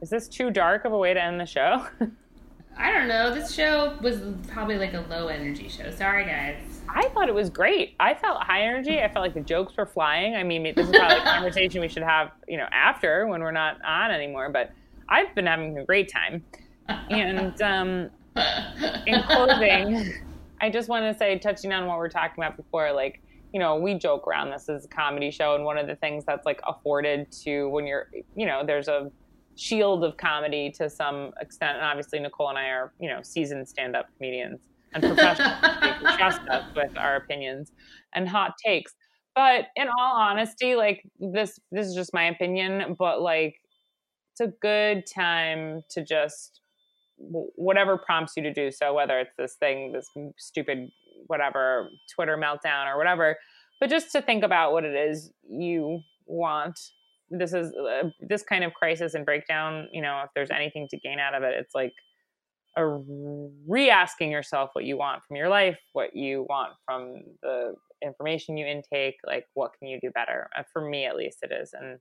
Is 0.00 0.08
this 0.08 0.26
too 0.26 0.50
dark 0.50 0.86
of 0.86 0.94
a 0.94 0.96
way 0.96 1.12
to 1.12 1.22
end 1.22 1.38
the 1.38 1.44
show? 1.44 1.86
I 2.78 2.90
don't 2.92 3.08
know. 3.08 3.34
This 3.34 3.52
show 3.52 3.98
was 4.00 4.22
probably 4.48 4.78
like 4.78 4.94
a 4.94 5.02
low 5.10 5.26
energy 5.26 5.68
show. 5.68 5.90
Sorry, 5.90 6.24
guys. 6.24 6.80
I 6.88 7.06
thought 7.10 7.28
it 7.28 7.34
was 7.34 7.50
great. 7.50 7.94
I 8.00 8.14
felt 8.14 8.42
high 8.42 8.62
energy. 8.62 9.02
I 9.02 9.08
felt 9.12 9.22
like 9.22 9.34
the 9.34 9.42
jokes 9.42 9.76
were 9.76 9.84
flying. 9.84 10.34
I 10.34 10.42
mean, 10.42 10.62
this 10.62 10.88
is 10.88 10.96
probably 10.96 11.18
a 11.18 11.22
conversation 11.24 11.82
we 11.82 11.88
should 11.88 12.04
have, 12.04 12.30
you 12.48 12.56
know, 12.56 12.68
after 12.72 13.26
when 13.26 13.42
we're 13.42 13.50
not 13.50 13.84
on 13.84 14.10
anymore. 14.10 14.48
But 14.48 14.72
I've 15.10 15.34
been 15.34 15.44
having 15.44 15.76
a 15.76 15.84
great 15.84 16.10
time. 16.10 16.42
And 16.88 17.60
um, 17.60 18.10
in 18.36 19.22
closing, 19.22 20.14
I 20.60 20.70
just 20.70 20.88
want 20.88 21.04
to 21.04 21.18
say, 21.18 21.38
touching 21.38 21.72
on 21.72 21.86
what 21.86 21.98
we 21.98 22.06
are 22.06 22.08
talking 22.08 22.42
about 22.42 22.56
before, 22.56 22.92
like, 22.92 23.22
you 23.52 23.58
know, 23.58 23.76
we 23.76 23.94
joke 23.94 24.26
around 24.28 24.50
this 24.50 24.68
is 24.68 24.84
a 24.84 24.88
comedy 24.88 25.30
show, 25.30 25.54
and 25.54 25.64
one 25.64 25.78
of 25.78 25.86
the 25.86 25.96
things 25.96 26.24
that's 26.24 26.46
like 26.46 26.60
afforded 26.66 27.30
to 27.44 27.68
when 27.68 27.86
you're, 27.86 28.08
you 28.36 28.46
know, 28.46 28.62
there's 28.64 28.88
a 28.88 29.10
shield 29.56 30.04
of 30.04 30.16
comedy 30.16 30.70
to 30.70 30.88
some 30.88 31.32
extent, 31.40 31.76
and 31.76 31.84
obviously 31.84 32.18
Nicole 32.20 32.48
and 32.48 32.58
I 32.58 32.66
are, 32.66 32.92
you 33.00 33.08
know, 33.08 33.20
seasoned 33.22 33.68
stand-up 33.68 34.06
comedians 34.16 34.60
and 34.92 35.02
professionals 35.02 35.58
trust 36.16 36.40
us 36.48 36.64
with 36.74 36.96
our 36.96 37.16
opinions 37.16 37.72
and 38.14 38.28
hot 38.28 38.54
takes. 38.64 38.94
But 39.34 39.66
in 39.76 39.88
all 39.88 40.16
honesty, 40.16 40.74
like 40.74 41.04
this, 41.18 41.58
this 41.70 41.86
is 41.86 41.94
just 41.94 42.12
my 42.12 42.24
opinion. 42.24 42.96
But 42.98 43.22
like 43.22 43.56
it's 44.32 44.40
a 44.40 44.52
good 44.60 45.04
time 45.06 45.82
to 45.90 46.04
just 46.04 46.60
whatever 47.20 47.98
prompts 47.98 48.32
you 48.36 48.42
to 48.42 48.52
do 48.52 48.70
so 48.70 48.94
whether 48.94 49.18
it's 49.18 49.34
this 49.36 49.54
thing 49.60 49.92
this 49.92 50.08
stupid 50.38 50.88
whatever 51.26 51.90
twitter 52.14 52.38
meltdown 52.38 52.86
or 52.86 52.96
whatever 52.96 53.36
but 53.80 53.88
just 53.88 54.12
to 54.12 54.22
think 54.22 54.44
about 54.44 54.72
what 54.72 54.84
it 54.84 54.94
is 54.94 55.32
you 55.48 56.00
want. 56.26 56.78
This 57.30 57.54
is 57.54 57.72
uh, 57.74 58.10
this 58.20 58.42
kind 58.42 58.62
of 58.62 58.74
crisis 58.74 59.14
and 59.14 59.24
breakdown 59.24 59.88
you 59.92 60.02
know 60.02 60.22
if 60.24 60.30
there's 60.34 60.50
anything 60.50 60.88
to 60.90 60.98
gain 60.98 61.18
out 61.18 61.34
of 61.34 61.42
it 61.42 61.54
it's 61.56 61.74
like 61.74 61.92
a 62.76 62.86
re-asking 63.66 64.30
yourself 64.30 64.70
what 64.74 64.84
you 64.84 64.96
want 64.96 65.22
from 65.26 65.36
your 65.36 65.48
life 65.48 65.78
what 65.92 66.14
you 66.14 66.46
want 66.48 66.72
from 66.84 67.22
the 67.42 67.74
information 68.02 68.56
you 68.56 68.66
intake 68.66 69.16
like 69.26 69.46
what 69.54 69.72
can 69.78 69.88
you 69.88 69.98
do 70.00 70.10
better? 70.10 70.48
Uh, 70.58 70.62
for 70.72 70.88
me 70.88 71.04
at 71.04 71.16
least 71.16 71.38
it 71.42 71.52
is 71.52 71.72
and 71.72 71.98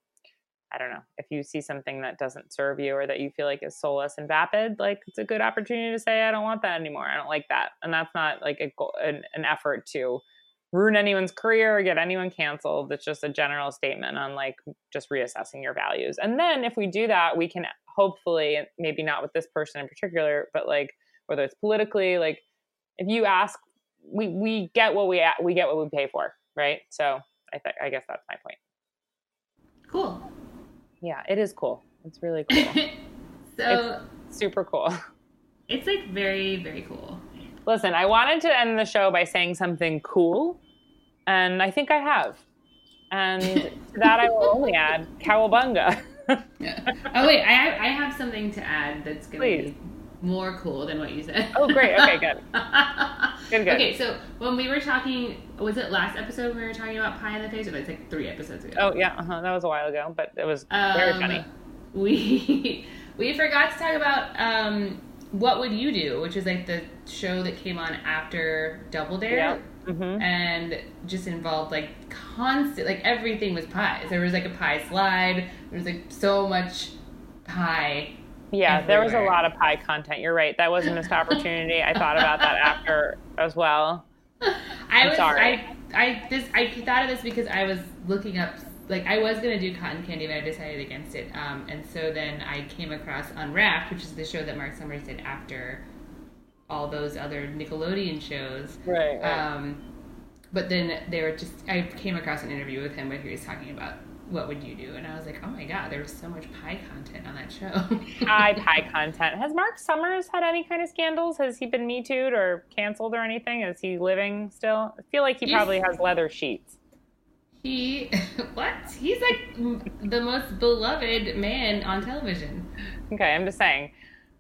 I 0.72 0.78
don't 0.78 0.92
know, 0.92 1.02
if 1.18 1.26
you 1.32 1.42
see 1.42 1.62
something 1.62 2.02
that 2.02 2.20
doesn't 2.20 2.54
serve 2.54 2.80
you 2.80 2.94
or 2.94 3.08
that 3.08 3.20
you 3.20 3.32
feel 3.36 3.46
like 3.48 3.60
is 3.64 3.80
soulless 3.80 4.16
and 4.18 4.28
vapid, 4.28 4.76
like 4.78 5.00
it's 5.08 5.18
a 5.18 5.24
good 5.24 5.42
opportunity 5.42 5.92
to 5.92 6.00
say, 6.00 6.22
I 6.24 6.32
don't 6.32 6.44
want 6.44 6.62
that 6.62 6.80
anymore. 6.80 7.08
I 7.08 7.18
don't 7.18 7.28
like 7.28 7.46
that. 7.50 7.70
And 7.82 7.92
that's 7.92 8.14
not 8.14 8.42
like 8.42 8.60
a 8.60 8.72
an, 9.04 9.24
an 9.34 9.46
effort 9.46 9.88
to 9.94 10.20
ruin 10.72 10.96
anyone's 10.96 11.32
career 11.32 11.80
or 11.80 11.82
get 11.82 11.98
anyone 11.98 12.30
canceled. 12.30 12.92
It's 12.92 13.04
just 13.04 13.24
a 13.24 13.30
general 13.30 13.72
statement 13.72 14.18
on 14.18 14.36
like 14.36 14.58
just 14.94 15.10
reassessing 15.10 15.64
your 15.64 15.74
values. 15.74 16.18
And 16.22 16.38
then 16.38 16.64
if 16.64 16.78
we 16.78 16.86
do 16.86 17.08
that, 17.08 17.36
we 17.36 17.50
can 17.50 17.66
hopefully, 17.88 18.60
maybe 18.78 19.02
not 19.02 19.24
with 19.24 19.34
this 19.34 19.48
person 19.54 19.82
in 19.82 19.88
particular, 19.88 20.50
but 20.54 20.68
like 20.68 20.92
whether 21.26 21.44
it's 21.44 21.56
politically, 21.56 22.20
like 22.20 22.40
if 23.00 23.08
you 23.08 23.26
ask, 23.26 23.58
we, 24.06 24.28
we 24.28 24.70
get 24.76 24.94
what 24.94 25.08
we, 25.08 25.26
we 25.42 25.56
get 25.56 25.68
what 25.68 25.78
we 25.78 25.90
pay 25.92 26.08
for. 26.12 26.34
Right. 26.56 26.82
So 26.92 27.20
I, 27.52 27.58
th- 27.58 27.76
I 27.82 27.90
guess 27.90 28.04
that's 28.08 28.24
my 28.30 28.36
point. 28.44 28.58
Cool. 29.92 30.29
Yeah, 31.02 31.22
it 31.30 31.38
is 31.38 31.54
cool. 31.54 31.84
It's 32.06 32.22
really 32.22 32.46
cool. 32.52 32.74
so 33.58 34.02
it's 34.28 34.38
super 34.38 34.64
cool. 34.64 34.94
It's 35.68 35.86
like 35.88 36.10
very, 36.10 36.64
very 36.64 36.82
cool. 36.84 37.20
Listen, 37.66 37.94
I 37.94 38.06
wanted 38.06 38.42
to 38.42 38.58
end 38.60 38.80
the 38.80 38.86
show 38.86 39.12
by 39.12 39.24
saying 39.24 39.56
something 39.56 40.00
cool, 40.02 40.60
and 41.28 41.62
I 41.62 41.70
think 41.70 41.92
I 41.92 41.98
have. 41.98 42.38
And 43.12 43.42
to 43.44 43.72
that, 43.96 44.20
I 44.20 44.30
will 44.30 44.52
only 44.56 44.74
add 44.74 45.08
cowabunga. 45.20 46.02
yeah. 46.60 46.94
Oh 47.16 47.26
wait, 47.28 47.42
I 47.44 47.52
have, 47.52 47.82
I 47.82 47.88
have 47.88 48.16
something 48.16 48.52
to 48.52 48.62
add 48.64 49.04
that's 49.04 49.28
gonna 49.28 49.40
Please. 49.40 49.72
be 49.72 49.78
more 50.22 50.58
cool 50.58 50.86
than 50.86 51.00
what 51.00 51.12
you 51.12 51.24
said. 51.24 51.52
Oh, 51.56 51.68
great. 51.68 51.98
Okay, 52.00 52.18
good. 52.18 52.42
good, 53.50 53.66
good. 53.66 53.76
Okay, 53.76 53.98
so 53.98 54.18
when 54.38 54.58
we 54.58 54.68
were 54.68 54.80
talking, 54.80 55.42
was 55.58 55.78
it 55.78 55.92
last 55.92 56.18
episode 56.18 56.50
when 56.50 56.58
we 56.58 56.64
were 56.64 56.74
talking 56.74 56.98
about 56.98 57.20
pie 57.20 57.38
in 57.38 57.42
the 57.42 57.50
face, 57.50 57.68
or 57.68 57.72
was 57.72 57.88
it 57.88 57.90
like 57.90 58.10
three 58.10 58.28
episodes 58.28 58.66
ago? 58.66 58.76
Oh 58.80 58.96
yeah, 58.96 59.16
uh-huh. 59.18 59.42
that 59.42 59.52
was 59.52 59.64
a 59.64 59.68
while 59.68 59.88
ago, 59.88 60.14
but 60.16 60.34
it 60.36 60.46
was 60.46 60.66
very 60.70 61.12
um, 61.12 61.22
funny. 61.22 61.46
We 61.94 62.86
we 63.18 63.34
forgot 63.34 63.72
to 63.72 63.80
talk 63.80 63.96
about 63.96 64.40
um, 64.40 65.02
what 65.32 65.60
would 65.60 65.72
you 65.72 65.92
do, 65.92 66.22
which 66.22 66.36
is 66.36 66.46
like 66.46 66.66
the 66.66 66.82
show 67.06 67.42
that 67.44 67.58
came 67.58 67.78
on 67.78 67.94
after 67.94 68.82
Double 68.92 69.18
Dare. 69.18 69.38
Yeah. 69.38 69.58
Mm-hmm. 69.86 70.22
And 70.22 70.82
just 71.08 71.26
involved 71.26 71.72
like 71.72 71.90
constant, 72.10 72.86
like 72.86 73.00
everything 73.04 73.56
was 73.56 73.66
pies. 73.66 74.08
There 74.10 74.20
was 74.20 74.34
like 74.34 74.46
a 74.46 74.50
pie 74.50 74.84
slide. 74.88 75.50
There 75.72 75.80
was 75.80 75.86
like 75.86 76.04
so 76.10 76.48
much 76.48 76.92
pie 77.46 78.19
yeah, 78.52 78.86
there 78.86 79.04
was 79.04 79.14
a 79.14 79.22
lot 79.22 79.46
of 79.46 79.54
pie 79.56 79.76
content. 79.76 80.20
You're 80.20 80.34
right. 80.34 80.56
That 80.58 80.72
was 80.72 80.86
a 80.88 80.94
missed 80.94 81.12
opportunity. 81.12 81.82
I 81.82 81.94
thought 81.94 82.18
about 82.18 82.40
that 82.40 82.56
after 82.58 83.18
as 83.38 83.56
well. 83.56 84.06
I 84.42 84.56
I'm 84.90 85.08
was 85.10 85.18
sorry. 85.18 85.42
I 85.42 85.76
I 85.94 86.28
this 86.30 86.48
I 86.54 86.70
thought 86.82 87.04
of 87.04 87.10
this 87.10 87.22
because 87.22 87.48
I 87.48 87.64
was 87.64 87.80
looking 88.08 88.40
up 88.40 88.56
like 88.88 89.06
I 89.06 89.20
was 89.20 89.38
gonna 89.38 89.60
do 89.60 89.76
cotton 89.76 90.04
candy, 90.06 90.28
but 90.28 90.38
I 90.38 90.42
decided 90.42 90.80
against 90.82 91.16
it. 91.16 91.32
Um, 91.36 91.68
and 91.70 91.86
so 91.86 92.12
then 92.12 92.42
I 92.42 92.66
came 92.70 92.92
across 92.92 93.26
Unwrapped, 93.36 93.92
which 93.92 94.04
is 94.04 94.14
the 94.14 94.26
show 94.26 94.44
that 94.44 94.58
Mark 94.58 94.76
Summers 94.76 95.04
did 95.04 95.20
after 95.22 95.86
all 96.70 96.88
those 96.88 97.18
other 97.18 97.48
Nickelodeon 97.48 98.22
shows. 98.22 98.78
Right. 98.86 99.20
right. 99.20 99.22
Um, 99.22 99.82
but 100.52 100.70
then 100.70 101.04
they 101.10 101.22
were 101.22 101.36
just 101.36 101.54
I 101.68 101.84
came 101.98 102.16
across 102.16 102.44
an 102.44 102.52
interview 102.52 102.82
with 102.82 102.96
him 102.96 103.10
where 103.10 103.20
he 103.20 103.30
was 103.30 103.44
talking 103.44 103.72
about 103.72 103.96
what 104.30 104.48
would 104.48 104.64
you 104.64 104.76
do? 104.76 104.96
And 104.96 105.08
I 105.08 105.16
was 105.16 105.26
like, 105.26 105.42
oh 105.44 105.48
my 105.48 105.66
god, 105.66 105.92
there 105.92 106.02
was 106.02 106.12
so 106.12 106.30
much 106.30 106.46
pie 106.62 106.80
content 106.92 107.28
on 107.28 107.36
that 107.36 107.52
show. 107.52 107.70
pie 108.26 108.54
pie 108.54 108.88
content. 108.92 109.38
Has 109.38 109.54
Mark 109.54 109.80
Summers 109.80 110.28
had 110.32 110.44
any 110.44 110.64
kind 110.64 110.82
of 110.82 110.90
scandals? 110.90 111.38
Has 111.38 111.58
he 111.58 111.66
been 111.66 111.88
me 111.88 112.04
tooed 112.04 112.34
or 112.34 112.66
canceled 112.76 113.14
or 113.14 113.24
anything? 113.24 113.62
Is 113.62 113.80
he 113.80 113.98
living 113.98 114.52
still? 114.52 114.94
I 114.98 115.02
feel 115.12 115.24
like 115.24 115.40
he 115.40 115.52
probably 115.52 115.80
has 115.80 116.00
leather 116.00 116.30
sheets. 116.30 116.78
He 117.64 118.10
what? 118.54 118.74
He's 119.00 119.22
like 119.22 119.56
the 120.10 120.22
most 120.22 120.60
beloved 120.60 121.36
man 121.36 121.84
on 121.84 122.04
television. 122.04 122.68
Okay, 123.12 123.34
I'm 123.34 123.46
just 123.46 123.58
saying. 123.58 123.92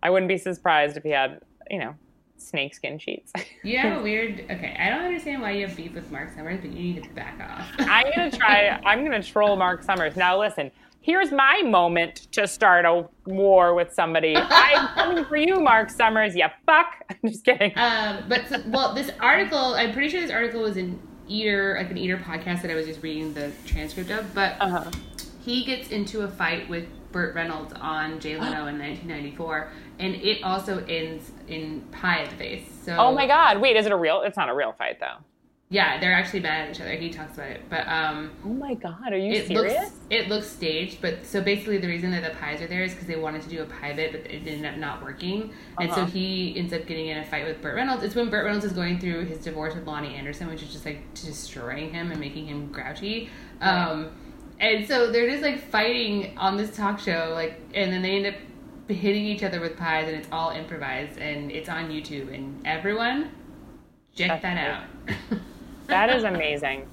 I 0.02 0.10
wouldn't 0.10 0.30
be 0.30 0.38
surprised 0.38 0.96
if 0.96 1.04
he 1.04 1.10
had, 1.10 1.42
you 1.70 1.80
know, 1.80 1.96
snakeskin 2.42 3.00
sheets. 3.00 3.32
you 3.64 3.78
have 3.78 4.00
a 4.00 4.04
weird. 4.04 4.46
Okay, 4.50 4.76
I 4.80 4.90
don't 4.90 5.06
understand 5.06 5.42
why 5.42 5.52
you 5.52 5.68
have 5.68 5.76
beef 5.76 5.94
with 5.94 6.12
Mark 6.12 6.34
Summers, 6.36 6.60
but 6.62 6.72
you 6.72 6.94
need 6.94 7.04
to 7.04 7.10
back 7.12 7.40
off. 7.40 7.68
I'm 7.80 8.08
gonna 8.16 8.32
try. 8.32 8.80
I'm 8.86 9.04
gonna 9.04 9.24
troll 9.24 9.56
Mark 9.56 9.84
Summers. 9.84 10.16
Now 10.16 10.40
listen. 10.40 10.72
Here's 11.02 11.32
my 11.32 11.62
moment 11.64 12.28
to 12.34 12.46
start 12.46 12.86
a 12.86 13.08
war 13.26 13.74
with 13.74 13.94
somebody. 13.94 14.36
I'm 14.38 14.88
coming 14.90 15.26
for 15.26 15.38
you, 15.38 15.60
Mark 15.60 15.90
Summers. 15.90 16.36
You 16.36 16.48
fuck. 16.66 17.04
I'm 17.10 17.30
just 17.30 17.46
kidding. 17.46 17.72
Um, 17.78 18.26
but 18.28 18.66
well, 18.68 18.94
this 18.94 19.10
article. 19.20 19.76
I'm 19.76 19.94
pretty 19.94 20.10
sure 20.10 20.22
this 20.22 20.32
article 20.32 20.62
was 20.62 20.78
in 20.78 21.00
Eater, 21.28 21.78
like 21.80 21.90
an 21.90 21.98
Eater 21.98 22.18
podcast 22.18 22.64
that 22.64 22.72
I 22.72 22.76
was 22.76 22.86
just 22.86 23.02
reading 23.02 23.34
the 23.34 23.52
transcript 23.66 24.12
of. 24.12 24.34
But 24.36 24.58
uh-huh. 24.60 24.92
he 25.42 25.64
gets 25.64 25.90
into 25.90 26.22
a 26.22 26.28
fight 26.28 26.68
with 26.68 26.88
Burt 27.12 27.36
Reynolds 27.36 27.74
on 27.74 28.20
Jay 28.20 28.38
Leno 28.38 28.68
in 28.68 28.80
1994, 28.80 29.72
and 29.99 30.16
it 30.16 30.43
also 30.43 30.84
ends 30.86 31.32
in 31.47 31.82
pie 31.91 32.24
at 32.24 32.30
the 32.30 32.36
face. 32.36 32.64
So 32.84 32.95
oh 32.97 33.14
my 33.14 33.28
god, 33.28 33.60
wait, 33.60 33.76
is 33.76 33.86
it 33.86 33.91
a 33.91 33.97
real? 33.97 34.22
It's 34.22 34.38
not 34.38 34.49
a 34.49 34.53
real 34.53 34.74
fight 34.74 34.99
though. 34.99 35.24
Yeah, 35.72 35.99
they're 35.99 36.14
actually 36.14 36.39
bad 36.39 36.68
at 36.68 36.76
each 36.76 36.82
other. 36.82 36.93
He 36.93 37.12
talks 37.12 37.36
about 37.36 37.51
it, 37.51 37.62
but 37.70 37.88
um. 37.88 38.32
Oh 38.43 38.49
my 38.49 38.74
god, 38.74 39.14
are 39.14 39.18
you 39.18 39.34
it 39.34 39.47
serious? 39.47 39.78
Looks, 39.78 39.95
it 40.10 40.28
looks 40.28 40.47
staged, 40.47 40.99
but 40.99 41.24
so 41.24 41.43
basically 41.43 41.78
the 41.78 41.88
reason 41.88 42.10
that 42.10 42.24
the 42.24 42.36
pies 42.39 42.60
are 42.60 42.66
there 42.66 42.82
is 42.84 42.91
because 42.93 43.05
they 43.05 43.18
wanted 43.18 43.43
to 43.43 43.49
do 43.49 43.62
a 43.62 43.66
pie 43.66 43.93
bit, 43.93 44.12
but 44.12 44.22
it 44.22 44.47
ended 44.47 44.66
up 44.66 44.78
not 44.78 45.03
working, 45.03 45.53
and 45.80 45.91
uh-huh. 45.91 46.07
so 46.07 46.12
he 46.12 46.57
ends 46.57 46.74
up 46.74 46.88
getting 46.88 47.10
in 47.10 47.20
a 47.20 47.26
fight 47.26 47.45
with 47.45 47.62
Burt 47.62 47.76
Reynolds. 47.76 48.03
It's 48.03 48.16
when 48.16 48.32
Burt 48.32 48.45
Reynolds 48.45 48.66
is 48.66 48.74
going 48.74 48.99
through 48.99 49.26
his 49.26 49.38
divorce 49.38 49.76
with 49.76 49.86
Loni 49.86 50.18
Anderson, 50.18 50.47
which 50.47 50.64
is 50.64 50.72
just 50.72 50.86
like 50.86 51.14
destroying 51.14 51.93
him 51.93 52.10
and 52.10 52.20
making 52.20 52.47
him 52.47 52.72
grouchy. 52.72 53.30
Right. 53.62 53.70
Um, 53.70 54.12
and 54.60 54.88
so 54.88 55.12
they're 55.12 55.30
just 55.30 55.41
like 55.43 55.60
fighting 55.70 56.38
on 56.38 56.57
this 56.57 56.76
talk 56.76 56.99
show, 56.99 57.32
like, 57.34 57.60
and 57.74 57.91
then 57.91 58.01
they 58.01 58.18
end 58.18 58.26
up 58.28 58.36
hitting 58.88 59.26
each 59.26 59.43
other 59.43 59.60
with 59.60 59.78
pies, 59.78 60.07
and 60.07 60.18
it's 60.18 60.28
all 60.32 60.51
improvised, 60.51 61.18
and 61.20 61.51
it's 61.51 61.70
on 61.70 61.89
YouTube, 61.89 62.34
and 62.34 62.60
everyone, 62.66 63.32
check 64.16 64.30
That's 64.30 64.41
that 64.41 64.57
out. 64.57 64.84
that 65.88 66.10
is 66.10 66.24
amazing. 66.24 66.88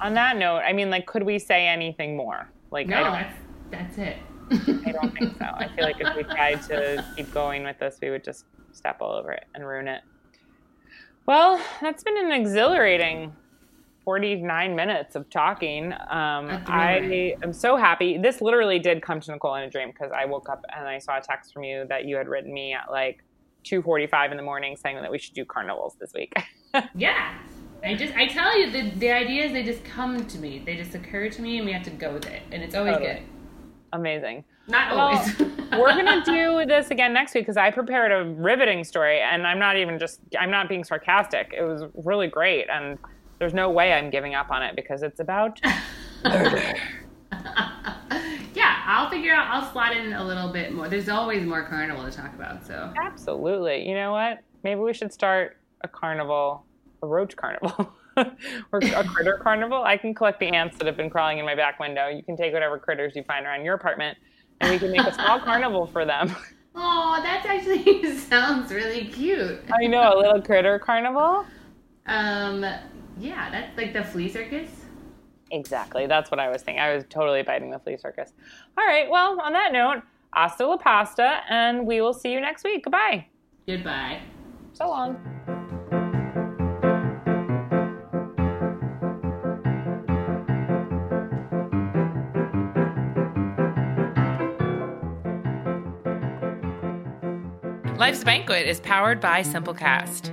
on 0.00 0.14
that 0.14 0.36
note, 0.36 0.58
I 0.58 0.72
mean, 0.72 0.90
like, 0.90 1.06
could 1.06 1.22
we 1.22 1.38
say 1.38 1.66
anything 1.66 2.16
more? 2.16 2.48
Like, 2.70 2.86
no, 2.86 3.02
that's 3.02 3.36
that's 3.70 3.98
it. 3.98 4.16
I 4.50 4.92
don't 4.92 5.16
think 5.16 5.38
so. 5.38 5.46
I 5.46 5.68
feel 5.74 5.84
like 5.84 6.00
if 6.00 6.14
we 6.16 6.22
tried 6.22 6.62
to 6.64 7.04
keep 7.16 7.32
going 7.32 7.64
with 7.64 7.78
this, 7.78 7.98
we 8.02 8.10
would 8.10 8.22
just 8.22 8.44
step 8.72 8.98
all 9.00 9.12
over 9.12 9.32
it 9.32 9.44
and 9.54 9.66
ruin 9.66 9.88
it. 9.88 10.02
Well, 11.26 11.60
that's 11.80 12.02
been 12.02 12.18
an 12.18 12.32
exhilarating 12.32 13.34
49 14.04 14.76
minutes 14.76 15.16
of 15.16 15.28
talking. 15.30 15.92
Um, 15.92 16.62
I 16.66 17.36
am 17.42 17.52
so 17.52 17.76
happy. 17.76 18.18
This 18.18 18.40
literally 18.40 18.78
did 18.78 19.02
come 19.02 19.20
to 19.20 19.32
Nicole 19.32 19.54
in 19.56 19.62
a 19.64 19.70
dream 19.70 19.88
because 19.88 20.12
I 20.12 20.24
woke 20.26 20.48
up 20.48 20.64
and 20.76 20.86
I 20.86 20.98
saw 20.98 21.18
a 21.18 21.20
text 21.20 21.52
from 21.52 21.64
you 21.64 21.86
that 21.88 22.04
you 22.04 22.16
had 22.16 22.28
written 22.28 22.52
me 22.52 22.74
at 22.74 22.90
like 22.90 23.24
2:45 23.64 24.30
in 24.30 24.36
the 24.36 24.42
morning 24.42 24.76
saying 24.76 24.96
that 24.96 25.10
we 25.10 25.18
should 25.18 25.34
do 25.34 25.44
carnivals 25.44 25.96
this 25.98 26.12
week. 26.14 26.32
yeah. 26.94 27.38
I 27.82 27.94
just 27.94 28.14
I 28.14 28.26
tell 28.26 28.58
you 28.58 28.70
the 28.70 28.90
the 28.98 29.10
ideas 29.10 29.52
they 29.52 29.62
just 29.62 29.84
come 29.84 30.26
to 30.26 30.38
me. 30.38 30.62
They 30.64 30.76
just 30.76 30.94
occur 30.94 31.28
to 31.30 31.42
me 31.42 31.58
and 31.58 31.66
we 31.66 31.72
have 31.72 31.84
to 31.84 31.90
go 31.90 32.12
with 32.12 32.26
it. 32.26 32.42
And 32.50 32.62
it's 32.62 32.74
always 32.74 32.94
totally. 32.94 33.14
good. 33.14 33.22
Amazing. 33.92 34.44
Not 34.66 34.92
always. 34.92 35.38
Well, 35.38 35.50
we're 35.80 35.94
gonna 35.94 36.24
do 36.24 36.64
this 36.66 36.90
again 36.90 37.12
next 37.12 37.34
week 37.34 37.44
because 37.44 37.56
I 37.56 37.70
prepared 37.70 38.12
a 38.12 38.30
riveting 38.30 38.84
story, 38.84 39.20
and 39.20 39.46
I'm 39.46 39.58
not 39.58 39.76
even 39.76 39.98
just 39.98 40.20
I'm 40.38 40.50
not 40.50 40.68
being 40.68 40.84
sarcastic. 40.84 41.54
It 41.56 41.62
was 41.62 41.84
really 41.94 42.28
great, 42.28 42.68
and 42.70 42.98
there's 43.38 43.54
no 43.54 43.70
way 43.70 43.92
I'm 43.92 44.10
giving 44.10 44.34
up 44.34 44.50
on 44.50 44.62
it 44.62 44.76
because 44.76 45.02
it's 45.02 45.20
about 45.20 45.60
murder. 46.24 46.74
yeah, 48.54 48.82
I'll 48.86 49.10
figure 49.10 49.34
out. 49.34 49.48
I'll 49.48 49.70
slot 49.72 49.96
in 49.96 50.12
a 50.12 50.24
little 50.24 50.52
bit 50.52 50.72
more. 50.72 50.88
There's 50.88 51.08
always 51.08 51.44
more 51.44 51.64
carnival 51.64 52.04
to 52.04 52.10
talk 52.10 52.34
about. 52.34 52.66
So 52.66 52.92
absolutely. 52.96 53.88
You 53.88 53.94
know 53.94 54.12
what? 54.12 54.40
Maybe 54.62 54.80
we 54.80 54.94
should 54.94 55.12
start 55.12 55.58
a 55.82 55.88
carnival, 55.88 56.64
a 57.02 57.06
roach 57.06 57.36
carnival. 57.36 57.92
or 58.16 58.78
a 58.78 59.04
critter 59.04 59.40
carnival. 59.42 59.82
I 59.82 59.96
can 59.96 60.14
collect 60.14 60.38
the 60.38 60.46
ants 60.46 60.78
that 60.78 60.86
have 60.86 60.96
been 60.96 61.10
crawling 61.10 61.38
in 61.38 61.44
my 61.44 61.54
back 61.54 61.80
window. 61.80 62.08
You 62.08 62.22
can 62.22 62.36
take 62.36 62.52
whatever 62.52 62.78
critters 62.78 63.16
you 63.16 63.24
find 63.24 63.44
around 63.44 63.64
your 63.64 63.74
apartment, 63.74 64.16
and 64.60 64.70
we 64.70 64.78
can 64.78 64.92
make 64.92 65.04
a 65.04 65.12
small 65.12 65.40
carnival 65.44 65.86
for 65.86 66.04
them. 66.04 66.34
Oh, 66.76 67.20
that 67.22 67.44
actually 67.46 68.16
sounds 68.16 68.72
really 68.72 69.06
cute. 69.06 69.60
I 69.72 69.86
know, 69.86 70.16
a 70.16 70.18
little 70.18 70.42
critter 70.42 70.78
carnival. 70.78 71.44
Um, 72.06 72.64
yeah, 73.18 73.50
that's 73.50 73.76
like 73.76 73.92
the 73.92 74.04
flea 74.04 74.28
circus. 74.28 74.68
Exactly. 75.50 76.06
That's 76.06 76.30
what 76.30 76.40
I 76.40 76.48
was 76.48 76.62
thinking. 76.62 76.80
I 76.80 76.94
was 76.94 77.04
totally 77.08 77.42
biting 77.42 77.70
the 77.70 77.78
flea 77.78 77.96
circus. 77.96 78.32
All 78.76 78.84
right. 78.84 79.08
Well, 79.08 79.40
on 79.40 79.52
that 79.52 79.72
note, 79.72 80.02
hasta 80.32 80.66
la 80.66 80.76
pasta, 80.76 81.40
and 81.48 81.86
we 81.86 82.00
will 82.00 82.14
see 82.14 82.32
you 82.32 82.40
next 82.40 82.64
week. 82.64 82.84
Goodbye. 82.84 83.26
Goodbye. 83.66 84.20
So 84.72 84.88
long. 84.88 85.16
Life's 97.96 98.24
Banquet 98.24 98.66
is 98.66 98.80
powered 98.80 99.20
by 99.20 99.42
Simplecast. 99.42 100.32